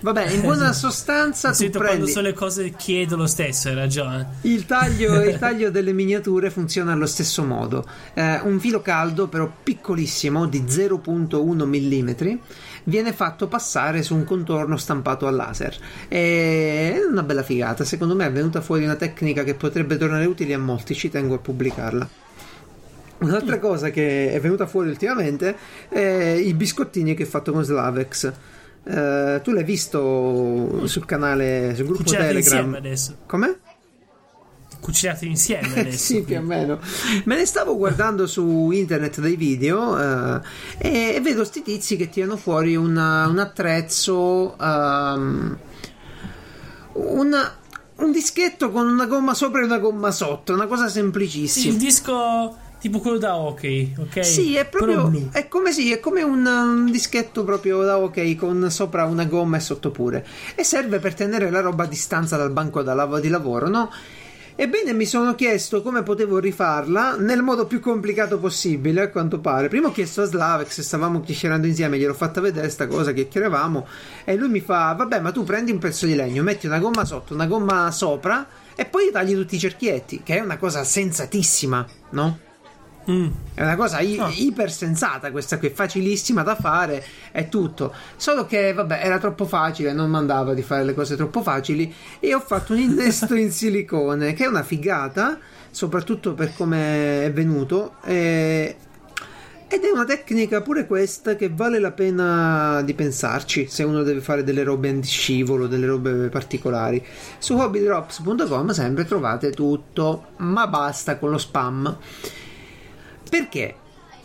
Vabbè, 0.00 0.30
in 0.30 0.40
buona 0.40 0.70
sostanza 0.74 1.50
tu 1.50 1.56
Sento 1.56 1.78
prendi... 1.78 1.96
quando 1.96 2.12
so 2.12 2.20
le 2.20 2.32
cose 2.32 2.70
chiedo 2.70 3.16
lo 3.16 3.26
stesso, 3.26 3.68
hai 3.68 3.74
ragione. 3.74 4.38
Il 4.42 4.66
taglio, 4.66 5.20
il 5.22 5.38
taglio 5.38 5.70
delle 5.70 5.92
miniature 5.92 6.50
funziona 6.50 6.92
allo 6.92 7.06
stesso 7.06 7.42
modo. 7.42 7.84
Eh, 8.14 8.40
un 8.44 8.60
filo 8.60 8.80
caldo, 8.82 9.26
però 9.26 9.50
piccolissimo, 9.62 10.46
di 10.46 10.62
0.1 10.62 11.64
mm, 11.64 12.38
viene 12.84 13.12
fatto 13.12 13.48
passare 13.48 14.02
su 14.02 14.14
un 14.14 14.24
contorno 14.24 14.76
stampato 14.76 15.26
a 15.26 15.30
laser. 15.30 15.76
È 16.06 17.00
una 17.08 17.22
bella 17.22 17.42
figata. 17.42 17.84
Secondo 17.84 18.14
me 18.14 18.26
è 18.26 18.32
venuta 18.32 18.60
fuori 18.60 18.84
una 18.84 18.96
tecnica 18.96 19.42
che 19.42 19.54
potrebbe 19.54 19.96
tornare 19.96 20.24
utile 20.26 20.54
a 20.54 20.58
molti. 20.58 20.94
Ci 20.94 21.10
tengo 21.10 21.34
a 21.34 21.38
pubblicarla. 21.38 22.08
Un'altra 23.22 23.58
cosa 23.58 23.90
che 23.90 24.32
è 24.32 24.40
venuta 24.40 24.66
fuori 24.66 24.88
ultimamente 24.88 25.56
è 25.88 26.40
i 26.42 26.54
biscottini 26.54 27.14
che 27.14 27.22
ho 27.22 27.26
fatto 27.26 27.52
con 27.52 27.64
Slavex. 27.64 28.32
Uh, 28.84 29.40
tu 29.42 29.52
l'hai 29.52 29.62
visto 29.62 30.86
sul 30.86 31.04
canale, 31.04 31.72
sul 31.76 31.84
gruppo 31.84 32.02
Cucinati 32.02 32.26
Telegram? 32.26 32.64
insieme 32.64 32.76
adesso. 32.78 33.16
Come? 33.26 33.58
Cucinati 34.80 35.26
insieme 35.28 35.70
adesso. 35.80 35.98
sì, 35.98 36.22
più 36.22 36.36
o 36.36 36.42
meno. 36.42 36.80
Me 37.24 37.36
ne 37.36 37.46
stavo 37.46 37.76
guardando 37.76 38.26
su 38.26 38.70
internet 38.72 39.20
dei 39.20 39.36
video 39.36 39.94
uh, 39.94 40.40
e, 40.78 41.14
e, 41.14 41.20
vedo 41.22 41.44
sti 41.44 41.62
tizi 41.62 41.96
che 41.96 42.08
tirano 42.08 42.36
fuori 42.36 42.74
una, 42.74 43.28
un 43.28 43.38
attrezzo. 43.38 44.56
Um, 44.58 45.58
una, 46.94 47.56
un 47.96 48.10
dischetto 48.10 48.70
con 48.70 48.88
una 48.88 49.06
gomma 49.06 49.34
sopra 49.34 49.60
e 49.60 49.64
una 49.64 49.78
gomma 49.78 50.10
sotto, 50.10 50.52
una 50.52 50.66
cosa 50.66 50.88
semplicissima. 50.88 51.64
Sì, 51.64 51.70
il 51.70 51.78
disco 51.78 52.56
tipo 52.82 52.98
quello 52.98 53.16
da 53.16 53.36
hockey, 53.36 53.94
ok? 53.96 54.24
Sì, 54.24 54.56
è 54.56 54.66
proprio. 54.66 55.08
È 55.30 55.46
come, 55.46 55.70
sì, 55.70 55.92
è 55.92 56.00
come 56.00 56.22
un, 56.22 56.44
un, 56.44 56.90
dischetto 56.90 57.44
proprio 57.44 57.80
da 57.82 57.96
hockey 57.96 58.34
con 58.34 58.68
sopra 58.72 59.04
una 59.04 59.24
gomma 59.24 59.58
e 59.58 59.60
sotto 59.60 59.92
pure. 59.92 60.26
E 60.56 60.64
serve 60.64 60.98
per 60.98 61.14
tenere 61.14 61.48
la 61.48 61.60
roba 61.60 61.84
a 61.84 61.86
distanza 61.86 62.36
dal 62.36 62.50
banco 62.50 62.82
da, 62.82 63.20
di 63.20 63.28
lavoro, 63.28 63.68
no? 63.68 63.88
Ebbene, 64.56 64.92
mi 64.94 65.06
sono 65.06 65.36
chiesto 65.36 65.80
come 65.80 66.02
potevo 66.02 66.40
rifarla 66.40 67.14
nel 67.18 67.42
modo 67.42 67.66
più 67.66 67.78
complicato 67.78 68.40
possibile, 68.40 69.02
a 69.02 69.10
quanto 69.10 69.38
pare. 69.38 69.68
Prima 69.68 69.86
ho 69.86 69.92
chiesto 69.92 70.22
a 70.22 70.24
Slavex, 70.24 70.80
stavamo 70.80 71.20
chiacchierando 71.20 71.68
insieme, 71.68 71.98
gliel'ho 71.98 72.14
fatta 72.14 72.40
vedere 72.40 72.68
sta 72.68 72.88
cosa, 72.88 73.12
chiacchieravamo, 73.12 73.86
e 74.24 74.34
lui 74.34 74.48
mi 74.48 74.60
fa: 74.60 74.92
Vabbè, 74.98 75.20
ma 75.20 75.30
tu 75.30 75.44
prendi 75.44 75.70
un 75.70 75.78
pezzo 75.78 76.04
di 76.04 76.16
legno, 76.16 76.42
metti 76.42 76.66
una 76.66 76.80
gomma 76.80 77.04
sotto, 77.04 77.32
una 77.32 77.46
gomma 77.46 77.92
sopra, 77.92 78.44
e 78.74 78.86
poi 78.86 79.12
tagli 79.12 79.34
tutti 79.34 79.54
i 79.54 79.60
cerchietti, 79.60 80.22
che 80.24 80.38
è 80.38 80.40
una 80.40 80.56
cosa 80.56 80.82
sensatissima, 80.82 81.86
no? 82.10 82.50
Mm. 83.10 83.28
È 83.54 83.62
una 83.62 83.76
cosa 83.76 84.00
i- 84.00 84.18
Oh. 84.18 84.28
iper 84.32 84.70
sensata 84.70 85.30
questa 85.30 85.58
qui, 85.58 85.70
facilissima 85.70 86.42
da 86.42 86.54
fare, 86.54 87.04
è 87.32 87.48
tutto. 87.48 87.92
Solo 88.16 88.46
che, 88.46 88.72
vabbè, 88.72 89.00
era 89.02 89.18
troppo 89.18 89.44
facile, 89.44 89.92
non 89.92 90.08
mandava 90.10 90.54
di 90.54 90.62
fare 90.62 90.84
le 90.84 90.94
cose 90.94 91.16
troppo 91.16 91.42
facili 91.42 91.92
e 92.20 92.34
ho 92.34 92.40
fatto 92.40 92.72
un 92.74 92.78
innesto 92.78 93.34
in 93.34 93.50
silicone, 93.52 94.32
che 94.34 94.44
è 94.44 94.46
una 94.48 94.62
figata, 94.62 95.38
soprattutto 95.70 96.34
per 96.34 96.52
come 96.54 97.24
è 97.24 97.32
venuto. 97.32 97.94
e- 98.04 98.76
Ed 99.72 99.84
è 99.84 99.90
una 99.90 100.04
tecnica 100.04 100.60
pure 100.60 100.86
questa 100.86 101.34
che 101.34 101.48
vale 101.48 101.78
la 101.78 101.92
pena 101.92 102.82
di 102.82 102.92
pensarci 102.92 103.66
se 103.70 103.82
uno 103.84 104.02
deve 104.02 104.20
fare 104.20 104.44
delle 104.44 104.64
robe 104.64 104.90
antiscivolo, 104.90 105.66
delle 105.66 105.86
robe 105.86 106.28
particolari. 106.28 107.02
Su 107.38 107.56
hobbydrops.com 107.56 108.68
sempre 108.72 109.06
trovate 109.06 109.50
tutto, 109.52 110.26
ma 110.38 110.66
basta 110.66 111.16
con 111.16 111.30
lo 111.30 111.38
spam. 111.38 111.96
Perché? 113.32 113.76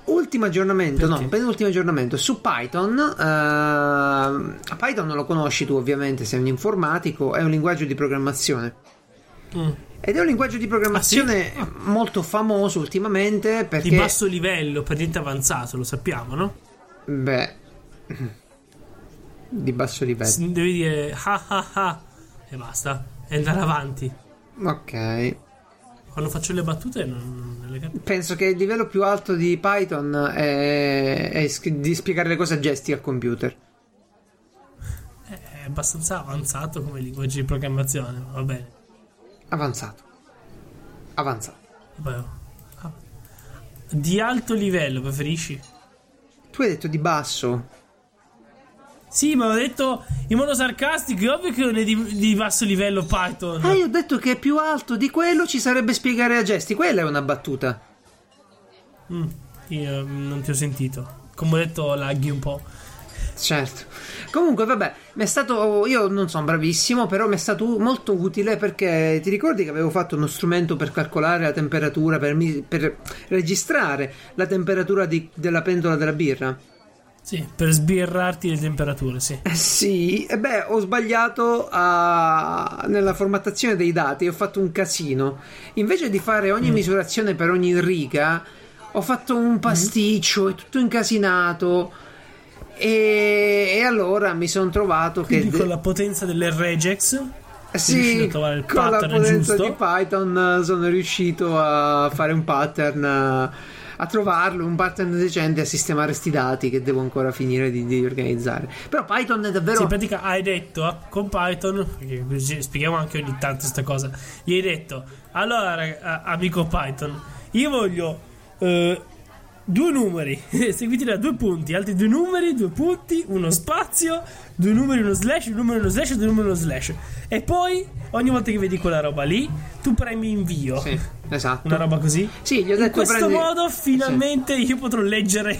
Ultimo 0.06 0.46
aggiornamento, 0.46 1.08
Perché? 1.08 1.24
no, 1.24 1.30
penultimo 1.30 1.70
aggiornamento 1.70 2.18
su 2.18 2.42
Python. 2.42 2.98
eh, 3.00 4.76
Python 4.76 5.08
lo 5.08 5.26
conosci 5.26 5.66
tu 5.66 5.76
ovviamente, 5.76 6.26
sei 6.26 6.42
un 6.42 6.48
informatico, 6.48 7.34
è 7.34 7.42
un 7.42 7.50
linguaggio 7.50 7.86
di 7.86 7.96
programmazione. 7.96 8.76
Mm. 9.56 9.70
Ed 10.02 10.16
è 10.18 10.20
un 10.20 10.26
linguaggio 10.26 10.58
di 10.58 10.68
programmazione 10.68 11.54
Ah, 11.56 11.70
molto 11.86 12.22
famoso 12.22 12.80
ultimamente 12.80 13.64
perché... 13.64 13.88
Di 13.90 13.96
basso 13.96 14.26
livello, 14.26 14.84
per 14.84 14.98
niente 14.98 15.20
avanzato, 15.20 15.78
lo 15.78 15.86
sappiamo, 15.86 16.36
no? 16.36 16.56
Beh... 17.06 17.56
Di 19.50 19.72
basso 19.72 20.04
livello. 20.04 20.48
Devi 20.50 20.74
dire 20.74 21.18
ah 21.24 21.42
ah 21.48 21.66
ah 21.74 22.02
e 22.50 22.58
basta. 22.58 23.06
E 23.30 23.38
andare 23.38 23.60
avanti. 23.62 24.12
Ok. 24.64 25.36
Quando 26.18 26.34
faccio 26.34 26.54
le 26.54 26.64
battute 26.64 27.06
non, 27.06 27.60
non 27.62 27.70
le 27.70 27.78
capisco. 27.78 28.04
Penso 28.04 28.36
che 28.36 28.46
il 28.46 28.58
livello 28.58 28.88
più 28.88 29.04
alto 29.04 29.36
di 29.36 29.56
Python 29.60 30.32
è, 30.34 31.30
è 31.30 31.70
di 31.70 31.94
spiegare 31.94 32.28
le 32.28 32.36
cose 32.36 32.56
a 32.56 32.60
gesti 32.60 32.92
al 32.92 33.02
computer. 33.02 33.56
È 35.28 35.64
abbastanza 35.64 36.22
avanzato 36.22 36.82
come 36.82 37.02
linguaggio 37.02 37.40
di 37.40 37.46
programmazione, 37.46 38.26
va 38.32 38.42
bene. 38.42 38.68
Avanzato. 39.50 40.04
Avanzato. 41.14 41.68
Vabbè. 41.98 42.24
Ah. 42.78 42.92
Di 43.92 44.20
alto 44.20 44.56
livello 44.56 45.02
preferisci? 45.02 45.62
Tu 46.50 46.64
hai 46.64 46.70
detto 46.70 46.88
di 46.88 46.98
basso. 46.98 47.68
Sì, 49.18 49.34
ma 49.34 49.48
ho 49.48 49.54
detto 49.54 50.06
in 50.28 50.38
modo 50.38 50.54
sarcastico, 50.54 51.24
è 51.24 51.30
ovvio 51.30 51.52
che 51.52 51.62
non 51.62 51.76
è 51.76 51.84
di, 51.84 52.18
di 52.18 52.36
basso 52.36 52.66
livello 52.66 53.04
Python. 53.04 53.66
Ah, 53.66 53.74
io 53.74 53.86
ho 53.86 53.90
detto 53.90 54.20
che 54.20 54.36
più 54.36 54.60
alto 54.60 54.96
di 54.96 55.10
quello 55.10 55.48
ci 55.48 55.60
sarebbe 55.60 55.92
spiegare 55.94 56.38
a 56.38 56.44
gesti. 56.44 56.76
Quella 56.76 57.02
è 57.02 57.04
una 57.04 57.24
battuta. 57.24 57.82
Mm, 59.12 59.26
io 59.70 60.04
non 60.04 60.42
ti 60.44 60.52
ho 60.52 60.54
sentito. 60.54 61.30
Come 61.34 61.54
ho 61.54 61.58
detto, 61.58 61.96
laghi 61.96 62.30
un 62.30 62.38
po'. 62.38 62.62
Certo. 63.36 63.86
Comunque, 64.30 64.66
vabbè, 64.66 64.94
mi 65.14 65.24
è 65.24 65.26
stato. 65.26 65.88
Io 65.88 66.08
non 66.08 66.30
sono 66.30 66.46
bravissimo, 66.46 67.08
però 67.08 67.28
mi 67.28 67.34
è 67.34 67.40
stato 67.40 67.66
molto 67.80 68.14
utile 68.14 68.56
perché 68.58 69.20
ti 69.24 69.32
ricordi 69.32 69.64
che 69.64 69.72
avevo 69.72 69.90
fatto 69.90 70.16
uno 70.16 70.28
strumento 70.28 70.76
per 70.76 70.92
calcolare 70.92 71.42
la 71.42 71.52
temperatura, 71.54 72.20
per, 72.20 72.38
per 72.68 72.98
registrare 73.30 74.14
la 74.36 74.46
temperatura 74.46 75.08
di, 75.08 75.28
della 75.34 75.64
pentola 75.64 75.96
della 75.96 76.14
birra? 76.14 76.76
Sì, 77.28 77.46
per 77.54 77.72
sbirrarti 77.72 78.50
le 78.50 78.58
temperature, 78.58 79.20
sì. 79.20 79.38
Eh, 79.44 79.54
sì, 79.54 80.26
e 80.28 80.40
beh, 80.40 80.68
ho 80.70 80.80
sbagliato 80.80 81.68
a... 81.70 82.86
nella 82.88 83.14
formattazione 83.14 83.76
dei 83.76 83.92
dati, 83.92 84.30
ho 84.30 84.32
fatto 84.32 84.62
un 84.62 84.72
casino. 84.72 85.40
Invece 85.74 86.10
di 86.10 86.20
fare 86.20 86.54
ogni 86.54 86.70
mm. 86.70 86.74
misurazione 86.74 87.36
per 87.36 87.50
ogni 87.50 87.78
riga, 87.82 88.42
ho 88.94 89.02
fatto 89.02 89.36
un 89.36 89.60
pasticcio, 89.60 90.46
mm. 90.46 90.50
è 90.52 90.56
tutto 90.56 90.80
incasinato. 90.80 91.92
E, 92.78 93.74
e 93.76 93.84
allora 93.84 94.32
mi 94.32 94.48
sono 94.48 94.70
trovato 94.70 95.26
Quindi 95.26 95.50
che. 95.50 95.58
con 95.58 95.68
la 95.68 95.80
potenza 95.80 96.26
delle 96.26 96.50
regex. 96.50 97.22
Sì, 97.74 98.30
con 98.32 98.40
la 98.90 99.00
potenza 99.00 99.54
giusto. 99.54 99.64
di 99.66 99.74
Python 99.78 100.62
sono 100.64 100.88
riuscito 100.88 101.60
a 101.60 102.10
fare 102.10 102.32
un 102.32 102.46
pattern 102.46 103.52
a 103.98 104.06
trovarlo, 104.06 104.66
un 104.66 104.76
pattern 104.76 105.12
decente 105.12 105.62
a 105.62 105.66
sistemare 105.66 106.14
sti 106.14 106.30
dati 106.30 106.70
che 106.70 106.82
devo 106.82 107.02
ancora 107.02 107.32
finire 107.32 107.70
di, 107.72 107.86
di 107.86 108.04
organizzare. 108.04 108.70
Però 108.90 109.06
Python 109.06 109.46
è 109.46 109.52
davvero... 109.52 109.78
Sì, 109.78 109.84
in 109.84 109.88
pratica 109.90 110.22
hai 110.22 110.42
detto 110.42 110.88
eh, 110.88 110.96
con 111.10 111.30
Python, 111.30 111.86
spieghiamo 112.60 112.96
anche 112.96 113.22
ogni 113.22 113.36
tanto 113.40 113.60
questa 113.60 113.84
cosa, 113.84 114.10
gli 114.44 114.54
hai 114.54 114.62
detto, 114.62 115.04
allora 115.32 116.24
amico 116.24 116.66
Python, 116.66 117.22
io 117.52 117.70
voglio... 117.70 118.20
Uh, 118.60 119.16
due 119.70 119.92
numeri 119.92 120.42
seguiti 120.72 121.04
da 121.04 121.18
due 121.18 121.36
punti, 121.36 121.74
altri 121.74 121.94
due 121.94 122.08
numeri, 122.08 122.54
due 122.54 122.70
punti, 122.70 123.24
uno 123.28 123.52
spazio, 123.52 124.24
due 124.56 124.72
numeri, 124.72 125.02
uno 125.02 125.14
slash, 125.14 125.48
due 125.48 125.58
numeri, 125.58 125.80
uno 125.80 125.90
slash, 125.90 126.14
due 126.14 126.26
numeri, 126.26 126.48
uno 126.48 126.56
slash. 126.56 126.94
E 127.28 127.42
poi 127.42 127.86
ogni 128.12 128.30
volta 128.30 128.50
che 128.50 128.58
vedi 128.58 128.78
quella 128.78 129.02
roba 129.02 129.24
lì, 129.24 129.50
tu 129.84 129.94
premi 129.94 130.32
invio. 130.32 130.80
Sì, 130.80 130.98
esatto. 131.30 131.68
Una 131.68 131.76
roba 131.76 131.98
così. 131.98 132.28
Sì, 132.42 132.64
gli 132.64 132.72
ho 132.72 132.78
detto 132.78 132.86
In 132.86 132.92
questo 132.92 133.16
prendi... 133.18 133.34
modo 133.34 133.70
finalmente 133.70 134.56
sì. 134.56 134.66
io 134.66 134.78
potrò 134.78 135.02
leggere 135.02 135.60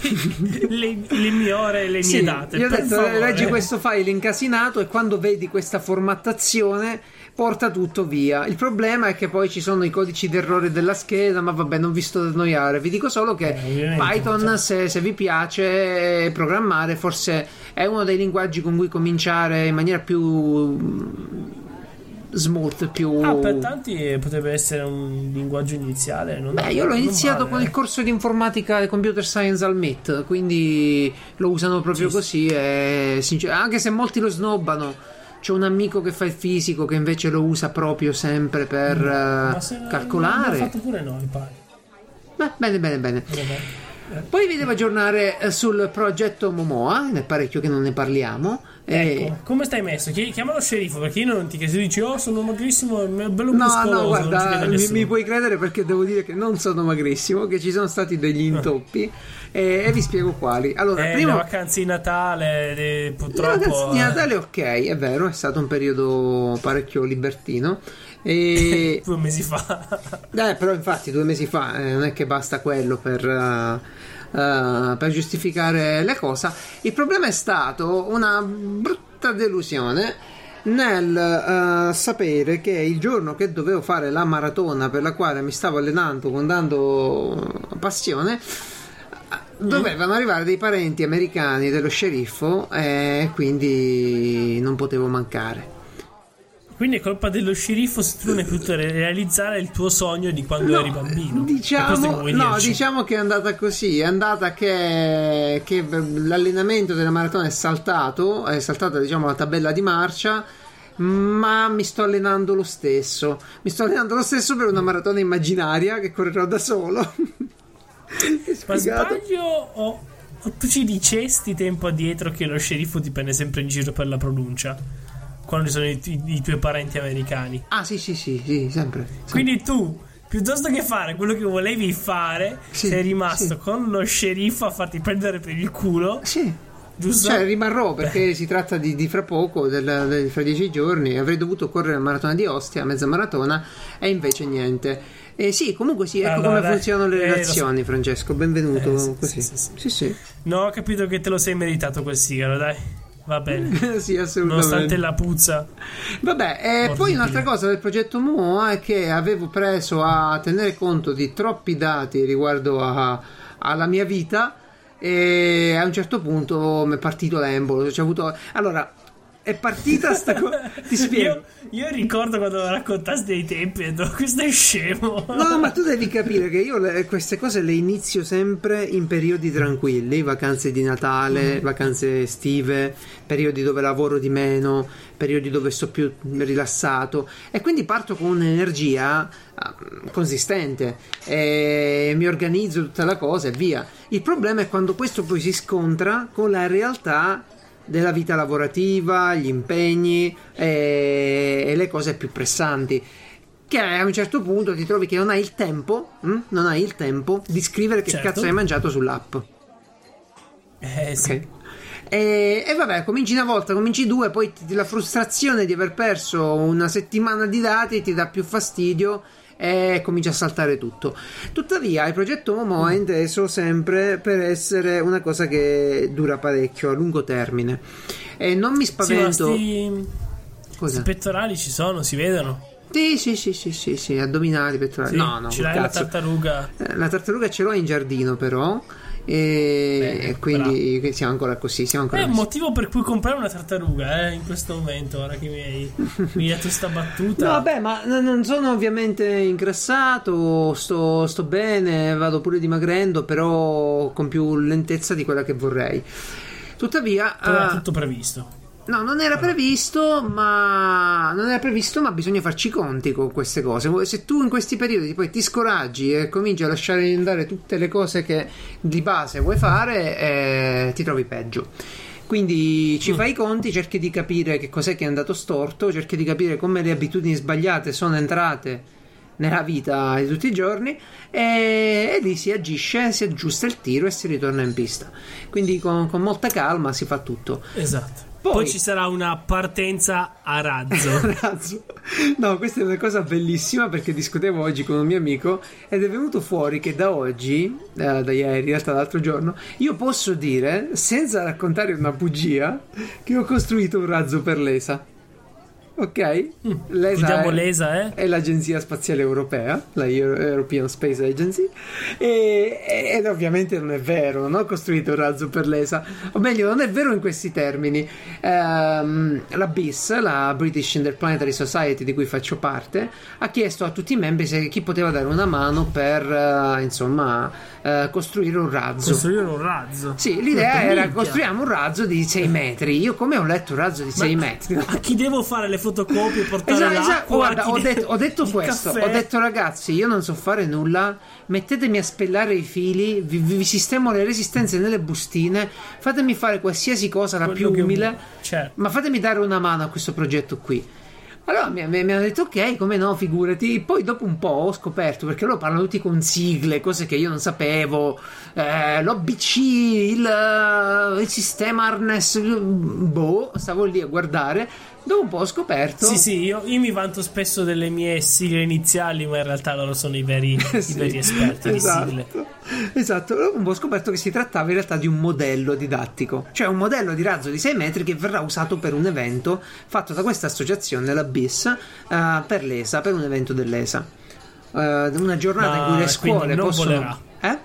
le, 0.68 0.98
le, 1.06 1.30
mie 1.30 1.52
ore 1.52 1.82
e 1.82 1.88
le 1.88 2.02
sì, 2.02 2.14
mie 2.14 2.24
date. 2.24 2.56
Gli 2.56 2.64
ho 2.64 2.68
detto 2.68 2.94
favore. 2.94 3.18
leggi 3.18 3.44
questo 3.44 3.78
file 3.78 4.10
incasinato 4.10 4.80
e 4.80 4.86
quando 4.86 5.18
vedi 5.18 5.48
questa 5.48 5.78
formattazione 5.78 7.00
porta 7.38 7.70
tutto 7.70 8.04
via. 8.04 8.46
Il 8.46 8.56
problema 8.56 9.06
è 9.06 9.14
che 9.14 9.28
poi 9.28 9.48
ci 9.48 9.60
sono 9.60 9.84
i 9.84 9.90
codici 9.90 10.28
d'errore 10.28 10.72
della 10.72 10.92
scheda, 10.92 11.40
ma 11.40 11.52
vabbè, 11.52 11.78
non 11.78 11.92
vi 11.92 12.00
sto 12.00 12.18
ad 12.18 12.32
annoiare. 12.32 12.80
Vi 12.80 12.90
dico 12.90 13.08
solo 13.08 13.36
che 13.36 13.50
eh, 13.50 13.96
Python, 13.96 14.58
se, 14.58 14.88
se, 14.88 15.00
vi 15.00 15.12
piace 15.12 16.32
programmare, 16.32 16.96
forse 16.96 17.46
è 17.74 17.84
uno 17.84 18.02
dei 18.02 18.16
linguaggi 18.16 18.60
con 18.60 18.76
cui 18.76 18.88
cominciare 18.88 19.66
in 19.66 19.76
maniera 19.76 20.00
più 20.00 20.20
mm, 20.20 20.98
smooth, 22.32 22.90
più... 22.90 23.20
Ah, 23.22 23.34
per 23.36 23.54
tanti 23.58 24.18
potrebbe 24.20 24.50
essere 24.50 24.82
un 24.82 25.30
linguaggio 25.32 25.76
iniziale. 25.76 26.40
Non 26.40 26.54
Beh, 26.54 26.72
io 26.72 26.86
l'ho 26.86 26.96
iniziato 26.96 27.44
vale. 27.44 27.50
con 27.50 27.60
il 27.60 27.70
corso 27.70 28.02
di 28.02 28.10
informatica 28.10 28.80
e 28.80 28.88
computer 28.88 29.24
science 29.24 29.64
al 29.64 29.76
MIT, 29.76 30.24
quindi 30.24 31.14
lo 31.36 31.50
usano 31.50 31.82
proprio 31.82 32.08
sì, 32.08 32.14
così. 32.16 32.46
E, 32.48 33.18
sincer- 33.20 33.52
anche 33.52 33.78
se 33.78 33.90
molti 33.90 34.18
lo 34.18 34.28
snobbano 34.28 35.16
c'è 35.40 35.52
un 35.52 35.62
amico 35.62 36.00
che 36.00 36.12
fa 36.12 36.24
il 36.24 36.32
fisico 36.32 36.84
che 36.84 36.94
invece 36.94 37.30
lo 37.30 37.42
usa 37.42 37.70
proprio 37.70 38.12
sempre 38.12 38.66
per 38.66 38.98
uh, 38.98 39.88
calcolare. 39.88 40.58
L'abbiamo 40.58 40.70
fatto 40.70 40.78
pure 40.78 41.00
noi, 41.00 41.28
pare. 41.30 41.50
Beh, 42.36 42.52
bene, 42.56 42.78
bene, 42.78 42.98
bene. 42.98 43.22
Poi 44.28 44.46
vi 44.46 44.56
devo 44.56 44.70
aggiornare 44.70 45.38
eh, 45.38 45.50
sul 45.50 45.90
progetto 45.92 46.50
Momoa, 46.50 47.12
è 47.12 47.22
parecchio 47.22 47.60
che 47.60 47.68
non 47.68 47.82
ne 47.82 47.92
parliamo. 47.92 48.62
Ecco, 48.90 49.36
come 49.44 49.66
stai 49.66 49.82
messo? 49.82 50.10
Chiama 50.10 50.54
lo 50.54 50.60
sceriffo 50.60 50.98
perché 50.98 51.20
io 51.20 51.26
non 51.34 51.46
ti 51.46 51.58
chiedo, 51.58 51.76
dici 51.76 52.00
oh 52.00 52.16
sono 52.16 52.40
magrissimo, 52.40 53.04
bello 53.06 53.52
no, 53.52 53.64
muscoloso. 53.64 54.00
No, 54.00 54.06
guarda, 54.06 54.66
mi, 54.66 54.88
mi, 54.88 55.04
puoi 55.04 55.24
credere 55.24 55.58
perché 55.58 55.84
devo 55.84 56.04
dire 56.04 56.24
che 56.24 56.32
non 56.32 56.58
sono 56.58 56.82
magrissimo, 56.82 57.46
che 57.46 57.60
ci 57.60 57.70
sono 57.70 57.86
stati 57.86 58.18
degli 58.18 58.40
intoppi 58.40 59.10
e, 59.52 59.84
e 59.84 59.92
vi 59.92 60.00
spiego 60.00 60.32
quali. 60.32 60.72
Allora, 60.74 61.10
eh, 61.10 61.12
prima... 61.12 61.32
le 61.32 61.38
vacanze 61.42 61.80
di 61.80 61.86
Natale, 61.86 62.72
de, 62.74 63.14
purtroppo... 63.14 63.50
Le 63.50 63.58
vacanze 63.58 63.92
di 63.92 63.98
Natale 63.98 64.34
ok, 64.36 64.58
è 64.58 64.96
vero, 64.96 65.28
è 65.28 65.32
stato 65.32 65.58
un 65.58 65.66
periodo 65.66 66.58
parecchio 66.62 67.04
libertino. 67.04 67.80
E... 68.22 69.02
due 69.04 69.18
mesi 69.18 69.42
fa. 69.42 69.86
eh, 70.32 70.54
però 70.54 70.72
infatti 70.72 71.10
due 71.10 71.24
mesi 71.24 71.44
fa 71.44 71.78
eh, 71.78 71.92
non 71.92 72.04
è 72.04 72.14
che 72.14 72.24
basta 72.24 72.60
quello 72.60 72.96
per... 72.96 73.26
Uh, 73.26 74.06
Uh, 74.30 74.96
per 74.98 75.10
giustificare 75.10 76.04
le 76.04 76.14
cose. 76.16 76.52
Il 76.82 76.92
problema 76.92 77.26
è 77.26 77.30
stato 77.30 78.08
una 78.10 78.42
brutta 78.42 79.32
delusione 79.32 80.14
nel 80.64 81.88
uh, 81.90 81.94
sapere 81.94 82.60
che 82.60 82.72
il 82.72 83.00
giorno 83.00 83.34
che 83.34 83.52
dovevo 83.52 83.80
fare 83.80 84.10
la 84.10 84.24
maratona 84.24 84.90
per 84.90 85.02
la 85.02 85.14
quale 85.14 85.40
mi 85.40 85.50
stavo 85.50 85.78
allenando 85.78 86.30
con 86.30 86.46
dando 86.46 87.70
passione 87.78 88.38
dovevano 89.58 90.12
arrivare 90.12 90.44
dei 90.44 90.56
parenti 90.56 91.02
americani 91.02 91.70
dello 91.70 91.88
sceriffo 91.88 92.68
e 92.70 93.30
quindi 93.34 94.60
non 94.60 94.76
potevo 94.76 95.06
mancare. 95.06 95.77
Quindi 96.78 96.98
è 96.98 97.00
colpa 97.00 97.28
dello 97.28 97.52
sceriffo 97.54 98.02
se 98.02 98.18
tu 98.18 98.28
non 98.28 98.38
hai 98.38 98.44
potuto 98.44 98.76
realizzare 98.76 99.58
il 99.58 99.72
tuo 99.72 99.88
sogno 99.88 100.30
di 100.30 100.46
quando 100.46 100.74
no, 100.74 100.78
eri 100.78 100.90
bambino. 100.92 101.42
Diciamo, 101.42 102.30
no, 102.30 102.56
diciamo 102.56 103.02
che 103.02 103.16
è 103.16 103.18
andata 103.18 103.56
così. 103.56 103.98
È 103.98 104.04
andata 104.04 104.54
che, 104.54 105.62
che, 105.64 105.84
l'allenamento 105.88 106.94
della 106.94 107.10
maratona 107.10 107.46
è 107.46 107.50
saltato, 107.50 108.46
è 108.46 108.60
saltata 108.60 109.00
diciamo 109.00 109.26
la 109.26 109.34
tabella 109.34 109.72
di 109.72 109.80
marcia. 109.80 110.44
Ma 110.98 111.68
mi 111.68 111.82
sto 111.82 112.04
allenando 112.04 112.54
lo 112.54 112.62
stesso. 112.62 113.40
Mi 113.62 113.70
sto 113.70 113.82
allenando 113.82 114.14
lo 114.14 114.22
stesso 114.22 114.54
per 114.54 114.68
una 114.68 114.80
maratona 114.80 115.18
immaginaria 115.18 115.98
che 115.98 116.12
correrò 116.12 116.46
da 116.46 116.58
solo. 116.58 117.00
Ma 118.68 118.76
sbaglio 118.76 119.42
o, 119.42 120.06
o 120.42 120.52
tu 120.56 120.68
ci 120.68 120.84
dicesti 120.84 121.56
tempo 121.56 121.88
addietro 121.88 122.30
che 122.30 122.46
lo 122.46 122.56
sceriffo 122.56 123.00
ti 123.00 123.10
prende 123.10 123.32
sempre 123.32 123.62
in 123.62 123.66
giro 123.66 123.90
per 123.90 124.06
la 124.06 124.16
pronuncia? 124.16 125.07
Quando 125.48 125.70
sono 125.70 125.86
i, 125.86 125.98
i, 126.04 126.22
i, 126.26 126.42
tuoi 126.42 126.58
parenti 126.58 126.98
americani. 126.98 127.64
Ah, 127.68 127.82
sì, 127.82 127.96
sì, 127.96 128.14
sì, 128.14 128.42
sì 128.44 128.68
sempre, 128.70 129.06
sempre. 129.06 129.30
Quindi 129.30 129.62
tu, 129.62 129.98
piuttosto 130.28 130.70
che 130.70 130.82
fare 130.82 131.16
quello 131.16 131.32
che 131.32 131.42
volevi 131.42 131.90
fare, 131.94 132.58
sì, 132.70 132.88
sei 132.88 133.00
rimasto 133.00 133.54
sì. 133.54 133.56
con 133.56 133.88
lo 133.88 134.04
sceriffo 134.04 134.66
a 134.66 134.70
farti 134.70 135.00
prendere 135.00 135.40
per 135.40 135.56
il 135.56 135.70
culo. 135.70 136.20
Sì. 136.22 136.52
Giusto? 136.94 137.28
Cioè, 137.28 137.44
rimarrò 137.44 137.94
perché 137.94 138.26
Beh. 138.26 138.34
si 138.34 138.46
tratta 138.46 138.76
di, 138.76 138.94
di, 138.94 139.08
fra 139.08 139.22
poco, 139.22 139.68
del, 139.68 139.84
del, 139.84 140.28
fra 140.28 140.42
dieci 140.42 140.68
giorni. 140.68 141.16
Avrei 141.16 141.38
dovuto 141.38 141.70
correre 141.70 141.94
la 141.94 142.00
maratona 142.00 142.34
di 142.34 142.44
Ostia, 142.44 142.84
mezza 142.84 143.06
maratona, 143.06 143.64
e 143.98 144.10
invece 144.10 144.44
niente. 144.44 145.00
Eh, 145.34 145.52
sì, 145.52 145.72
comunque 145.72 146.06
sì, 146.06 146.20
ecco 146.20 146.40
allora, 146.40 146.60
come 146.60 146.72
funzionano 146.72 147.08
le 147.08 147.22
eh, 147.22 147.30
relazioni, 147.30 147.78
so. 147.78 147.84
Francesco. 147.84 148.34
Benvenuto. 148.34 149.16
Eh. 149.18 149.26
Sì, 149.26 149.40
sì, 149.40 149.56
sì, 149.76 149.88
sì. 149.88 150.14
No, 150.42 150.66
ho 150.66 150.70
capito 150.70 151.06
che 151.06 151.20
te 151.20 151.30
lo 151.30 151.38
sei 151.38 151.54
meritato 151.54 152.02
quel 152.02 152.16
sigaro, 152.16 152.58
dai. 152.58 152.97
Va 153.28 153.40
bene. 153.42 154.00
sì, 154.00 154.16
assolutamente. 154.16 154.46
Nonostante 154.46 154.96
la 154.96 155.12
puzza. 155.12 155.66
Vabbè, 156.20 156.60
e 156.62 156.94
poi 156.96 157.12
un'altra 157.12 157.42
cosa 157.42 157.66
del 157.66 157.76
progetto 157.76 158.18
Moa 158.18 158.70
è 158.70 158.80
che 158.80 159.10
avevo 159.10 159.48
preso 159.48 160.02
a 160.02 160.40
tenere 160.42 160.74
conto 160.74 161.12
di 161.12 161.34
troppi 161.34 161.76
dati 161.76 162.24
riguardo 162.24 162.80
a, 162.82 163.20
alla 163.58 163.86
mia 163.86 164.06
vita 164.06 164.54
e 164.98 165.76
a 165.78 165.84
un 165.84 165.92
certo 165.92 166.22
punto 166.22 166.84
mi 166.86 166.94
è 166.94 166.98
partito 166.98 167.38
l'embolo. 167.38 167.92
Cioè, 167.92 168.02
avuto... 168.02 168.34
Allora, 168.54 168.90
è 169.48 169.54
partita 169.54 170.12
sta 170.12 170.34
cosa. 170.34 170.70
Ti 170.86 170.94
spiego. 170.94 171.42
Io, 171.70 171.86
io, 171.86 171.88
ricordo 171.88 172.36
quando 172.36 172.68
raccontasti 172.68 173.24
dei 173.24 173.46
tempi 173.46 173.82
e 173.82 173.92
detto, 173.94 174.12
questo 174.14 174.42
è 174.42 174.50
scemo. 174.50 175.24
No, 175.26 175.58
ma 175.58 175.70
tu 175.70 175.82
devi 175.82 176.06
capire 176.06 176.50
che 176.50 176.58
io 176.58 176.76
le, 176.76 177.06
queste 177.06 177.38
cose 177.38 177.62
le 177.62 177.72
inizio 177.72 178.24
sempre 178.24 178.84
in 178.84 179.06
periodi 179.06 179.50
tranquilli, 179.50 180.20
vacanze 180.20 180.70
di 180.70 180.82
Natale, 180.82 181.60
mm. 181.60 181.62
vacanze 181.62 182.20
estive, 182.20 182.94
periodi 183.24 183.62
dove 183.62 183.80
lavoro 183.80 184.18
di 184.18 184.28
meno, 184.28 184.86
periodi 185.16 185.48
dove 185.48 185.70
sto 185.70 185.88
più 185.88 186.12
rilassato 186.30 187.26
e 187.50 187.62
quindi 187.62 187.84
parto 187.84 188.16
con 188.16 188.26
un'energia 188.26 189.30
ah, 189.54 189.74
consistente 190.12 190.96
e 191.24 192.12
mi 192.14 192.26
organizzo 192.26 192.82
tutta 192.82 193.06
la 193.06 193.16
cosa 193.16 193.48
e 193.48 193.52
via. 193.52 193.86
Il 194.08 194.20
problema 194.20 194.60
è 194.60 194.68
quando 194.68 194.94
questo 194.94 195.22
poi 195.22 195.40
si 195.40 195.54
scontra 195.54 196.28
con 196.30 196.50
la 196.50 196.66
realtà 196.66 197.44
della 197.88 198.12
vita 198.12 198.34
lavorativa, 198.34 199.34
gli 199.34 199.48
impegni 199.48 200.36
e, 200.54 201.64
e 201.66 201.76
le 201.76 201.88
cose 201.88 202.14
più 202.14 202.30
pressanti 202.30 203.02
che 203.68 203.78
a 203.78 204.02
un 204.02 204.12
certo 204.14 204.40
punto 204.40 204.74
ti 204.74 204.86
trovi 204.86 205.06
che 205.06 205.16
non 205.16 205.28
hai 205.28 205.40
il 205.40 205.54
tempo, 205.54 206.12
hm? 206.20 206.38
non 206.48 206.66
hai 206.66 206.82
il 206.82 206.94
tempo 206.94 207.42
di 207.46 207.60
scrivere 207.60 208.00
che 208.00 208.10
certo. 208.10 208.26
cazzo 208.28 208.46
hai 208.46 208.52
mangiato 208.52 208.88
sull'app. 208.88 209.36
Eh 210.78 211.14
sì. 211.14 211.32
Okay. 211.32 211.48
E, 212.08 212.64
e, 212.66 212.74
vabbè, 212.74 213.04
cominci 213.04 213.34
una 213.34 213.44
volta, 213.44 213.74
cominci 213.74 214.06
due, 214.06 214.30
poi 214.30 214.52
ti, 214.54 214.72
la 214.72 214.84
frustrazione 214.84 215.66
di 215.66 215.74
aver 215.74 215.92
perso 215.92 216.54
una 216.54 216.88
settimana 216.88 217.44
di 217.44 217.60
dati 217.60 218.00
ti 218.00 218.14
dà 218.14 218.28
più 218.28 218.42
fastidio 218.42 219.22
e 219.60 220.00
comincia 220.04 220.30
a 220.30 220.34
saltare 220.34 220.78
tutto. 220.78 221.16
Tuttavia, 221.52 222.06
il 222.06 222.14
progetto 222.14 222.54
Momo 222.54 222.86
è 222.86 222.94
inteso 222.94 223.48
sempre 223.48 224.18
per 224.18 224.40
essere 224.40 225.00
una 225.00 225.20
cosa 225.20 225.46
che 225.46 226.10
dura 226.14 226.38
parecchio, 226.38 226.90
a 226.90 226.94
lungo 226.94 227.24
termine. 227.24 227.80
E 228.36 228.54
non 228.54 228.76
mi 228.76 228.86
spavento. 228.86 229.54
Sì, 229.54 230.06
Cosa? 230.78 231.00
I 231.00 231.02
pettorali 231.02 231.56
ci 231.56 231.70
sono, 231.70 232.04
si 232.04 232.14
vedono. 232.14 232.64
Sì, 232.90 233.18
sì, 233.18 233.34
sì, 233.34 233.52
sì, 233.52 233.72
sì, 233.72 233.96
sì, 233.96 234.16
addominali, 234.16 234.78
pettorali. 234.78 235.14
Sì, 235.14 235.18
no, 235.18 235.40
no, 235.40 235.50
ce 235.50 235.62
l'hai 235.62 235.74
cazzo. 235.74 235.98
la 235.98 236.06
tartaruga. 236.06 236.70
Eh, 236.76 236.94
la 236.94 237.08
tartaruga 237.08 237.50
ce 237.50 237.62
l'ho 237.64 237.72
in 237.72 237.84
giardino, 237.84 238.36
però. 238.36 238.80
E, 239.30 239.98
Bene, 240.00 240.38
quindi 240.38 240.98
bravo. 241.00 241.14
siamo 241.14 241.32
ancora 241.32 241.56
così. 241.58 241.84
Siamo 241.84 242.04
ancora 242.04 242.22
è 242.22 242.24
un 242.24 242.30
motivo 242.30 242.72
per 242.72 242.88
cui 242.88 243.02
comprare 243.02 243.36
una 243.36 243.50
tartaruga 243.50 244.28
eh, 244.28 244.32
in 244.32 244.46
questo 244.46 244.76
momento. 244.76 245.18
Ora 245.18 245.34
che 245.34 245.48
mi 245.48 245.60
hai, 245.60 245.92
mi 246.32 246.44
hai 246.44 246.56
detto 246.56 246.70
sta 246.70 246.88
battuta. 246.88 247.44
No, 247.44 247.52
vabbè, 247.52 247.78
ma 247.78 248.04
non 248.04 248.42
sono 248.42 248.72
ovviamente 248.72 249.26
ingrassato. 249.26 250.72
Sto, 250.72 251.26
sto 251.26 251.42
bene, 251.42 252.14
vado 252.14 252.40
pure 252.40 252.58
dimagrendo, 252.58 253.24
però 253.24 254.12
con 254.14 254.28
più 254.28 254.56
lentezza 254.56 255.12
di 255.14 255.26
quella 255.26 255.44
che 255.44 255.52
vorrei. 255.52 256.02
Tuttavia, 256.78 257.36
era 257.42 257.66
uh, 257.66 257.74
tutto 257.74 257.90
previsto. 257.90 258.67
No, 258.88 259.02
non 259.02 259.20
era 259.20 259.36
previsto, 259.36 260.22
ma 260.22 261.32
non 261.34 261.48
era 261.48 261.58
previsto, 261.58 262.00
ma 262.00 262.10
bisogna 262.10 262.40
farci 262.40 262.68
i 262.68 262.70
conti 262.70 263.12
con 263.12 263.30
queste 263.32 263.60
cose. 263.60 263.90
Se 264.06 264.24
tu 264.24 264.42
in 264.42 264.48
questi 264.48 264.76
periodi 264.76 265.12
poi 265.12 265.28
ti 265.28 265.42
scoraggi 265.42 266.14
e 266.14 266.30
cominci 266.30 266.64
a 266.64 266.68
lasciare 266.68 267.12
andare 267.12 267.44
tutte 267.44 267.76
le 267.76 267.86
cose 267.86 268.22
che 268.22 268.46
di 268.80 269.02
base 269.02 269.40
vuoi 269.40 269.58
fare, 269.58 270.18
eh, 270.18 270.92
ti 270.94 271.04
trovi 271.04 271.24
peggio. 271.24 271.68
Quindi 272.26 272.98
ci 272.98 273.12
mm. 273.12 273.14
fai 273.14 273.30
i 273.30 273.34
conti, 273.34 273.72
cerchi 273.72 273.98
di 273.98 274.08
capire 274.08 274.56
che 274.56 274.70
cos'è 274.70 274.96
che 274.96 275.04
è 275.04 275.06
andato 275.06 275.34
storto, 275.34 275.92
cerchi 275.92 276.16
di 276.16 276.24
capire 276.24 276.56
come 276.56 276.80
le 276.80 276.90
abitudini 276.90 277.34
sbagliate 277.34 277.92
sono 277.92 278.16
entrate 278.16 278.96
nella 279.36 279.62
vita 279.62 280.16
di 280.18 280.26
tutti 280.26 280.46
i 280.46 280.52
giorni 280.52 280.98
e, 281.30 281.40
e, 282.16 282.18
lì 282.22 282.36
si 282.36 282.52
agisce, 282.52 283.12
si 283.12 283.24
aggiusta 283.24 283.66
il 283.66 283.82
tiro 283.82 284.06
e 284.06 284.10
si 284.10 284.28
ritorna 284.28 284.62
in 284.62 284.72
pista. 284.72 285.10
Quindi 285.50 285.78
con, 285.78 286.08
con 286.08 286.22
molta 286.22 286.48
calma 286.48 286.94
si 286.94 287.04
fa 287.04 287.18
tutto. 287.18 287.62
Esatto. 287.74 288.27
Poi, 288.40 288.52
Poi, 288.52 288.68
ci 288.68 288.78
sarà 288.78 289.08
una 289.08 289.36
partenza 289.36 290.36
a 290.42 290.60
razzo. 290.60 291.10
razzo. 291.40 291.84
No, 292.36 292.56
questa 292.56 292.80
è 292.80 292.84
una 292.84 292.96
cosa 292.96 293.22
bellissima 293.22 293.88
perché 293.88 294.14
discutevo 294.14 294.62
oggi 294.62 294.84
con 294.84 294.96
un 294.96 295.06
mio 295.06 295.18
amico 295.18 295.60
ed 295.88 296.04
è 296.04 296.08
venuto 296.08 296.40
fuori 296.40 296.78
che 296.78 296.94
da 296.94 297.12
oggi, 297.12 297.76
eh, 297.96 298.22
da 298.22 298.32
ieri, 298.32 298.60
in 298.60 298.66
realtà 298.66 298.92
l'altro 298.92 299.18
giorno, 299.20 299.56
io 299.78 299.94
posso 299.96 300.34
dire, 300.34 300.90
senza 300.92 301.42
raccontare 301.42 301.92
una 301.92 302.12
bugia, 302.12 302.80
che 303.24 303.36
ho 303.36 303.44
costruito 303.44 303.98
un 303.98 304.06
razzo 304.06 304.40
per 304.40 304.58
l'ESA. 304.58 305.16
Ok? 306.00 306.48
Mm. 306.64 306.72
L'ESA, 306.90 307.42
è, 307.42 307.50
l'ESA 307.50 308.00
eh? 308.02 308.14
è, 308.14 308.26
l'Agenzia 308.28 308.78
Spaziale 308.78 309.20
Europea, 309.22 309.82
la 309.94 310.06
European 310.06 310.88
Space 310.88 311.24
Agency, 311.24 311.68
e, 312.16 313.10
ed 313.16 313.26
ovviamente 313.26 313.80
non 313.80 313.90
è 313.90 313.98
vero, 313.98 314.42
non 314.42 314.54
ho 314.54 314.64
costruito 314.64 315.10
un 315.10 315.16
razzo 315.16 315.48
per 315.48 315.66
l'ESA, 315.66 316.04
o 316.32 316.38
meglio, 316.38 316.68
non 316.68 316.80
è 316.82 316.88
vero 316.88 317.12
in 317.12 317.18
questi 317.18 317.50
termini. 317.50 318.08
Um, 318.42 319.42
la 319.48 319.66
BIS, 319.66 320.20
la 320.20 320.54
British 320.56 320.94
Interplanetary 320.94 321.50
Society 321.50 322.04
di 322.04 322.14
cui 322.14 322.26
faccio 322.26 322.58
parte, 322.58 323.10
ha 323.38 323.48
chiesto 323.50 323.84
a 323.84 323.90
tutti 323.90 324.12
i 324.12 324.16
membri 324.16 324.46
se 324.46 324.68
chi 324.68 324.82
poteva 324.82 325.10
dare 325.10 325.26
una 325.26 325.46
mano 325.46 325.84
per, 325.86 326.24
uh, 326.24 326.80
insomma, 326.80 327.50
uh, 327.82 328.10
costruire 328.10 328.56
un 328.58 328.70
razzo. 328.70 329.10
Costruire 329.10 329.42
un 329.42 329.60
razzo? 329.60 330.14
Sì, 330.16 330.42
l'idea 330.42 330.82
era 330.82 331.08
costruiamo 331.08 331.62
un 331.62 331.68
razzo 331.68 332.06
di 332.06 332.24
6 332.24 332.48
metri. 332.48 332.98
Io 332.98 333.14
come 333.14 333.36
ho 333.36 333.44
letto 333.44 333.72
un 333.72 333.78
razzo 333.78 334.04
di 334.04 334.10
6 334.10 334.36
metri? 334.36 334.76
A 334.76 334.98
chi 334.98 335.14
devo 335.14 335.42
fare 335.42 335.68
le 335.68 335.76
foto? 335.76 335.98
fotocopie 335.98 336.44
portare 336.48 336.84
esatto, 336.84 337.00
esatto. 337.00 337.34
Guarda, 337.34 337.68
ho 337.68 337.78
detto, 337.78 338.06
ho 338.06 338.16
detto 338.16 338.46
questo. 338.48 338.92
Caffè. 338.92 339.04
Ho 339.04 339.08
detto, 339.10 339.38
ragazzi, 339.38 339.92
io 339.92 340.06
non 340.06 340.22
so 340.22 340.34
fare 340.34 340.66
nulla. 340.66 341.16
Mettetemi 341.46 341.98
a 341.98 342.02
spellare 342.02 342.54
i 342.54 342.62
fili. 342.62 343.20
Vi, 343.20 343.38
vi 343.38 343.64
sistemo 343.64 344.12
le 344.12 344.24
resistenze 344.24 344.78
nelle 344.78 344.98
bustine. 344.98 345.68
Fatemi 345.98 346.34
fare 346.34 346.60
qualsiasi 346.60 347.08
cosa, 347.08 347.38
la 347.38 347.46
Quello 347.46 347.70
più 347.70 347.82
umile. 347.82 348.16
Certo. 348.40 348.72
Ma 348.74 348.90
fatemi 348.90 349.18
dare 349.18 349.40
una 349.40 349.58
mano 349.58 349.84
a 349.84 349.88
questo 349.88 350.12
progetto 350.12 350.58
qui. 350.58 350.86
Allora 351.48 351.68
mi, 351.70 351.86
mi, 351.88 352.04
mi, 352.04 352.12
hanno 352.12 352.20
detto 352.20 352.42
ok, 352.42 352.76
come 352.76 352.98
no, 352.98 353.14
figurati. 353.14 353.80
Poi 353.80 354.02
dopo 354.02 354.24
un 354.24 354.38
po' 354.38 354.48
ho 354.48 354.72
scoperto, 354.72 355.24
perché 355.24 355.46
loro 355.46 355.56
parlano 355.56 355.80
tutti 355.80 355.98
con 355.98 356.20
sigle, 356.20 356.80
cose 356.80 357.06
che 357.06 357.16
io 357.16 357.30
non 357.30 357.38
sapevo. 357.38 358.20
Eh, 358.52 359.02
L'OBC, 359.02 359.56
il, 359.56 361.18
il 361.20 361.28
sistema 361.28 361.86
harness, 361.86 362.38
boh, 362.38 363.52
stavo 363.54 363.84
lì 363.84 364.02
a 364.02 364.06
guardare. 364.06 364.68
Dopo 365.08 365.22
un 365.22 365.28
po' 365.28 365.38
ho 365.38 365.46
scoperto. 365.46 366.04
Sì, 366.04 366.18
sì, 366.18 366.42
io, 366.42 366.60
io, 366.66 366.78
mi 366.78 366.90
vanto 366.90 367.22
spesso 367.22 367.64
delle 367.64 367.88
mie 367.88 368.20
sigle 368.20 368.60
iniziali, 368.60 369.24
ma 369.24 369.38
in 369.38 369.44
realtà 369.44 369.74
loro 369.74 369.94
sono 369.94 370.18
i 370.18 370.22
veri, 370.22 370.58
sì, 370.80 370.90
i 370.90 370.94
veri 370.96 371.16
esperti 371.16 371.70
esatto, 371.70 372.04
di 372.04 372.10
sigle. 372.10 372.46
Esatto, 372.92 373.34
dopo 373.34 373.56
un 373.56 373.62
po' 373.62 373.70
ho 373.70 373.74
scoperto 373.74 374.10
che 374.10 374.18
si 374.18 374.30
trattava 374.30 374.66
in 374.66 374.74
realtà 374.74 374.98
di 374.98 375.06
un 375.06 375.18
modello 375.18 375.74
didattico, 375.76 376.48
cioè 376.52 376.66
un 376.66 376.76
modello 376.76 377.14
di 377.14 377.22
razzo 377.22 377.48
di 377.48 377.58
6 377.58 377.74
metri 377.74 378.04
che 378.04 378.14
verrà 378.16 378.40
usato 378.40 378.76
per 378.76 378.92
un 378.92 379.06
evento 379.06 379.62
fatto 379.86 380.12
da 380.12 380.22
questa 380.22 380.48
associazione, 380.48 381.14
la 381.14 381.24
BIS, 381.24 381.76
uh, 382.08 382.44
per 382.46 382.62
l'ESA, 382.62 383.00
per 383.00 383.14
un 383.14 383.22
evento 383.22 383.54
dell'ESA. 383.54 384.06
Uh, 384.72 384.78
una 384.78 385.38
giornata 385.38 385.70
ma 385.70 385.86
in 385.86 385.92
cui 385.92 385.98
le 386.00 386.08
scuole 386.08 386.54
possono. 386.54 386.90
Volerà. 386.90 387.18
Eh? 387.40 387.58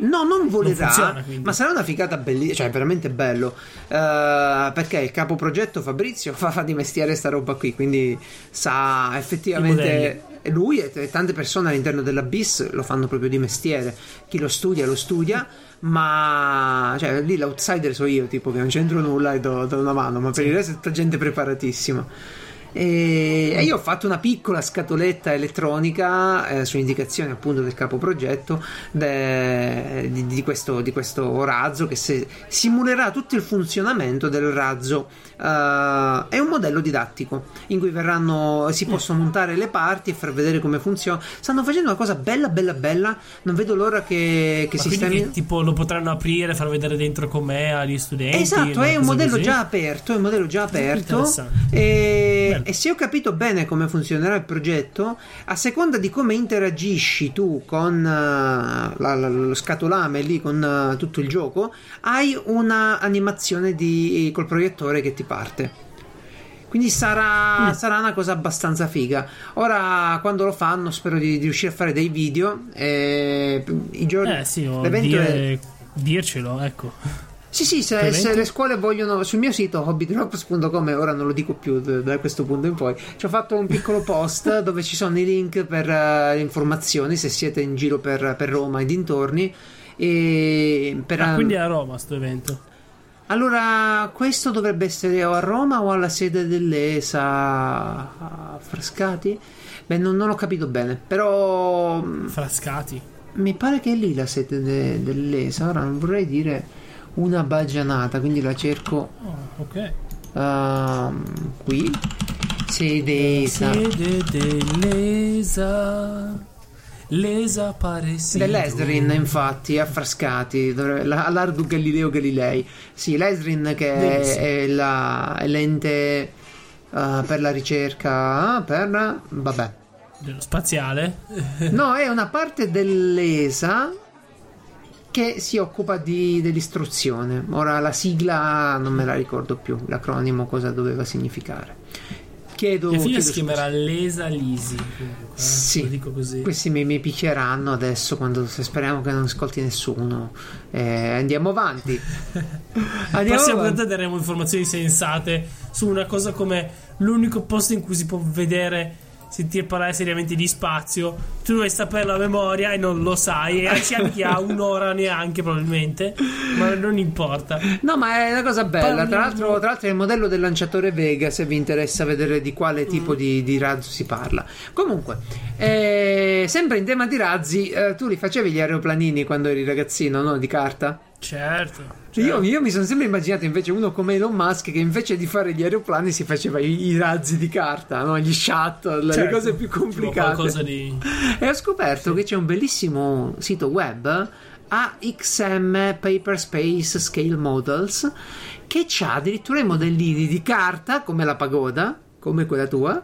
No, 0.00 0.24
non 0.24 0.48
volerà, 0.48 0.86
non 0.86 0.94
funziona, 0.94 1.24
ma 1.42 1.52
sarà 1.52 1.70
una 1.70 1.82
figata 1.82 2.16
bellissima, 2.16 2.54
cioè 2.54 2.70
veramente 2.70 3.10
bello. 3.10 3.54
Uh, 3.88 4.72
perché 4.72 5.00
il 5.00 5.10
capo 5.10 5.34
progetto 5.34 5.82
Fabrizio 5.82 6.32
fa, 6.32 6.50
fa 6.52 6.62
di 6.62 6.74
mestiere 6.74 7.14
sta 7.14 7.28
roba 7.28 7.54
qui, 7.54 7.74
quindi 7.74 8.18
sa 8.50 9.16
effettivamente. 9.16 10.22
Lui 10.48 10.78
e 10.78 11.10
tante 11.10 11.32
persone 11.32 11.70
all'interno 11.70 12.00
della 12.00 12.22
BIS 12.22 12.70
lo 12.70 12.82
fanno 12.82 13.06
proprio 13.06 13.28
di 13.28 13.38
mestiere. 13.38 13.94
Chi 14.28 14.38
lo 14.38 14.48
studia, 14.48 14.86
lo 14.86 14.94
studia, 14.94 15.46
ma 15.80 16.96
cioè, 16.98 17.20
lì 17.20 17.36
l'outsider 17.36 17.94
so 17.94 18.06
io, 18.06 18.26
tipo 18.26 18.50
che 18.52 18.58
non 18.58 18.68
c'entro 18.68 19.00
nulla 19.00 19.34
e 19.34 19.40
do, 19.40 19.66
do 19.66 19.78
una 19.78 19.92
mano, 19.92 20.20
ma 20.20 20.30
per 20.30 20.46
il 20.46 20.54
resto 20.54 20.72
è 20.72 20.74
tutta 20.74 20.90
gente 20.90 21.18
preparatissima. 21.18 22.06
E, 22.72 23.58
io 23.62 23.76
ho 23.76 23.78
fatto 23.78 24.06
una 24.06 24.18
piccola 24.18 24.60
scatoletta 24.60 25.32
elettronica 25.32 26.48
eh, 26.48 26.64
su 26.64 26.78
indicazione 26.78 27.32
appunto 27.32 27.62
del 27.62 27.74
capo 27.74 27.96
progetto 27.96 28.62
de, 28.90 30.08
di, 30.12 30.26
di, 30.26 30.42
questo, 30.42 30.80
di, 30.80 30.92
questo, 30.92 31.44
razzo 31.44 31.86
che 31.86 31.96
se, 31.96 32.26
simulerà 32.48 33.10
tutto 33.10 33.36
il 33.36 33.42
funzionamento 33.42 34.28
del 34.28 34.50
razzo. 34.50 35.08
Uh, 35.38 36.26
è 36.28 36.40
un 36.40 36.48
modello 36.48 36.80
didattico 36.80 37.44
in 37.68 37.78
cui 37.78 37.90
verranno, 37.90 38.70
si 38.72 38.86
possono 38.86 39.20
montare 39.20 39.54
le 39.54 39.68
parti 39.68 40.10
e 40.10 40.14
far 40.14 40.32
vedere 40.32 40.58
come 40.58 40.80
funziona. 40.80 41.20
Stanno 41.40 41.62
facendo 41.62 41.90
una 41.90 41.96
cosa 41.96 42.16
bella, 42.16 42.48
bella, 42.48 42.74
bella. 42.74 43.16
Non 43.42 43.54
vedo 43.54 43.76
l'ora 43.76 44.02
che, 44.02 44.66
che 44.68 44.78
sistemi. 44.78 45.16
Che, 45.16 45.30
tipo 45.30 45.62
lo 45.62 45.72
potranno 45.72 46.10
aprire, 46.10 46.54
far 46.56 46.68
vedere 46.68 46.96
dentro 46.96 47.28
com'è 47.28 47.68
agli 47.68 47.98
studenti. 47.98 48.42
Esatto, 48.42 48.82
è 48.82 48.96
un 48.96 49.04
modello 49.04 49.30
così. 49.30 49.42
già 49.42 49.60
aperto. 49.60 50.12
È 50.12 50.16
un 50.16 50.22
modello 50.22 50.46
già 50.46 50.64
aperto. 50.64 51.32
E 51.70 52.57
e 52.64 52.72
se 52.72 52.90
ho 52.90 52.94
capito 52.94 53.32
bene 53.32 53.64
come 53.64 53.88
funzionerà 53.88 54.34
il 54.34 54.44
progetto, 54.44 55.18
a 55.46 55.56
seconda 55.56 55.98
di 55.98 56.10
come 56.10 56.34
interagisci 56.34 57.32
tu 57.32 57.62
con 57.64 57.98
uh, 57.98 59.00
la, 59.00 59.14
la, 59.14 59.28
lo 59.28 59.54
scatolame 59.54 60.20
lì, 60.20 60.40
con 60.40 60.90
uh, 60.92 60.96
tutto 60.96 61.20
il 61.20 61.28
gioco, 61.28 61.72
hai 62.00 62.38
un'animazione 62.42 63.74
di, 63.74 64.30
col 64.32 64.46
proiettore 64.46 65.00
che 65.00 65.14
ti 65.14 65.22
parte. 65.22 65.86
Quindi 66.68 66.90
sarà, 66.90 67.70
mm. 67.70 67.72
sarà, 67.72 67.98
una 67.98 68.12
cosa 68.12 68.32
abbastanza 68.32 68.86
figa. 68.88 69.26
Ora, 69.54 70.18
quando 70.20 70.44
lo 70.44 70.52
fanno, 70.52 70.90
spero 70.90 71.18
di, 71.18 71.38
di 71.38 71.44
riuscire 71.44 71.72
a 71.72 71.74
fare 71.74 71.92
dei 71.92 72.10
video. 72.10 72.64
Eh, 72.74 73.64
i 73.92 74.06
giorni, 74.06 74.38
eh 74.38 74.44
sì, 74.44 74.66
o 74.66 74.86
dire, 74.86 75.26
è... 75.26 75.58
dircelo, 75.94 76.60
ecco. 76.60 77.26
Sì, 77.50 77.64
sì, 77.64 77.82
se, 77.82 78.12
se, 78.12 78.34
le 78.34 78.44
scuole 78.44 78.76
vogliono, 78.76 79.22
sul 79.22 79.38
mio 79.38 79.52
sito 79.52 79.82
hobbydrops.com, 79.86 80.88
ora 80.98 81.12
non 81.12 81.26
lo 81.26 81.32
dico 81.32 81.54
più 81.54 81.80
da 81.80 82.18
questo 82.18 82.44
punto 82.44 82.66
in 82.66 82.74
poi, 82.74 82.94
ci 83.16 83.24
ho 83.24 83.28
fatto 83.28 83.56
un 83.56 83.66
piccolo 83.66 84.02
post 84.02 84.60
dove 84.60 84.82
ci 84.82 84.96
sono 84.96 85.18
i 85.18 85.24
link 85.24 85.64
per 85.64 85.88
uh, 85.88 86.38
informazioni 86.38 87.16
se 87.16 87.28
siete 87.28 87.60
in 87.60 87.74
giro 87.74 87.98
per, 87.98 88.34
per 88.36 88.50
Roma 88.50 88.80
e 88.80 88.84
dintorni. 88.84 89.54
E 89.96 91.02
per, 91.04 91.20
ah, 91.20 91.34
quindi 91.34 91.54
è 91.54 91.58
a 91.58 91.66
Roma 91.66 91.98
sto 91.98 92.14
evento? 92.14 92.66
Allora, 93.30 94.10
questo 94.12 94.50
dovrebbe 94.50 94.86
essere 94.86 95.24
o 95.24 95.32
a 95.32 95.40
Roma 95.40 95.82
o 95.82 95.90
alla 95.90 96.08
sede 96.08 96.46
dell'ESA 96.46 97.20
a 97.20 98.58
Frascati? 98.58 99.38
Beh, 99.86 99.98
non, 99.98 100.16
non 100.16 100.30
ho 100.30 100.34
capito 100.34 100.66
bene, 100.66 100.98
però... 101.04 102.00
Mm, 102.02 102.26
Frascati? 102.26 103.00
Mi 103.32 103.54
pare 103.54 103.80
che 103.80 103.92
è 103.92 103.94
lì 103.94 104.14
la 104.14 104.26
sede 104.26 104.62
de, 104.62 105.02
dell'ESA, 105.02 105.68
ora 105.68 105.80
non 105.80 105.98
vorrei 105.98 106.26
dire 106.26 106.64
una 107.18 107.42
bagianata, 107.42 108.20
quindi 108.20 108.40
la 108.40 108.54
cerco. 108.54 109.10
Oh, 109.24 109.36
ok. 109.58 109.92
Uh, 110.32 111.22
qui. 111.64 111.90
Sede 112.68 113.42
ESA. 113.42 113.72
Sede 113.72 114.22
dell'ESA. 114.30 115.76
L'ESA 117.12 117.72
pare 117.72 118.18
sì. 118.18 118.36
Dell'Esrin, 118.38 119.10
infatti, 119.14 119.78
affrascati. 119.78 120.74
All'Ardu 120.76 121.66
Galileo 121.66 122.10
Galilei. 122.10 122.66
Sì, 122.92 123.16
l'Esrin 123.16 123.74
che 123.76 123.94
è, 123.94 124.36
è, 124.36 124.66
la, 124.66 125.36
è 125.38 125.46
l'ente 125.46 126.32
uh, 126.90 127.24
per 127.24 127.40
la 127.40 127.50
ricerca. 127.50 128.62
Per. 128.62 129.20
Vabbè. 129.28 129.72
Dello 130.18 130.40
spaziale? 130.40 131.18
no, 131.70 131.94
è 131.94 132.08
una 132.08 132.26
parte 132.26 132.70
dell'ESA 132.70 133.92
che 135.18 135.40
si 135.40 135.58
occupa 135.58 135.96
di, 135.96 136.40
dell'istruzione. 136.40 137.44
Ora 137.50 137.80
la 137.80 137.90
sigla 137.90 138.76
non 138.76 138.92
me 138.92 139.04
la 139.04 139.14
ricordo 139.14 139.56
più, 139.56 139.76
l'acronimo 139.88 140.46
cosa 140.46 140.70
doveva 140.70 141.04
significare. 141.04 141.74
Chiedo, 142.54 142.90
Mia 142.90 143.00
figlia 143.00 143.20
si 143.20 143.32
chiamerà 143.32 143.66
Lesa 143.66 144.26
Lisi. 144.26 144.76
Eh, 144.76 145.06
sì. 145.34 146.00
Questi 146.42 146.70
mi, 146.70 146.84
mi 146.84 147.00
picchieranno 147.00 147.72
adesso 147.72 148.16
quando 148.16 148.46
speriamo 148.46 149.00
che 149.00 149.10
non 149.10 149.24
ascolti 149.24 149.60
nessuno. 149.60 150.30
Eh, 150.70 151.10
andiamo 151.10 151.50
avanti. 151.50 152.00
andiamo 153.10 153.42
Prossima 153.42 153.62
volta 153.62 153.84
daremo 153.84 154.16
informazioni 154.16 154.64
sensate 154.64 155.48
su 155.72 155.88
una 155.88 156.06
cosa 156.06 156.30
come 156.30 156.70
l'unico 156.98 157.42
posto 157.42 157.72
in 157.72 157.80
cui 157.80 157.96
si 157.96 158.06
può 158.06 158.20
vedere 158.22 159.06
sentire 159.28 159.64
parlare 159.64 159.92
seriamente 159.92 160.34
di 160.34 160.46
spazio, 160.48 161.16
tu 161.44 161.54
dovresti 161.54 161.76
sapere 161.76 162.04
la 162.04 162.18
memoria 162.18 162.72
e 162.72 162.76
non 162.76 163.02
lo 163.02 163.14
sai, 163.16 163.64
e 163.64 163.82
ci 163.82 163.94
anche 163.94 164.24
a 164.24 164.38
un'ora 164.40 164.92
neanche 164.92 165.42
probabilmente, 165.42 166.14
ma 166.56 166.74
non 166.74 166.98
importa. 166.98 167.58
No, 167.82 167.96
ma 167.96 168.26
è 168.26 168.32
una 168.32 168.42
cosa 168.42 168.64
bella. 168.64 169.06
Tra 169.06 169.20
l'altro, 169.20 169.58
tra 169.58 169.68
l'altro, 169.68 169.86
è 169.86 169.90
il 169.90 169.96
modello 169.96 170.28
del 170.28 170.40
lanciatore 170.40 170.92
Vega. 170.92 171.30
Se 171.30 171.44
vi 171.44 171.56
interessa 171.56 172.04
vedere 172.04 172.40
di 172.40 172.52
quale 172.52 172.86
tipo 172.86 173.12
mm. 173.12 173.16
di, 173.16 173.42
di, 173.42 173.58
razzo 173.58 173.90
si 173.90 174.04
parla. 174.04 174.44
Comunque, 174.72 175.18
eh, 175.56 176.44
sempre 176.48 176.78
in 176.78 176.84
tema 176.84 177.06
di 177.06 177.16
razzi, 177.16 177.70
eh, 177.70 177.94
tu 177.96 178.08
li 178.08 178.16
facevi 178.16 178.50
gli 178.50 178.60
aeroplanini 178.60 179.24
quando 179.24 179.48
eri 179.48 179.64
ragazzino, 179.64 180.22
no? 180.22 180.38
Di 180.38 180.46
carta? 180.46 181.00
Certo. 181.18 181.82
Cioè 182.10 182.24
io, 182.24 182.42
io, 182.42 182.60
mi 182.60 182.70
sono 182.70 182.84
sempre 182.84 183.06
immaginato 183.06 183.44
invece 183.44 183.72
uno 183.72 183.92
come 183.92 184.14
Elon 184.14 184.34
Musk 184.34 184.70
che 184.70 184.78
invece 184.78 185.16
di 185.16 185.26
fare 185.26 185.52
gli 185.52 185.62
aeroplani 185.62 186.12
si 186.12 186.24
faceva 186.24 186.58
i, 186.58 186.86
i 186.86 186.96
razzi 186.96 187.36
di 187.36 187.48
carta, 187.48 188.02
no? 188.02 188.18
gli 188.18 188.32
shuttle, 188.32 189.12
certo. 189.12 189.20
le 189.20 189.30
cose 189.30 189.54
più 189.54 189.68
complicate. 189.68 190.62
Di... 190.62 190.96
E 191.38 191.48
ho 191.48 191.54
scoperto 191.54 192.10
sì. 192.10 192.16
che 192.16 192.22
c'è 192.24 192.36
un 192.36 192.46
bellissimo 192.46 193.34
sito 193.38 193.66
web 193.66 194.30
AXM 194.68 195.96
Paperspace 195.98 196.98
Scale 196.98 197.36
Models 197.36 198.12
che 198.66 198.86
ha 199.00 199.14
addirittura 199.14 199.60
i 199.60 199.64
modellini 199.64 200.26
di 200.26 200.42
carta 200.42 201.02
come 201.02 201.24
la 201.24 201.36
pagoda, 201.36 201.98
come 202.18 202.46
quella 202.46 202.66
tua, 202.66 203.02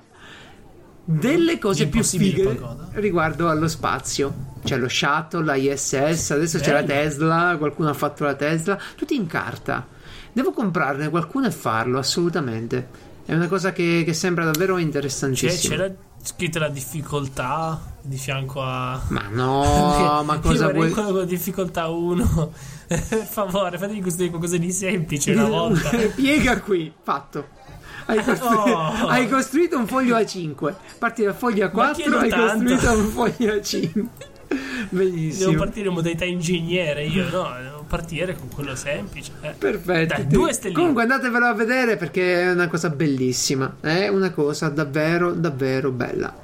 delle 1.05 1.59
cose 1.59 1.89
più 1.89 2.03
fighe 2.03 2.59
riguardo 2.93 3.49
allo 3.49 3.69
spazio. 3.69 4.53
C'è 4.65 4.79
lo 4.79 4.89
shuttle, 4.89 5.45
la 5.45 5.55
ISS, 5.57 6.31
adesso 6.31 6.59
Bello. 6.59 6.71
c'è 6.71 6.73
la 6.73 6.83
Tesla, 6.83 7.57
qualcuno 7.59 7.91
ha 7.91 7.95
fatto 7.95 8.25
la 8.25 8.35
Tesla, 8.35 8.79
tutti 8.97 9.15
in 9.15 9.27
carta. 9.27 9.87
Devo 10.33 10.53
comprarne 10.53 11.11
qualcuno 11.11 11.47
e 11.47 11.51
farlo, 11.51 11.99
assolutamente. 11.99 13.13
È 13.27 13.35
una 13.35 13.47
cosa 13.47 13.73
che, 13.73 14.03
che 14.05 14.13
sembra 14.15 14.45
davvero 14.45 14.79
interessantissima. 14.79 15.77
C'è, 15.77 15.83
c'è 15.83 15.95
scritta 16.23 16.59
la 16.59 16.69
difficoltà 16.69 17.81
di 18.01 18.17
fianco 18.17 18.63
a... 18.63 19.01
Ma 19.09 19.29
no, 19.31 20.23
ma 20.27 20.39
cosa 20.39 20.73
vuoi... 20.73 20.91
Con 20.91 21.15
la 21.15 21.25
difficoltà 21.25 21.89
1. 21.89 22.53
per 22.87 22.99
favore, 23.29 23.79
fatemi 23.79 24.01
costruire 24.01 24.31
qualcosa 24.31 24.57
di 24.57 24.73
semplice 24.73 25.33
una 25.33 25.45
volta. 25.49 25.91
Piega 26.15 26.61
qui, 26.61 26.93
fatto. 27.03 27.49
Hai, 28.07 28.23
costru- 28.25 28.49
oh. 28.51 29.07
hai, 29.09 29.29
costruito 29.29 29.79
un 29.79 29.87
foglio 29.87 30.17
A5. 30.17 30.75
Parti 30.99 31.25
dal 31.25 31.35
foglio 31.35 31.67
A4 31.67 32.13
hai 32.19 32.29
tanto. 32.29 32.65
costruito 32.65 32.99
un 32.99 33.09
foglio 33.09 33.55
A5. 33.55 34.07
Benissimo. 34.91 35.51
Devo 35.51 35.65
partire 35.65 35.89
in 35.89 35.95
modalità 35.95 36.25
ingegnere 36.25 37.07
io, 37.07 37.29
no? 37.31 37.51
Devo 37.61 37.85
partire 37.89 38.37
con 38.37 38.49
quello 38.49 38.77
semplice. 38.77 39.33
Eh. 39.41 39.55
Perfetto. 39.59 40.15
Dai, 40.15 40.27
due 40.27 40.53
stelline. 40.53 40.79
Comunque 40.79 41.03
andatevelo 41.03 41.47
a 41.47 41.55
vedere 41.55 41.97
perché 41.97 42.43
è 42.43 42.51
una 42.53 42.69
cosa 42.69 42.91
bellissima. 42.91 43.77
È 43.81 44.09
una 44.09 44.31
cosa 44.31 44.69
davvero, 44.69 45.33
davvero 45.33 45.91
bella. 45.91 46.43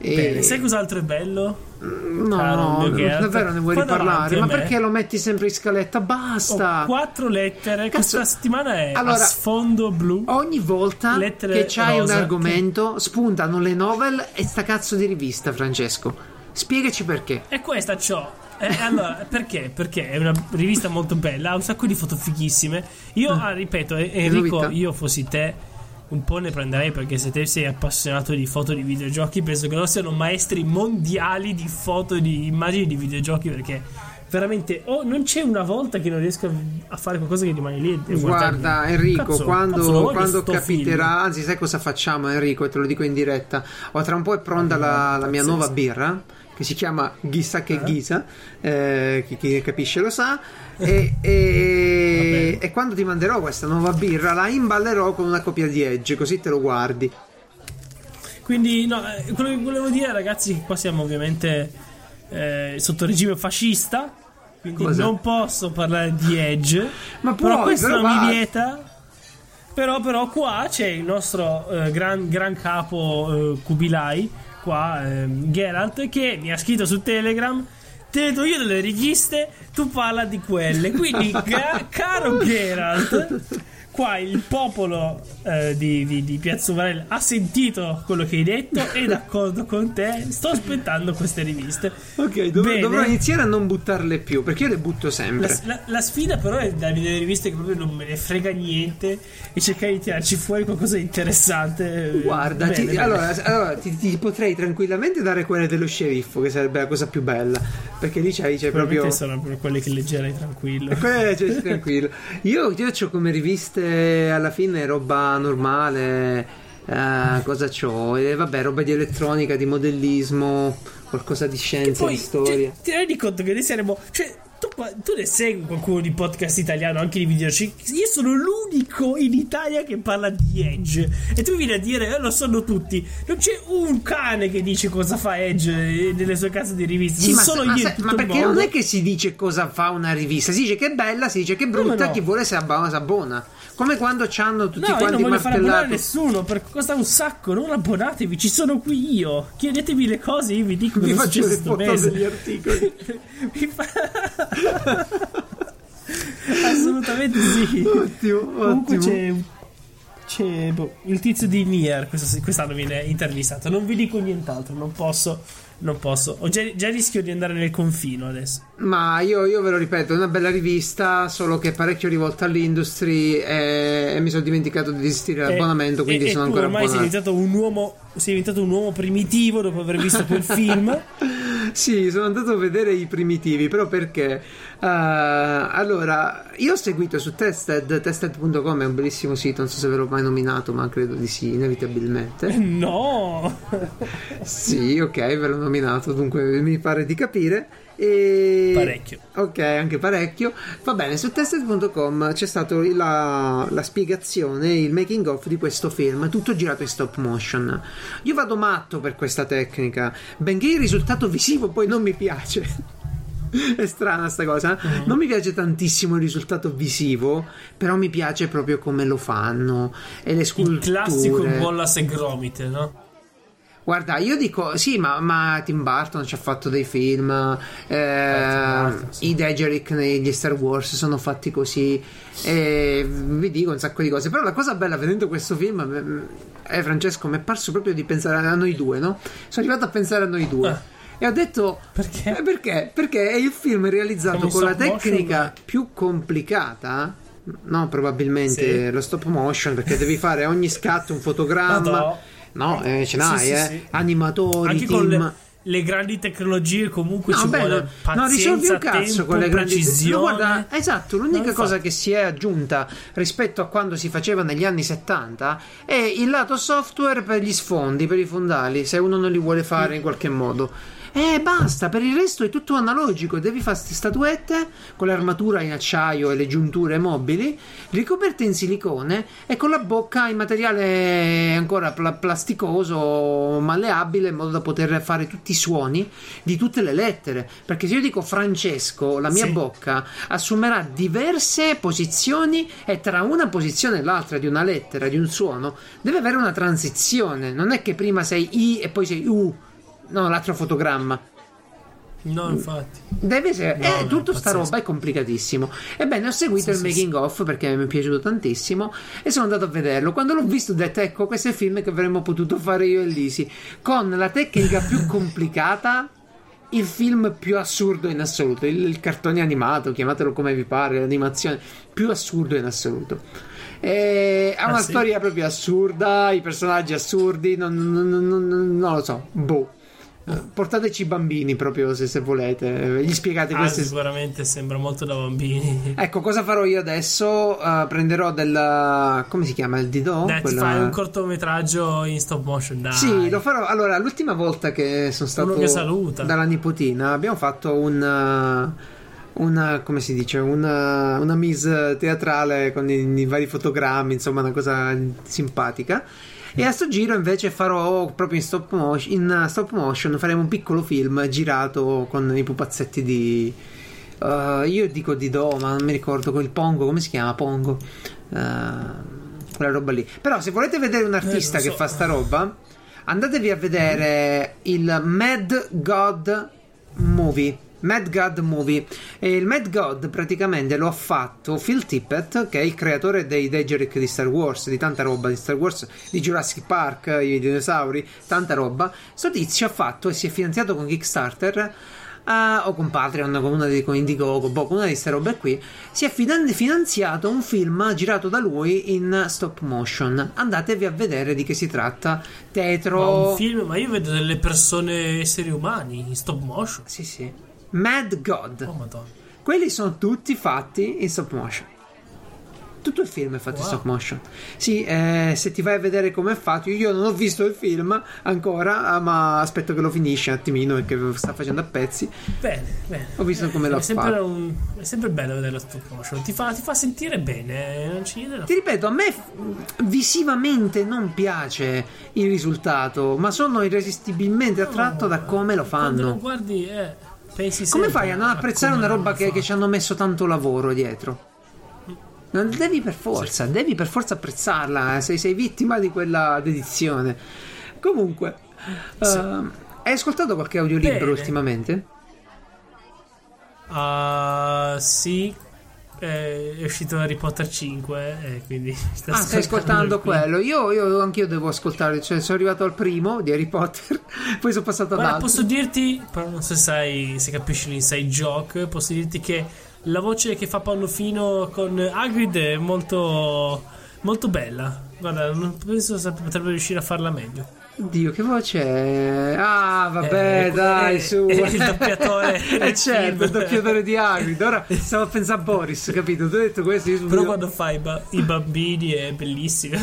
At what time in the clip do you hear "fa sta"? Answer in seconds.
371.76-372.06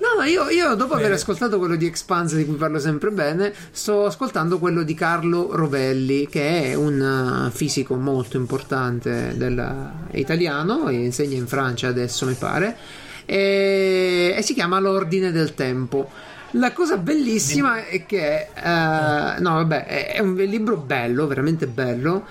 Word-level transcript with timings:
No, 0.00 0.24
io, 0.24 0.48
io 0.48 0.74
dopo 0.74 0.94
bene. 0.94 1.06
aver 1.06 1.16
ascoltato 1.16 1.58
quello 1.58 1.76
di 1.76 1.86
Expanse 1.86 2.36
di 2.36 2.44
cui 2.44 2.56
parlo 2.56 2.78
sempre 2.78 3.10
bene, 3.10 3.52
sto 3.70 4.06
ascoltando 4.06 4.58
quello 4.58 4.82
di 4.82 4.94
Carlo 4.94 5.48
Rovelli, 5.52 6.26
che 6.26 6.72
è 6.72 6.74
un 6.74 7.46
uh, 7.46 7.50
fisico 7.50 7.94
molto 7.94 8.36
importante 8.36 9.34
del, 9.36 9.90
italiano, 10.12 10.88
e 10.88 10.94
insegna 10.94 11.36
in 11.36 11.46
Francia 11.46 11.88
adesso 11.88 12.26
mi 12.26 12.34
pare, 12.34 12.76
e, 13.24 14.34
e 14.36 14.42
si 14.42 14.54
chiama 14.54 14.78
L'Ordine 14.78 15.32
del 15.32 15.54
Tempo. 15.54 16.10
La 16.52 16.72
cosa 16.72 16.96
bellissima 16.96 17.86
è 17.86 18.04
che, 18.06 18.48
uh, 18.54 19.40
no, 19.40 19.54
vabbè, 19.54 19.86
è 20.12 20.18
un 20.20 20.34
libro 20.34 20.76
bello, 20.76 21.26
veramente 21.26 21.66
bello 21.66 22.26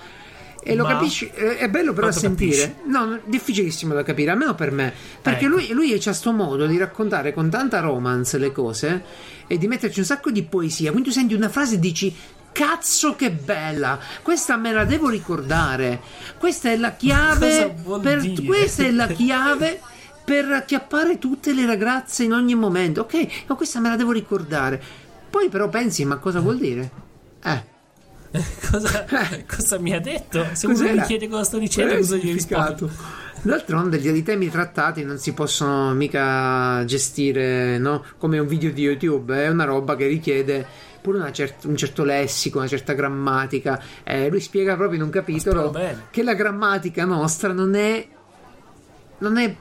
e 0.62 0.74
lo 0.74 0.84
capisci, 0.84 1.26
è 1.26 1.68
bello 1.68 1.92
però 1.92 2.10
sentire. 2.10 2.74
Capisci? 2.74 2.90
No, 2.90 3.18
difficilissimo 3.24 3.94
da 3.94 4.02
capire, 4.02 4.30
almeno 4.30 4.54
per 4.54 4.70
me. 4.72 4.92
Perché 5.22 5.46
ecco. 5.46 5.54
lui, 5.54 5.72
lui 5.72 5.92
ha 5.92 5.98
questo 5.98 6.32
modo 6.32 6.66
di 6.66 6.76
raccontare 6.76 7.32
con 7.32 7.48
tanta 7.48 7.80
romance 7.80 8.36
le 8.36 8.52
cose 8.52 9.02
e 9.46 9.56
di 9.56 9.66
metterci 9.66 10.00
un 10.00 10.04
sacco 10.04 10.30
di 10.30 10.42
poesia. 10.42 10.90
Quindi 10.90 11.08
tu 11.08 11.14
senti 11.14 11.34
una 11.34 11.48
frase 11.48 11.76
e 11.76 11.78
dici 11.78 12.14
Cazzo 12.52 13.14
che 13.14 13.30
bella! 13.30 13.98
Questa 14.22 14.56
me 14.56 14.72
la 14.72 14.84
devo 14.84 15.08
ricordare. 15.08 16.00
Questa 16.38 16.70
è 16.70 16.76
la 16.76 16.92
chiave 16.96 17.74
per 18.02 18.32
questa 18.44 18.84
è 18.84 18.90
la 18.90 19.06
chiave 19.06 19.80
per 20.30 20.48
acchiappare 20.52 21.18
tutte 21.18 21.52
le 21.52 21.66
ragazze 21.66 22.22
in 22.22 22.32
ogni 22.32 22.54
momento. 22.54 23.00
Ok, 23.00 23.46
ma 23.48 23.56
questa 23.56 23.80
me 23.80 23.88
la 23.88 23.96
devo 23.96 24.12
ricordare. 24.12 24.80
Poi 25.28 25.48
però 25.48 25.68
pensi, 25.68 26.04
ma 26.04 26.18
cosa 26.18 26.38
vuol 26.38 26.56
dire? 26.56 26.90
Eh 27.42 27.64
cosa, 28.70 29.06
cosa, 29.44 29.80
mi 29.80 29.92
ha 29.92 29.98
detto? 29.98 30.46
Se 30.52 30.68
Cos'era? 30.68 30.92
uno 30.92 31.00
mi 31.00 31.06
chiede 31.08 31.26
cosa 31.26 31.42
sto 31.42 31.58
dicendo, 31.58 31.96
cosa 31.96 32.14
gli 32.14 32.32
rispondo? 32.32 32.88
D'altronde 33.42 33.96
i 33.96 34.22
temi 34.22 34.48
trattati 34.50 35.02
non 35.02 35.18
si 35.18 35.32
possono 35.32 35.94
mica 35.94 36.84
gestire 36.84 37.78
no? 37.78 38.04
come 38.16 38.38
un 38.38 38.46
video 38.46 38.70
di 38.70 38.82
YouTube, 38.82 39.34
è 39.34 39.48
una 39.48 39.64
roba 39.64 39.96
che 39.96 40.06
richiede 40.06 40.64
pure 41.00 41.32
cer- 41.32 41.64
un 41.64 41.76
certo 41.76 42.04
lessico, 42.04 42.58
una 42.58 42.68
certa 42.68 42.92
grammatica. 42.92 43.82
Eh, 44.04 44.28
lui 44.28 44.40
spiega 44.40 44.76
proprio 44.76 44.98
in 44.98 45.04
un 45.04 45.10
capitolo 45.10 45.74
che 46.10 46.22
la 46.22 46.34
grammatica 46.34 47.04
nostra 47.04 47.52
non 47.52 47.74
è, 47.74 48.06
non 49.18 49.36
è 49.36 49.56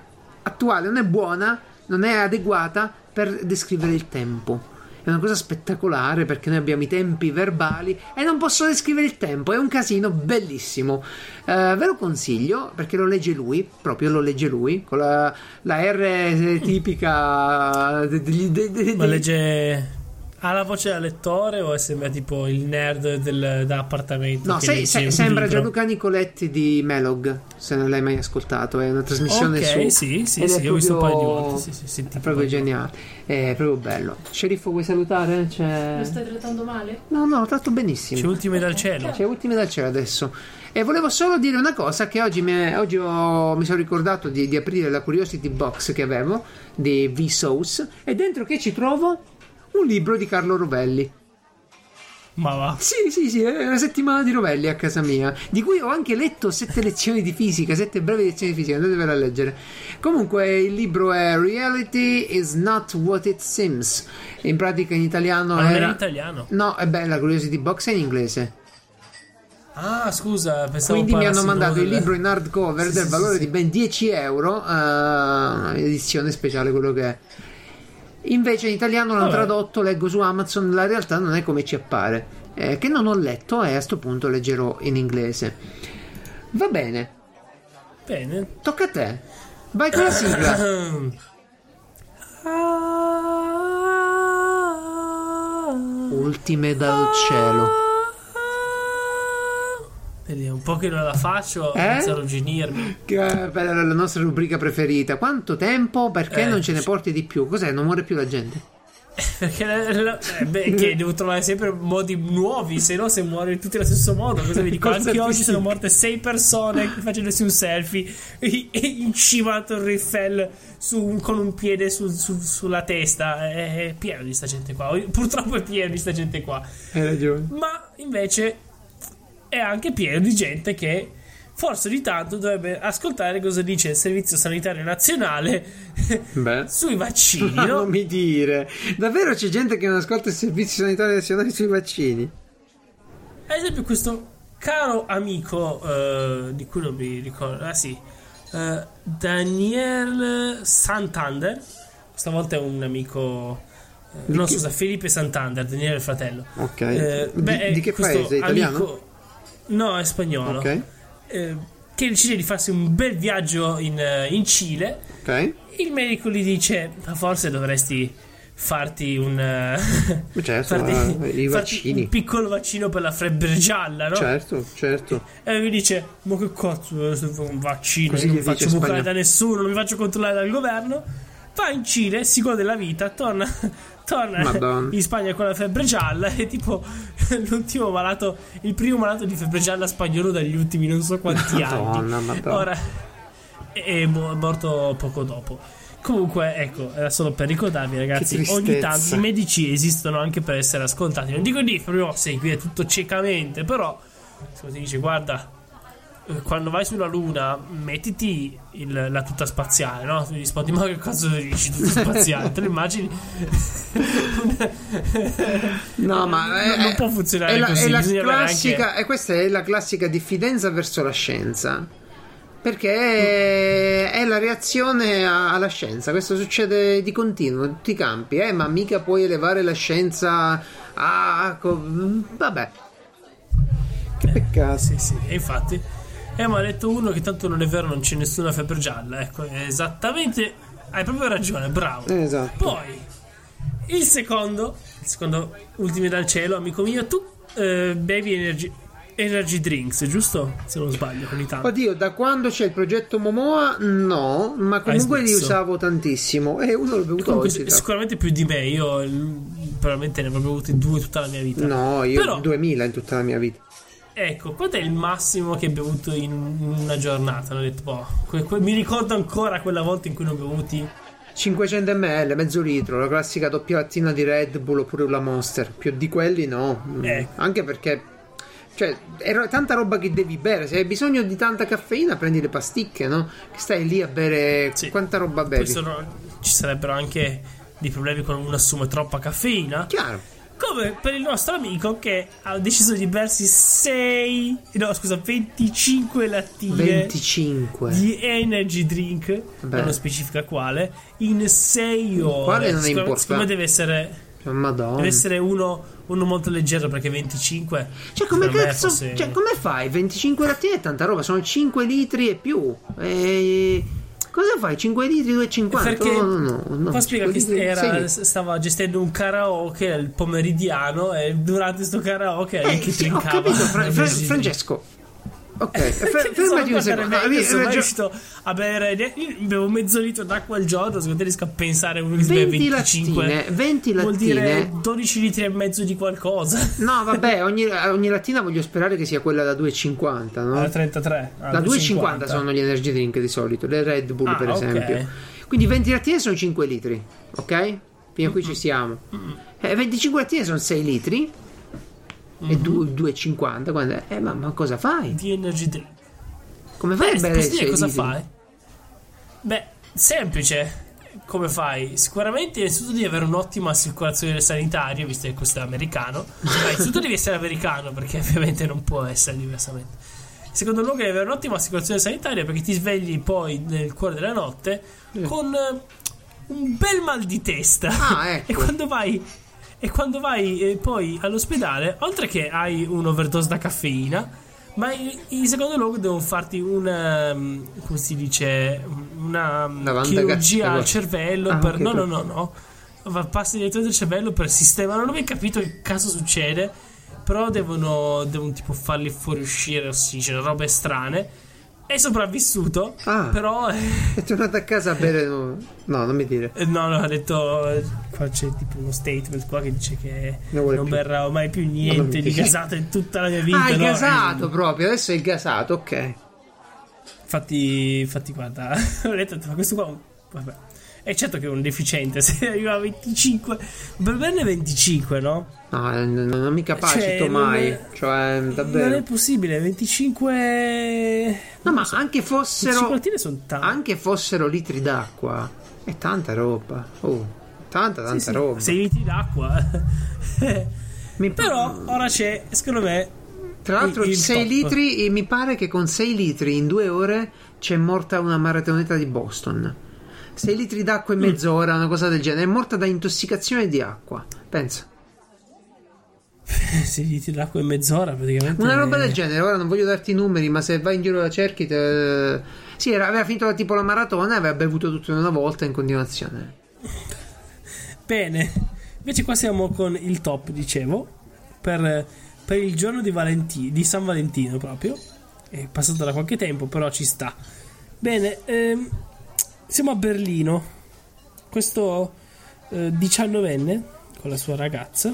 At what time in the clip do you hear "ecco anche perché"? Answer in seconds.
277.01-278.01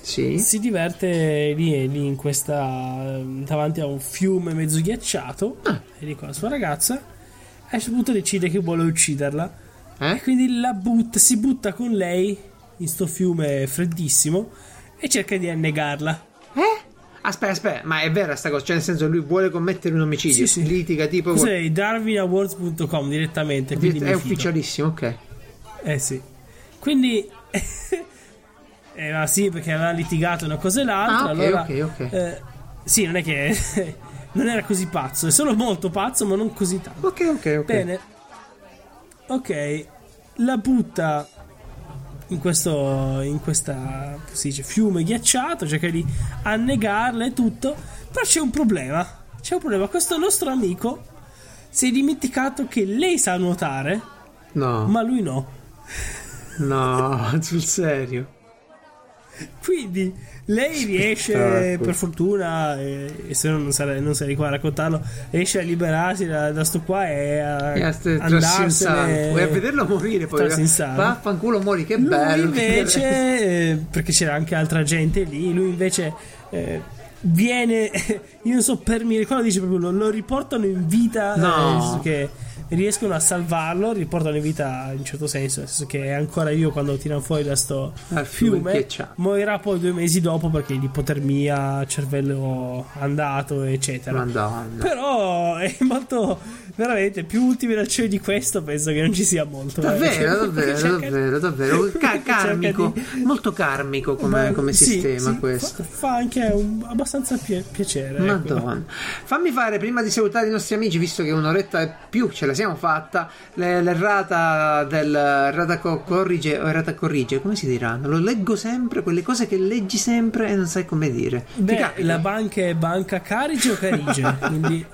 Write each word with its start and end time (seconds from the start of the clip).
Sì. 0.00 0.38
si 0.38 0.58
diverte 0.58 1.52
lì, 1.56 1.88
lì 1.88 2.06
in 2.06 2.16
questa 2.16 3.20
davanti 3.22 3.80
a 3.80 3.86
un 3.86 4.00
fiume 4.00 4.52
mezzo 4.54 4.80
ghiacciato 4.80 5.60
Ah. 5.64 5.80
e 5.98 6.04
lì 6.04 6.14
con 6.14 6.28
la 6.28 6.34
sua 6.34 6.48
ragazza 6.48 6.94
a 6.94 7.74
un 7.74 7.80
certo 7.80 7.90
punto 7.92 8.12
decide 8.12 8.48
che 8.48 8.58
vuole 8.58 8.84
ucciderla 8.84 9.56
e 9.98 10.10
Eh? 10.10 10.20
quindi 10.22 10.58
la 10.60 10.72
butta, 10.72 11.18
si 11.18 11.36
butta 11.38 11.72
con 11.72 11.90
lei 11.92 12.36
in 12.78 12.88
sto 12.88 13.06
fiume 13.06 13.66
freddissimo 13.66 14.50
e 14.98 15.08
cerca 15.08 15.36
di 15.36 15.48
annegarla 15.48 16.26
Eh? 16.54 16.80
Aspetta, 17.20 17.52
aspetta, 17.52 17.80
ma 17.86 18.00
è 18.00 18.10
vera 18.12 18.36
sta 18.36 18.48
cosa? 18.50 18.64
Cioè, 18.64 18.76
nel 18.76 18.84
senso, 18.84 19.08
lui 19.08 19.20
vuole 19.20 19.50
commettere 19.50 19.94
un 19.94 20.02
omicidio. 20.02 20.46
Sì, 20.46 20.62
sì. 20.62 20.66
Litiga 20.66 21.06
tipo. 21.06 21.32
cos'è 21.32 21.68
darwinawards.com 21.70 23.08
direttamente 23.08 23.76
quindi 23.76 23.98
È 23.98 24.12
ufficialissimo, 24.14 24.88
ok. 24.88 25.14
eh 25.82 25.98
sì 25.98 26.20
quindi 26.78 27.28
eh, 28.94 29.12
ma 29.12 29.26
sì 29.26 29.50
perché 29.50 29.72
aveva 29.72 29.90
litigato 29.90 30.44
una 30.44 30.56
cosa 30.56 30.80
e 30.80 30.84
l'altra 30.84 31.16
Ah, 31.18 31.24
ok, 31.24 31.28
allora 31.30 31.60
ok, 31.62 31.90
ok. 32.00 32.12
eh, 32.12 32.40
sì 32.84 33.04
non 33.04 33.16
è 33.16 33.22
che 33.22 33.56
non 34.32 34.48
era 34.48 34.62
così 34.62 34.86
pazzo 34.86 35.26
è 35.26 35.30
solo 35.30 35.54
molto 35.54 35.90
pazzo 35.90 36.24
ma 36.26 36.36
non 36.36 36.52
così 36.52 36.80
tanto 36.80 37.06
Ok, 37.08 37.20
ok, 37.34 37.56
ok. 37.60 37.64
Bene. 37.64 38.00
Ok, 39.26 39.86
la 40.36 40.56
butta 40.56 41.28
in 42.28 42.38
questo 42.38 43.20
in 43.20 43.40
questa 43.40 44.18
dice, 44.42 44.62
fiume 44.62 45.02
ghiacciato, 45.02 45.66
cerca 45.66 45.88
di 45.88 46.04
annegarla 46.42 47.26
e 47.26 47.32
tutto, 47.32 47.74
però 48.10 48.24
c'è 48.24 48.40
un 48.40 48.50
problema. 48.50 49.24
C'è 49.40 49.54
un 49.54 49.60
problema, 49.60 49.86
questo 49.88 50.18
nostro 50.18 50.50
amico 50.50 51.04
si 51.70 51.88
è 51.88 51.90
dimenticato 51.90 52.66
che 52.66 52.84
lei 52.84 53.18
sa 53.18 53.36
nuotare, 53.36 54.16
No, 54.52 54.86
ma 54.86 55.02
lui 55.02 55.20
no. 55.22 55.46
no, 56.58 57.38
sul 57.40 57.62
serio. 57.62 58.36
Quindi 59.64 60.12
lei 60.46 60.84
riesce, 60.84 61.32
Spettacolo. 61.32 61.84
per 61.84 61.94
fortuna, 61.94 62.80
e, 62.80 63.12
e 63.28 63.34
se 63.34 63.48
no 63.50 63.58
non 63.58 63.72
sarei, 63.72 64.00
non 64.00 64.14
sarei 64.14 64.34
qua 64.34 64.46
a 64.46 64.50
raccontarlo, 64.50 65.00
riesce 65.30 65.58
a 65.60 65.62
liberarsi 65.62 66.26
da, 66.26 66.50
da 66.52 66.64
sto 66.64 66.80
qua 66.80 67.06
e 67.08 67.38
a 67.40 67.76
E 67.76 67.82
a 67.82 67.94
andarsene. 68.20 69.28
Vuoi 69.30 69.42
a 69.42 69.46
vederlo 69.48 69.84
morire 69.86 70.26
poi? 70.26 70.66
sangue. 70.66 71.02
Vaffanculo 71.04 71.60
mori, 71.60 71.84
che 71.84 71.96
Lui 71.96 72.08
bello. 72.08 72.44
invece, 72.44 73.70
eh, 73.70 73.78
perché 73.90 74.12
c'era 74.12 74.34
anche 74.34 74.54
altra 74.54 74.82
gente 74.82 75.22
lì, 75.22 75.52
lui 75.52 75.68
invece 75.68 76.12
eh, 76.50 76.80
viene, 77.20 77.90
io 78.42 78.52
non 78.52 78.62
so 78.62 78.78
per 78.78 79.04
miracolo, 79.04 79.42
dice 79.42 79.58
proprio 79.60 79.78
lo, 79.78 79.90
lo 79.90 80.08
riportano 80.10 80.64
in 80.64 80.86
vita, 80.86 81.36
No. 81.36 81.96
eh, 81.96 82.00
che 82.02 82.28
riescono 82.68 83.14
a 83.14 83.20
salvarlo, 83.20 83.92
riportano 83.92 84.36
in 84.36 84.42
vita 84.42 84.90
in 84.92 84.98
un 84.98 85.04
certo 85.04 85.26
senso, 85.26 85.60
nel 85.60 85.68
senso 85.68 85.86
che 85.86 86.04
è 86.04 86.10
ancora 86.10 86.50
io 86.50 86.70
quando 86.70 86.96
tirano 86.96 87.20
fuori 87.20 87.44
da 87.44 87.56
sto 87.56 87.92
Dal 88.08 88.26
fiume 88.26 88.86
morirà 89.16 89.58
poi 89.58 89.78
due 89.78 89.92
mesi 89.92 90.20
dopo 90.20 90.48
perché 90.50 90.78
di 90.78 90.86
ipotermia, 90.86 91.84
cervello 91.86 92.86
andato, 92.98 93.62
eccetera. 93.62 94.24
Madonna. 94.24 94.82
Però 94.82 95.56
è 95.56 95.76
molto 95.80 96.38
veramente 96.78 97.24
più 97.24 97.42
ultimi 97.42 97.74
raccioli 97.74 98.06
di 98.06 98.20
questo 98.20 98.62
penso 98.62 98.92
che 98.92 99.00
non 99.00 99.12
ci 99.12 99.24
sia 99.24 99.42
molto. 99.44 99.80
eh. 99.80 99.84
Davvero, 99.84 100.10
Perché 100.14 100.36
davvero, 100.46 100.78
cerca- 100.78 100.98
davvero, 101.10 101.38
davvero. 101.40 101.92
Ca- 101.98 102.10
cerca 102.12 102.36
karmico, 102.42 102.92
di- 102.94 103.22
molto 103.24 103.52
karmico 103.52 104.14
come, 104.14 104.48
Ma- 104.48 104.52
come 104.52 104.72
sì, 104.72 104.84
sistema 104.84 105.32
sì, 105.32 105.38
questo. 105.38 105.82
Fa, 105.82 105.88
fa 106.08 106.14
anche 106.16 106.40
un- 106.54 106.84
abbastanza 106.86 107.36
pie- 107.36 107.64
piacere. 107.68 108.18
ecco. 108.18 108.24
Madonna. 108.54 108.84
Fammi 109.24 109.50
fare 109.50 109.78
prima 109.78 110.02
di 110.02 110.10
salutare 110.10 110.46
i 110.46 110.50
nostri 110.50 110.76
amici, 110.76 110.98
visto 110.98 111.24
che 111.24 111.32
un'oretta 111.32 111.82
e 111.82 111.92
più 112.08 112.30
ce 112.30 112.46
la 112.46 112.54
siamo 112.54 112.76
fatta. 112.76 113.28
le- 113.54 113.82
L'errata 113.82 114.84
del 114.84 115.14
errata 115.14 115.78
co- 115.78 116.02
corrige 116.02 116.58
o 116.58 116.68
errata 116.68 116.94
corrige, 116.94 117.40
come 117.42 117.56
si 117.56 117.66
dirà? 117.66 117.98
Lo 118.02 118.18
leggo 118.18 118.54
sempre, 118.54 119.02
quelle 119.02 119.22
cose 119.22 119.48
che 119.48 119.58
leggi 119.58 119.96
sempre 119.98 120.48
e 120.50 120.54
non 120.54 120.66
sai 120.66 120.86
come 120.86 121.10
dire. 121.10 121.44
Beh, 121.56 121.92
la 121.96 122.18
banca 122.18 122.60
è 122.62 122.74
banca 122.74 123.20
Carige 123.20 123.72
o 123.72 123.74
Carige? 123.74 124.36
Quindi 124.46 124.86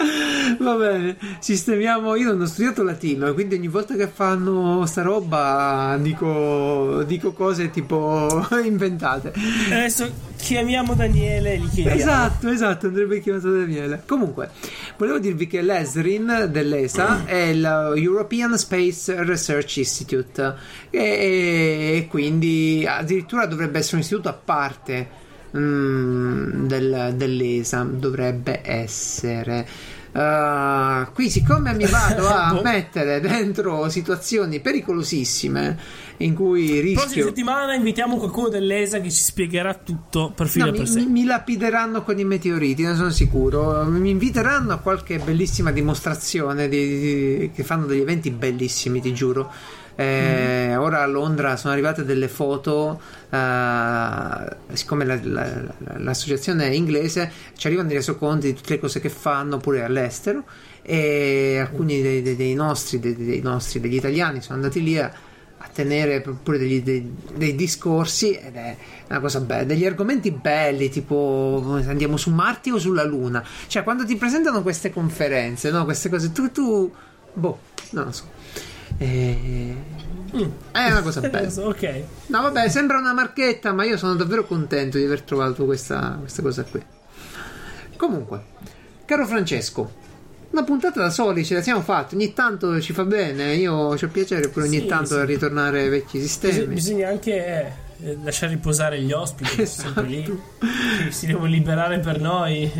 Va 0.58 0.74
bene, 0.74 1.16
sistemiamo. 1.38 2.16
Io 2.16 2.32
non 2.32 2.40
ho 2.40 2.46
studiato 2.46 2.82
latino, 2.82 3.32
quindi 3.34 3.54
ogni 3.56 3.68
volta 3.68 3.94
che 3.94 4.08
fanno 4.08 4.84
sta 4.86 5.02
roba 5.02 5.96
dico, 6.00 7.02
dico 7.06 7.32
cose 7.32 7.70
tipo 7.70 8.46
inventate. 8.64 9.32
adesso 9.66 10.28
chiamiamo 10.36 10.94
Daniele 10.94 11.54
e 11.54 11.58
gli 11.58 11.68
chiediamo. 11.68 11.98
Esatto, 11.98 12.48
esatto, 12.48 12.86
andrebbe 12.86 13.20
chiamato 13.20 13.50
Daniele. 13.50 14.02
Comunque, 14.06 14.50
volevo 14.96 15.18
dirvi 15.18 15.46
che 15.46 15.60
l'ESRIN 15.62 16.48
dell'ESA 16.50 17.24
è 17.26 17.36
il 17.36 17.92
European 17.96 18.56
Space 18.58 19.22
Research 19.22 19.76
Institute 19.76 20.54
e, 20.90 20.98
e 21.00 22.06
quindi 22.08 22.84
addirittura 22.88 23.46
dovrebbe 23.46 23.78
essere 23.78 23.96
un 23.96 24.02
istituto 24.02 24.28
a 24.28 24.32
parte 24.32 25.08
mm, 25.56 26.66
del- 26.66 27.12
dell'ESA, 27.16 27.82
dovrebbe 27.84 28.60
essere. 28.64 29.66
Uh, 30.12 31.12
qui 31.12 31.30
siccome 31.30 31.72
mi 31.74 31.86
vado 31.86 32.26
a 32.28 32.58
mettere 32.64 33.20
dentro 33.20 33.88
situazioni 33.88 34.58
pericolosissime 34.60 35.78
in 36.18 36.34
cui 36.34 36.66
Prossima 36.80 37.02
rischio 37.04 37.24
settimana 37.26 37.74
invitiamo 37.74 38.16
qualcuno 38.16 38.48
dell'ESA 38.48 39.00
che 39.00 39.10
ci 39.10 39.22
spiegherà 39.22 39.72
tutto 39.74 40.32
per 40.34 40.48
filo 40.48 40.66
No, 40.66 40.72
per 40.72 40.88
mi- 40.90 41.06
mi 41.06 41.24
lapideranno 41.24 42.02
con 42.02 42.18
i 42.18 42.24
meteoriti, 42.24 42.82
ne 42.82 42.94
sono 42.96 43.10
sicuro. 43.10 43.84
Mi 43.84 44.10
inviteranno 44.10 44.72
a 44.74 44.78
qualche 44.78 45.18
bellissima 45.18 45.70
dimostrazione 45.70 46.68
di- 46.68 46.98
di- 47.38 47.50
che 47.54 47.62
fanno 47.62 47.86
degli 47.86 48.00
eventi 48.00 48.30
bellissimi, 48.30 49.00
ti 49.00 49.14
giuro. 49.14 49.50
Eh, 49.96 50.74
Ora 50.76 51.02
a 51.02 51.06
Londra 51.06 51.56
sono 51.56 51.72
arrivate 51.72 52.04
delle 52.04 52.28
foto, 52.28 53.00
eh, 53.30 54.56
siccome 54.72 55.04
la- 55.04 55.18
la- 55.22 55.62
la- 55.78 55.98
l'associazione 55.98 56.64
è 56.68 56.70
inglese, 56.72 57.30
ci 57.56 57.66
arrivano 57.66 57.88
dei 57.88 57.96
resoconti 57.98 58.46
di 58.48 58.54
tutte 58.54 58.74
le 58.74 58.80
cose 58.80 59.00
che 59.00 59.08
fanno 59.10 59.58
pure 59.58 59.82
all'estero 59.84 60.44
e 60.82 61.58
alcuni 61.60 62.00
dei, 62.00 62.22
dei- 62.22 62.36
dei 62.36 62.54
nostri, 62.54 62.98
dei 62.98 63.40
nostri, 63.42 63.80
degli 63.80 63.96
italiani 63.96 64.40
sono 64.40 64.56
andati 64.56 64.82
lì 64.82 64.98
a, 64.98 65.12
a 65.58 65.68
tenere 65.72 66.20
pure 66.22 66.56
degli- 66.56 66.82
dei, 66.82 67.14
dei 67.34 67.54
discorsi 67.54 68.32
ed 68.32 68.56
è 68.56 68.76
una 69.08 69.20
cosa 69.20 69.40
bella, 69.40 69.64
degli 69.64 69.84
argomenti 69.84 70.30
belli 70.30 70.88
tipo 70.88 71.62
andiamo 71.86 72.16
su 72.16 72.30
Marte 72.30 72.72
o 72.72 72.78
sulla 72.78 73.04
Luna, 73.04 73.44
cioè 73.66 73.82
quando 73.82 74.06
ti 74.06 74.16
presentano 74.16 74.62
queste 74.62 74.90
conferenze, 74.90 75.70
no? 75.70 75.84
queste 75.84 76.08
cose, 76.08 76.32
tu, 76.32 76.50
tu 76.50 76.90
boh, 77.34 77.58
non 77.90 78.04
lo 78.06 78.12
so. 78.12 78.24
Eh, 79.02 79.74
È 80.72 80.90
una 80.90 81.00
cosa 81.02 81.20
bella. 81.26 81.48
ok. 81.66 82.02
No, 82.26 82.42
vabbè, 82.42 82.68
sembra 82.68 82.98
una 82.98 83.14
marchetta, 83.14 83.72
ma 83.72 83.84
io 83.84 83.96
sono 83.96 84.14
davvero 84.14 84.44
contento 84.44 84.98
di 84.98 85.04
aver 85.04 85.22
trovato 85.22 85.64
questa, 85.64 86.16
questa 86.20 86.42
cosa 86.42 86.64
qui. 86.64 86.82
Comunque, 87.96 88.42
caro 89.06 89.26
Francesco, 89.26 89.90
una 90.50 90.64
puntata 90.64 91.00
da 91.00 91.10
soli 91.10 91.44
ce 91.44 91.54
la 91.54 91.62
siamo 91.62 91.80
fatte. 91.80 92.14
Ogni 92.14 92.32
tanto 92.34 92.78
ci 92.80 92.92
fa 92.92 93.04
bene. 93.04 93.54
Io 93.54 93.72
ho 93.74 93.96
piacere 94.12 94.48
pure 94.48 94.66
ogni 94.66 94.80
Sì, 94.80 94.86
tanto 94.86 95.14
sì. 95.14 95.20
a 95.20 95.24
ritornare 95.24 95.80
ai 95.82 95.88
vecchi 95.88 96.18
Bis- 96.18 96.26
sistemi. 96.38 96.74
bisogna 96.74 97.08
anche 97.08 97.72
eh, 98.02 98.18
lasciare 98.22 98.52
riposare 98.52 99.00
gli 99.00 99.12
ospiti, 99.12 99.54
che 99.56 99.66
sono 99.66 99.92
sempre 99.94 100.06
lì, 100.06 100.22
Esatto. 100.22 100.40
che 101.06 101.10
si 101.12 101.26
devono 101.26 101.46
liberare 101.46 101.98
per 102.00 102.20
noi. 102.20 102.70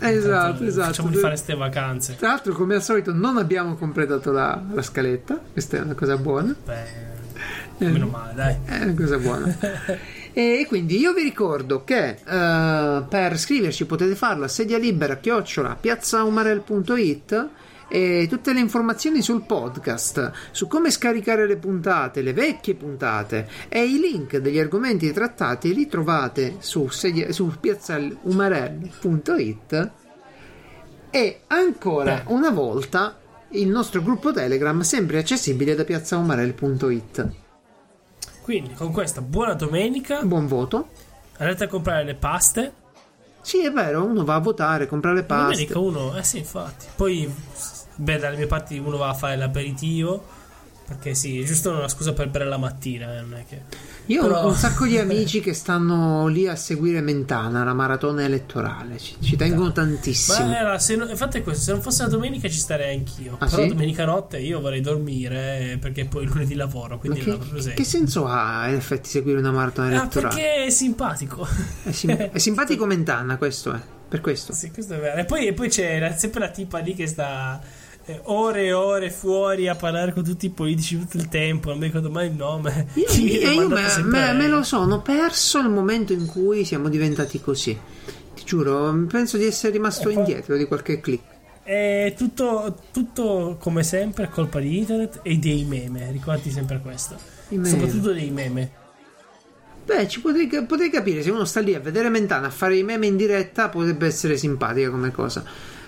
Eh, 0.00 0.10
Esatto, 0.10 0.48
tanto 0.48 0.64
esatto. 0.64 0.86
Facciamo 0.86 1.08
di 1.10 1.16
fare 1.16 1.28
queste 1.28 1.54
vacanze. 1.54 2.16
Tra 2.16 2.28
l'altro, 2.28 2.52
come 2.54 2.74
al 2.74 2.82
solito, 2.82 3.12
non 3.12 3.36
abbiamo 3.36 3.74
completato 3.74 4.32
la, 4.32 4.60
la 4.72 4.82
scaletta. 4.82 5.40
Questa 5.52 5.76
è 5.76 5.80
una 5.80 5.94
cosa 5.94 6.16
buona. 6.16 6.54
Beh, 6.64 7.86
meno 7.86 8.06
male, 8.06 8.34
dai. 8.34 8.56
È 8.64 8.82
una 8.82 8.94
cosa 8.94 9.18
buona. 9.18 9.56
e 10.32 10.64
quindi 10.66 10.98
io 10.98 11.12
vi 11.12 11.22
ricordo 11.22 11.84
che 11.84 12.18
eh, 12.24 13.02
per 13.08 13.38
scriverci 13.38 13.84
potete 13.86 14.14
farlo 14.14 14.44
a 14.44 14.48
sedia 14.48 14.78
libera 14.78 15.16
chiocciola 15.16 15.76
piazzaumarel.it 15.80 17.48
e 17.88 18.26
tutte 18.28 18.52
le 18.52 18.60
informazioni 18.60 19.22
sul 19.22 19.44
podcast, 19.44 20.32
su 20.50 20.66
come 20.66 20.90
scaricare 20.90 21.46
le 21.46 21.56
puntate, 21.56 22.22
le 22.22 22.32
vecchie 22.32 22.74
puntate 22.74 23.48
e 23.68 23.84
i 23.84 23.98
link 23.98 24.38
degli 24.38 24.58
argomenti 24.58 25.12
trattati 25.12 25.74
li 25.74 25.86
trovate 25.86 26.56
su, 26.58 26.88
sedia, 26.88 27.32
su 27.32 27.52
piazzaumarel.it 27.58 29.90
E 31.10 31.40
ancora 31.46 32.24
una 32.26 32.50
volta 32.50 33.18
il 33.50 33.68
nostro 33.68 34.02
gruppo 34.02 34.32
Telegram 34.32 34.80
sempre 34.80 35.18
accessibile 35.18 35.74
da 35.74 35.84
piazzaomarel.it. 35.84 37.28
Quindi 38.42 38.74
con 38.74 38.92
questa 38.92 39.22
buona 39.22 39.54
domenica. 39.54 40.22
Buon 40.22 40.46
voto. 40.46 40.88
Andate 41.38 41.64
a 41.64 41.68
comprare 41.68 42.04
le 42.04 42.14
paste. 42.14 42.72
Sì, 43.40 43.64
è 43.64 43.70
vero, 43.70 44.04
uno 44.04 44.24
va 44.24 44.34
a 44.34 44.40
votare, 44.40 44.86
compra 44.86 45.12
le 45.12 45.22
paste. 45.22 45.66
Domenica 45.66 45.78
uno, 45.78 46.16
eh 46.16 46.22
sì, 46.22 46.38
infatti. 46.38 46.86
Poi, 46.94 47.32
beh, 47.96 48.18
dalle 48.18 48.36
mie 48.36 48.46
parti 48.46 48.78
uno 48.78 48.96
va 48.96 49.08
a 49.08 49.14
fare 49.14 49.36
l'aperitivo 49.36 50.42
perché 50.86 51.14
sì, 51.14 51.40
è 51.40 51.44
giusto 51.44 51.70
una 51.70 51.88
scusa 51.88 52.12
per 52.12 52.28
bere 52.28 52.44
la 52.44 52.58
mattina, 52.58 53.16
eh, 53.16 53.20
non 53.22 53.34
è 53.38 53.44
che... 53.48 53.92
Io 54.06 54.20
Però... 54.20 54.42
ho 54.42 54.48
un 54.48 54.54
sacco 54.54 54.84
di 54.84 54.98
amici 55.00 55.40
che 55.40 55.54
stanno 55.54 56.26
lì 56.26 56.46
a 56.46 56.56
seguire 56.56 57.00
Mentana, 57.00 57.64
la 57.64 57.72
maratona 57.72 58.22
elettorale, 58.22 58.98
ci, 58.98 59.16
ci 59.18 59.34
tengono 59.34 59.72
tantissimo. 59.72 60.46
Ma 60.46 60.58
era, 60.58 60.78
se 60.78 60.96
no, 60.96 61.08
infatti 61.08 61.38
è 61.38 61.42
questo, 61.42 61.62
se 61.62 61.72
non 61.72 61.80
fosse 61.80 62.02
la 62.02 62.10
domenica 62.10 62.50
ci 62.50 62.58
starei 62.58 62.94
anch'io. 62.94 63.36
Ah, 63.38 63.46
Però 63.46 63.62
sì? 63.62 63.68
domenica 63.68 64.04
notte 64.04 64.38
io 64.38 64.60
vorrei 64.60 64.82
dormire 64.82 65.72
eh, 65.72 65.78
perché 65.78 66.04
poi 66.04 66.26
lunedì 66.26 66.54
lavoro, 66.54 66.98
quindi 66.98 67.20
che, 67.20 67.38
che, 67.38 67.72
che, 67.72 67.84
senso 67.84 68.26
ha 68.26 68.68
in 68.68 68.74
effetti 68.74 69.08
seguire 69.08 69.38
una 69.38 69.52
maratona 69.52 69.86
ah, 69.86 69.90
elettorale? 69.92 70.26
Ah, 70.26 70.36
perché 70.36 70.64
è 70.66 70.70
simpatico. 70.70 71.48
È, 71.82 71.92
sim- 71.92 72.28
è 72.30 72.38
simpatico 72.38 72.84
Mentana, 72.84 73.38
questo 73.38 73.72
è, 73.72 73.80
per 74.06 74.20
questo. 74.20 74.52
Sì, 74.52 74.70
questo 74.70 74.92
è 74.92 74.98
vero. 74.98 75.18
E 75.18 75.24
poi, 75.24 75.46
e 75.46 75.54
poi 75.54 75.70
c'è 75.70 76.14
sempre 76.14 76.40
la 76.40 76.50
tipa 76.50 76.80
lì 76.80 76.94
che 76.94 77.06
sta 77.06 77.58
eh, 78.06 78.20
ore 78.24 78.64
e 78.64 78.72
ore 78.72 79.10
fuori 79.10 79.68
a 79.68 79.74
parlare 79.74 80.12
con 80.12 80.22
tutti 80.22 80.46
i 80.46 80.50
politici 80.50 80.98
tutto 80.98 81.16
il 81.16 81.28
tempo, 81.28 81.70
non 81.70 81.78
mi 81.78 81.86
ricordo 81.86 82.10
mai 82.10 82.28
il 82.28 82.34
nome. 82.34 82.88
Io, 82.94 83.06
io, 83.16 83.50
io 83.50 83.68
me, 83.68 83.82
me, 84.02 84.32
me, 84.32 84.46
lo 84.48 84.62
sono 84.62 85.00
perso 85.00 85.62
nel 85.62 85.70
momento 85.70 86.12
in 86.12 86.26
cui 86.26 86.64
siamo 86.64 86.88
diventati 86.88 87.40
così. 87.40 87.78
Ti 88.34 88.44
giuro, 88.44 89.06
penso 89.08 89.36
di 89.36 89.44
essere 89.44 89.72
rimasto 89.72 90.04
poi, 90.04 90.14
indietro 90.14 90.56
di 90.56 90.64
qualche 90.64 91.00
click. 91.00 91.32
È 91.62 92.12
tutto, 92.16 92.76
tutto, 92.92 93.56
come 93.58 93.82
sempre 93.82 94.28
colpa 94.28 94.60
di 94.60 94.76
internet 94.78 95.20
e 95.22 95.36
dei 95.36 95.64
meme, 95.64 96.10
ricordi 96.12 96.50
sempre 96.50 96.80
questo. 96.80 97.16
Soprattutto 97.48 98.12
dei 98.12 98.30
meme. 98.30 98.82
Beh, 99.86 100.08
ci 100.08 100.20
potrei, 100.20 100.48
potrei 100.66 100.90
capire 100.90 101.22
se 101.22 101.30
uno 101.30 101.44
sta 101.44 101.60
lì 101.60 101.74
a 101.74 101.80
vedere 101.80 102.08
Mentana 102.08 102.46
a 102.46 102.50
fare 102.50 102.76
i 102.76 102.82
meme 102.82 103.06
in 103.06 103.16
diretta 103.16 103.68
potrebbe 103.68 104.06
essere 104.06 104.36
simpatica 104.38 104.90
come 104.90 105.10
cosa 105.10 105.44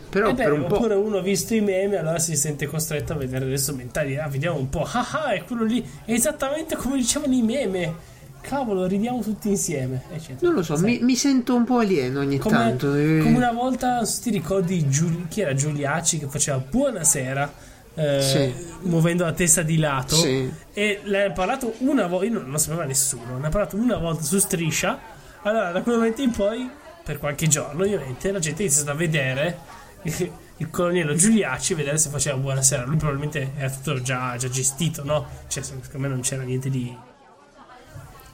però 0.09 0.28
eh 0.28 0.35
beh, 0.35 0.43
per 0.43 0.53
un 0.53 0.62
oppure 0.62 0.95
po'... 0.95 1.01
uno 1.01 1.19
ha 1.19 1.23
visto 1.23 1.55
i 1.55 1.61
meme 1.61 1.97
allora 1.97 2.19
si 2.19 2.37
sente 2.37 2.66
costretto 2.66 3.12
a 3.12 3.16
vedere 3.16 3.45
adesso 3.45 3.74
mentali 3.74 4.16
ah 4.16 4.28
vediamo 4.28 4.59
un 4.59 4.69
po' 4.69 4.83
ah 4.91 5.09
ah 5.11 5.33
è 5.33 5.45
quello 5.45 5.65
lì 5.65 5.85
è 6.05 6.12
esattamente 6.12 6.77
come 6.77 6.97
dicevano 6.97 7.35
i 7.35 7.43
meme 7.43 8.15
cavolo 8.41 8.87
ridiamo 8.87 9.20
tutti 9.20 9.49
insieme 9.49 10.03
eccetera. 10.12 10.39
non 10.43 10.55
lo 10.55 10.62
so 10.62 10.78
mi, 10.78 11.01
mi, 11.01 11.16
sento 11.16 11.55
un 11.55 11.65
po' 11.65 11.78
alieno 11.78 12.20
ogni 12.20 12.39
come, 12.39 12.57
tanto 12.57 12.89
come 12.89 13.35
una 13.35 13.53
volta 13.53 14.03
ti 14.05 14.31
ricordi 14.31 14.89
Giul- 14.89 15.27
chi 15.28 15.41
era 15.41 15.53
Giuliacci 15.53 16.19
che 16.19 16.27
faceva 16.28 16.59
buonasera 16.59 17.53
eh, 17.95 18.20
sì. 18.23 18.55
muovendo 18.83 19.24
la 19.24 19.33
testa 19.33 19.62
di 19.62 19.78
lato 19.78 20.15
sì. 20.15 20.49
e 20.73 21.01
l'ha 21.05 21.31
parlato 21.33 21.74
una 21.78 22.07
volta 22.07 22.28
non, 22.28 22.49
non 22.49 22.59
sapeva 22.59 22.85
nessuno 22.85 23.39
ne 23.39 23.47
ha 23.47 23.51
parlato 23.51 23.77
una 23.77 23.97
volta 23.97 24.23
su 24.23 24.39
striscia 24.39 24.99
allora 25.43 25.73
da 25.73 25.83
quel 25.83 25.97
momento 25.97 26.23
in 26.23 26.31
poi 26.31 26.70
per 27.03 27.19
qualche 27.19 27.49
giorno 27.49 27.83
ovviamente 27.83 28.31
la 28.31 28.39
gente 28.39 28.62
inizia 28.62 28.89
a 28.91 28.95
vedere 28.95 29.59
il 30.59 30.70
colonnello 30.70 31.14
Giuliacci 31.14 31.74
vedere 31.74 31.98
se 31.98 32.10
faceva 32.10 32.36
buonasera. 32.36 32.85
Lui 32.85 32.97
probabilmente 32.97 33.52
era 33.56 33.70
tutto 33.70 34.01
già, 34.01 34.36
già 34.36 34.48
gestito, 34.48 35.05
no? 35.05 35.27
Cioè, 35.48 35.62
secondo 35.62 35.98
me 35.98 36.09
non 36.09 36.20
c'era 36.20 36.43
niente 36.43 36.70
di, 36.70 36.94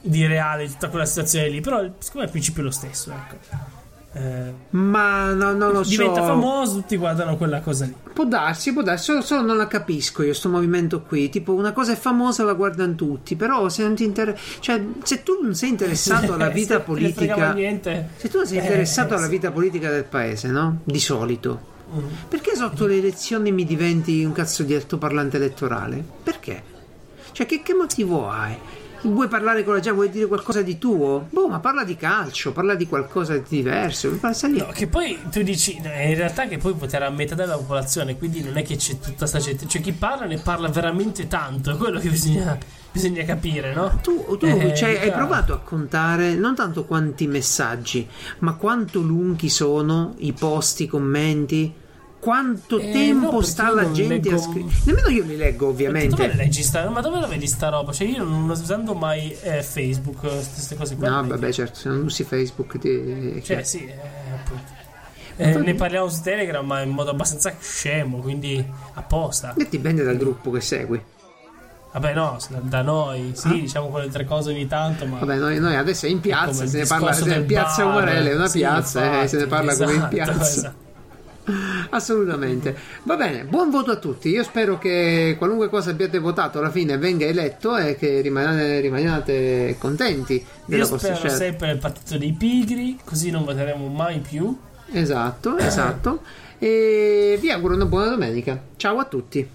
di 0.01 0.27
reale 0.27 0.69
tutta 0.69 0.89
quella 0.89 1.07
situazione 1.07 1.49
lì. 1.49 1.61
Però, 1.61 1.79
secondo 1.99 2.19
me, 2.19 2.25
il 2.25 2.31
principio 2.31 2.63
è 2.63 2.65
lo 2.65 2.71
stesso, 2.71 3.11
ecco. 3.13 3.81
Eh, 4.15 4.53
ma 4.71 5.33
no, 5.33 5.53
non 5.53 5.73
lo 5.73 5.83
diventa 5.83 5.85
so. 5.85 5.97
Diventa 5.97 6.23
famoso, 6.23 6.75
tutti 6.77 6.97
guardano 6.97 7.37
quella 7.37 7.61
cosa 7.61 7.87
lì. 7.87 7.95
Può 8.13 8.25
darsi, 8.25 8.73
può 8.73 8.83
darsi, 8.83 9.05
solo, 9.05 9.23
solo 9.23 9.43
non 9.43 9.57
la 9.57 9.67
capisco 9.67 10.23
io, 10.23 10.35
sto 10.35 10.51
movimento 10.51 11.03
qui. 11.03 11.31
Tipo, 11.31 11.55
una 11.55 11.73
cosa 11.73 11.93
è 11.93 11.97
famosa, 11.97 12.45
la 12.45 12.53
guardano 12.53 12.95
tutti. 12.95 13.37
Però, 13.37 13.69
se 13.71 13.83
non 13.83 13.95
ti 13.95 14.05
interessa, 14.05 14.39
cioè, 14.61 14.83
se 15.03 15.23
tu 15.23 15.39
non 15.41 15.55
sei 15.55 15.71
interessato 15.71 16.35
alla 16.35 16.49
vita 16.51 16.81
politica, 16.81 17.55
se 18.17 18.29
tu 18.29 18.37
non 18.37 18.47
sei 18.47 18.59
interessato 18.59 19.15
eh, 19.15 19.17
alla 19.17 19.29
vita 19.29 19.51
politica 19.51 19.91
del 19.91 20.05
paese, 20.05 20.49
no? 20.49 20.81
Di 20.85 21.01
solito, 21.01 21.61
mm. 21.95 22.07
perché 22.29 22.55
sotto 22.55 22.87
le 22.87 22.99
elezioni 22.99 23.51
mi 23.51 23.65
diventi 23.65 24.23
un 24.25 24.33
cazzo 24.33 24.63
di 24.63 24.75
altoparlante 24.75 25.39
elettorale? 25.39 26.05
Perché? 26.23 26.71
Cioè, 27.33 27.47
che, 27.47 27.63
che 27.63 27.73
motivo 27.73 28.29
hai? 28.29 28.59
Vuoi 29.03 29.27
parlare 29.27 29.65
con 29.65 29.75
la 29.75 29.81
gente? 29.81 29.97
Vuoi 29.97 30.11
dire 30.11 30.27
qualcosa 30.27 30.63
di 30.63 30.79
tuo? 30.79 31.27
Boh, 31.31 31.49
ma 31.49 31.59
parla 31.59 31.83
di 31.83 31.97
calcio, 31.97 32.53
parla 32.53 32.77
di 32.77 32.87
qualcosa 32.87 33.37
di 33.37 33.43
diverso. 33.49 34.17
No, 34.21 34.69
che 34.73 34.87
poi 34.87 35.19
tu 35.31 35.43
dici, 35.43 35.77
in 35.77 36.15
realtà 36.15 36.47
che 36.47 36.59
poi 36.59 36.75
potrà 36.75 37.11
metà 37.11 37.35
della 37.35 37.57
popolazione, 37.57 38.17
quindi 38.17 38.43
non 38.43 38.57
è 38.57 38.63
che 38.63 38.77
c'è 38.77 38.99
tutta 39.01 39.19
questa 39.19 39.41
gente. 39.41 39.67
Cioè, 39.67 39.83
chi 39.83 39.93
parla 39.93 40.27
ne 40.27 40.39
parla 40.39 40.69
veramente 40.69 41.27
tanto, 41.27 41.73
è 41.73 41.77
quello 41.77 41.99
che 41.99 42.11
bisogna, 42.11 42.57
bisogna 42.93 43.25
capire, 43.25 43.75
no? 43.75 43.99
Tu, 44.03 44.37
tu 44.37 44.47
eh, 44.47 44.73
cioè, 44.75 45.01
hai 45.01 45.11
provato 45.11 45.53
a 45.53 45.59
contare 45.59 46.35
non 46.35 46.55
tanto 46.55 46.85
quanti 46.85 47.27
messaggi, 47.27 48.09
ma 48.41 48.55
quanto 48.55 49.01
lunghi 49.01 49.49
sono 49.49 50.15
i 50.19 50.33
post, 50.33 50.81
i 50.81 50.87
commenti 50.87 51.81
quanto 52.23 52.79
eh, 52.79 52.93
tempo 52.93 53.33
no, 53.33 53.41
sta 53.41 53.75
la 53.75 53.91
gente 53.91 54.15
leggo... 54.15 54.35
a 54.37 54.39
scrivere. 54.39 54.77
Nemmeno 54.85 55.09
io 55.09 55.25
li 55.25 55.37
leggo, 55.37 55.67
ovviamente. 55.67 56.15
Dove 56.15 56.35
leggi 56.35 56.63
sta... 56.63 56.89
Ma 56.89 57.01
dove 57.01 57.19
la 57.19 57.27
vedi 57.27 57.49
sta 57.49 57.69
roba? 57.69 57.91
Cioè, 57.91 58.07
io 58.07 58.23
non 58.23 58.49
usando 58.49 58.95
mai 58.95 59.37
eh, 59.43 59.61
Facebook, 59.65 60.21
queste 60.21 60.77
cose 60.77 60.95
qua. 60.95 61.09
No, 61.09 61.27
vabbè, 61.27 61.51
certo, 61.51 61.81
se 61.81 61.89
non 61.89 62.05
usi 62.05 62.23
Facebook 62.23 62.79
ti. 62.79 63.43
Cioè, 63.43 63.65
sì, 63.65 63.85
eh, 63.87 63.95
appunto. 64.41 64.71
Eh, 65.35 65.57
ne 65.57 65.75
parliamo 65.75 66.09
su 66.09 66.23
Telegram, 66.23 66.65
ma 66.65 66.83
in 66.83 66.91
modo 66.91 67.11
abbastanza 67.11 67.57
scemo, 67.59 68.19
quindi 68.19 68.65
apposta. 68.95 69.55
E 69.59 69.67
dipende 69.69 70.05
dal 70.05 70.17
gruppo 70.17 70.53
che 70.53 70.61
segui. 70.61 71.03
Vabbè, 71.93 72.15
no, 72.15 72.39
da 72.61 72.83
noi, 72.83 73.33
sì, 73.35 73.49
ah. 73.49 73.53
diciamo 73.53 73.89
quelle 73.89 74.11
tre 74.11 74.25
cose 74.25 74.51
ogni 74.51 74.69
tanto. 74.69 75.07
Ma 75.07 75.19
Vabbè, 75.19 75.37
noi, 75.39 75.59
noi 75.59 75.75
adesso 75.75 76.07
è 76.07 76.09
in 76.09 76.21
piazza, 76.21 76.67
se 76.67 76.79
ne 76.79 76.87
parla. 76.87 77.13
Se 77.13 77.41
piazza 77.43 77.85
Umarelle 77.85 78.31
è 78.31 78.35
una 78.37 78.47
sì, 78.47 78.59
piazza, 78.59 79.23
eh, 79.23 79.27
se 79.27 79.39
ne 79.39 79.47
parla 79.47 79.73
esatto, 79.73 79.91
come 79.91 79.97
in 79.97 80.09
esatto, 80.09 80.15
piazza. 80.15 80.59
Esatto. 80.59 80.91
Assolutamente. 81.91 82.77
Va 83.05 83.17
bene, 83.17 83.45
buon 83.45 83.71
voto 83.71 83.91
a 83.91 83.97
tutti. 83.97 84.29
Io 84.29 84.43
spero 84.43 84.79
che 84.79 85.35
qualunque 85.39 85.69
cosa 85.69 85.91
abbiate 85.91 86.19
votato 86.19 86.59
alla 86.59 86.71
fine 86.71 86.97
venga 86.99 87.27
eletto 87.27 87.77
e 87.77 87.97
che 87.97 88.21
rimaniate, 88.21 88.81
rimaniate 88.81 89.77
contenti 89.79 90.45
della 90.65 90.85
Io 90.85 90.89
vostra 90.89 91.15
spero 91.15 91.29
scelta. 91.29 91.45
sempre 91.45 91.67
nel 91.69 91.79
partito 91.79 92.19
dei 92.19 92.33
pigri, 92.33 92.99
così 93.05 93.31
non 93.31 93.45
voteremo 93.45 93.87
mai 93.89 94.21
più. 94.21 94.57
Esatto, 94.93 95.57
esatto. 95.59 96.23
E 96.59 97.39
vi 97.41 97.51
auguro 97.51 97.75
una 97.75 97.87
buona 97.87 98.09
domenica. 98.09 98.61
Ciao 98.77 98.99
a 98.99 99.05
tutti. 99.05 99.49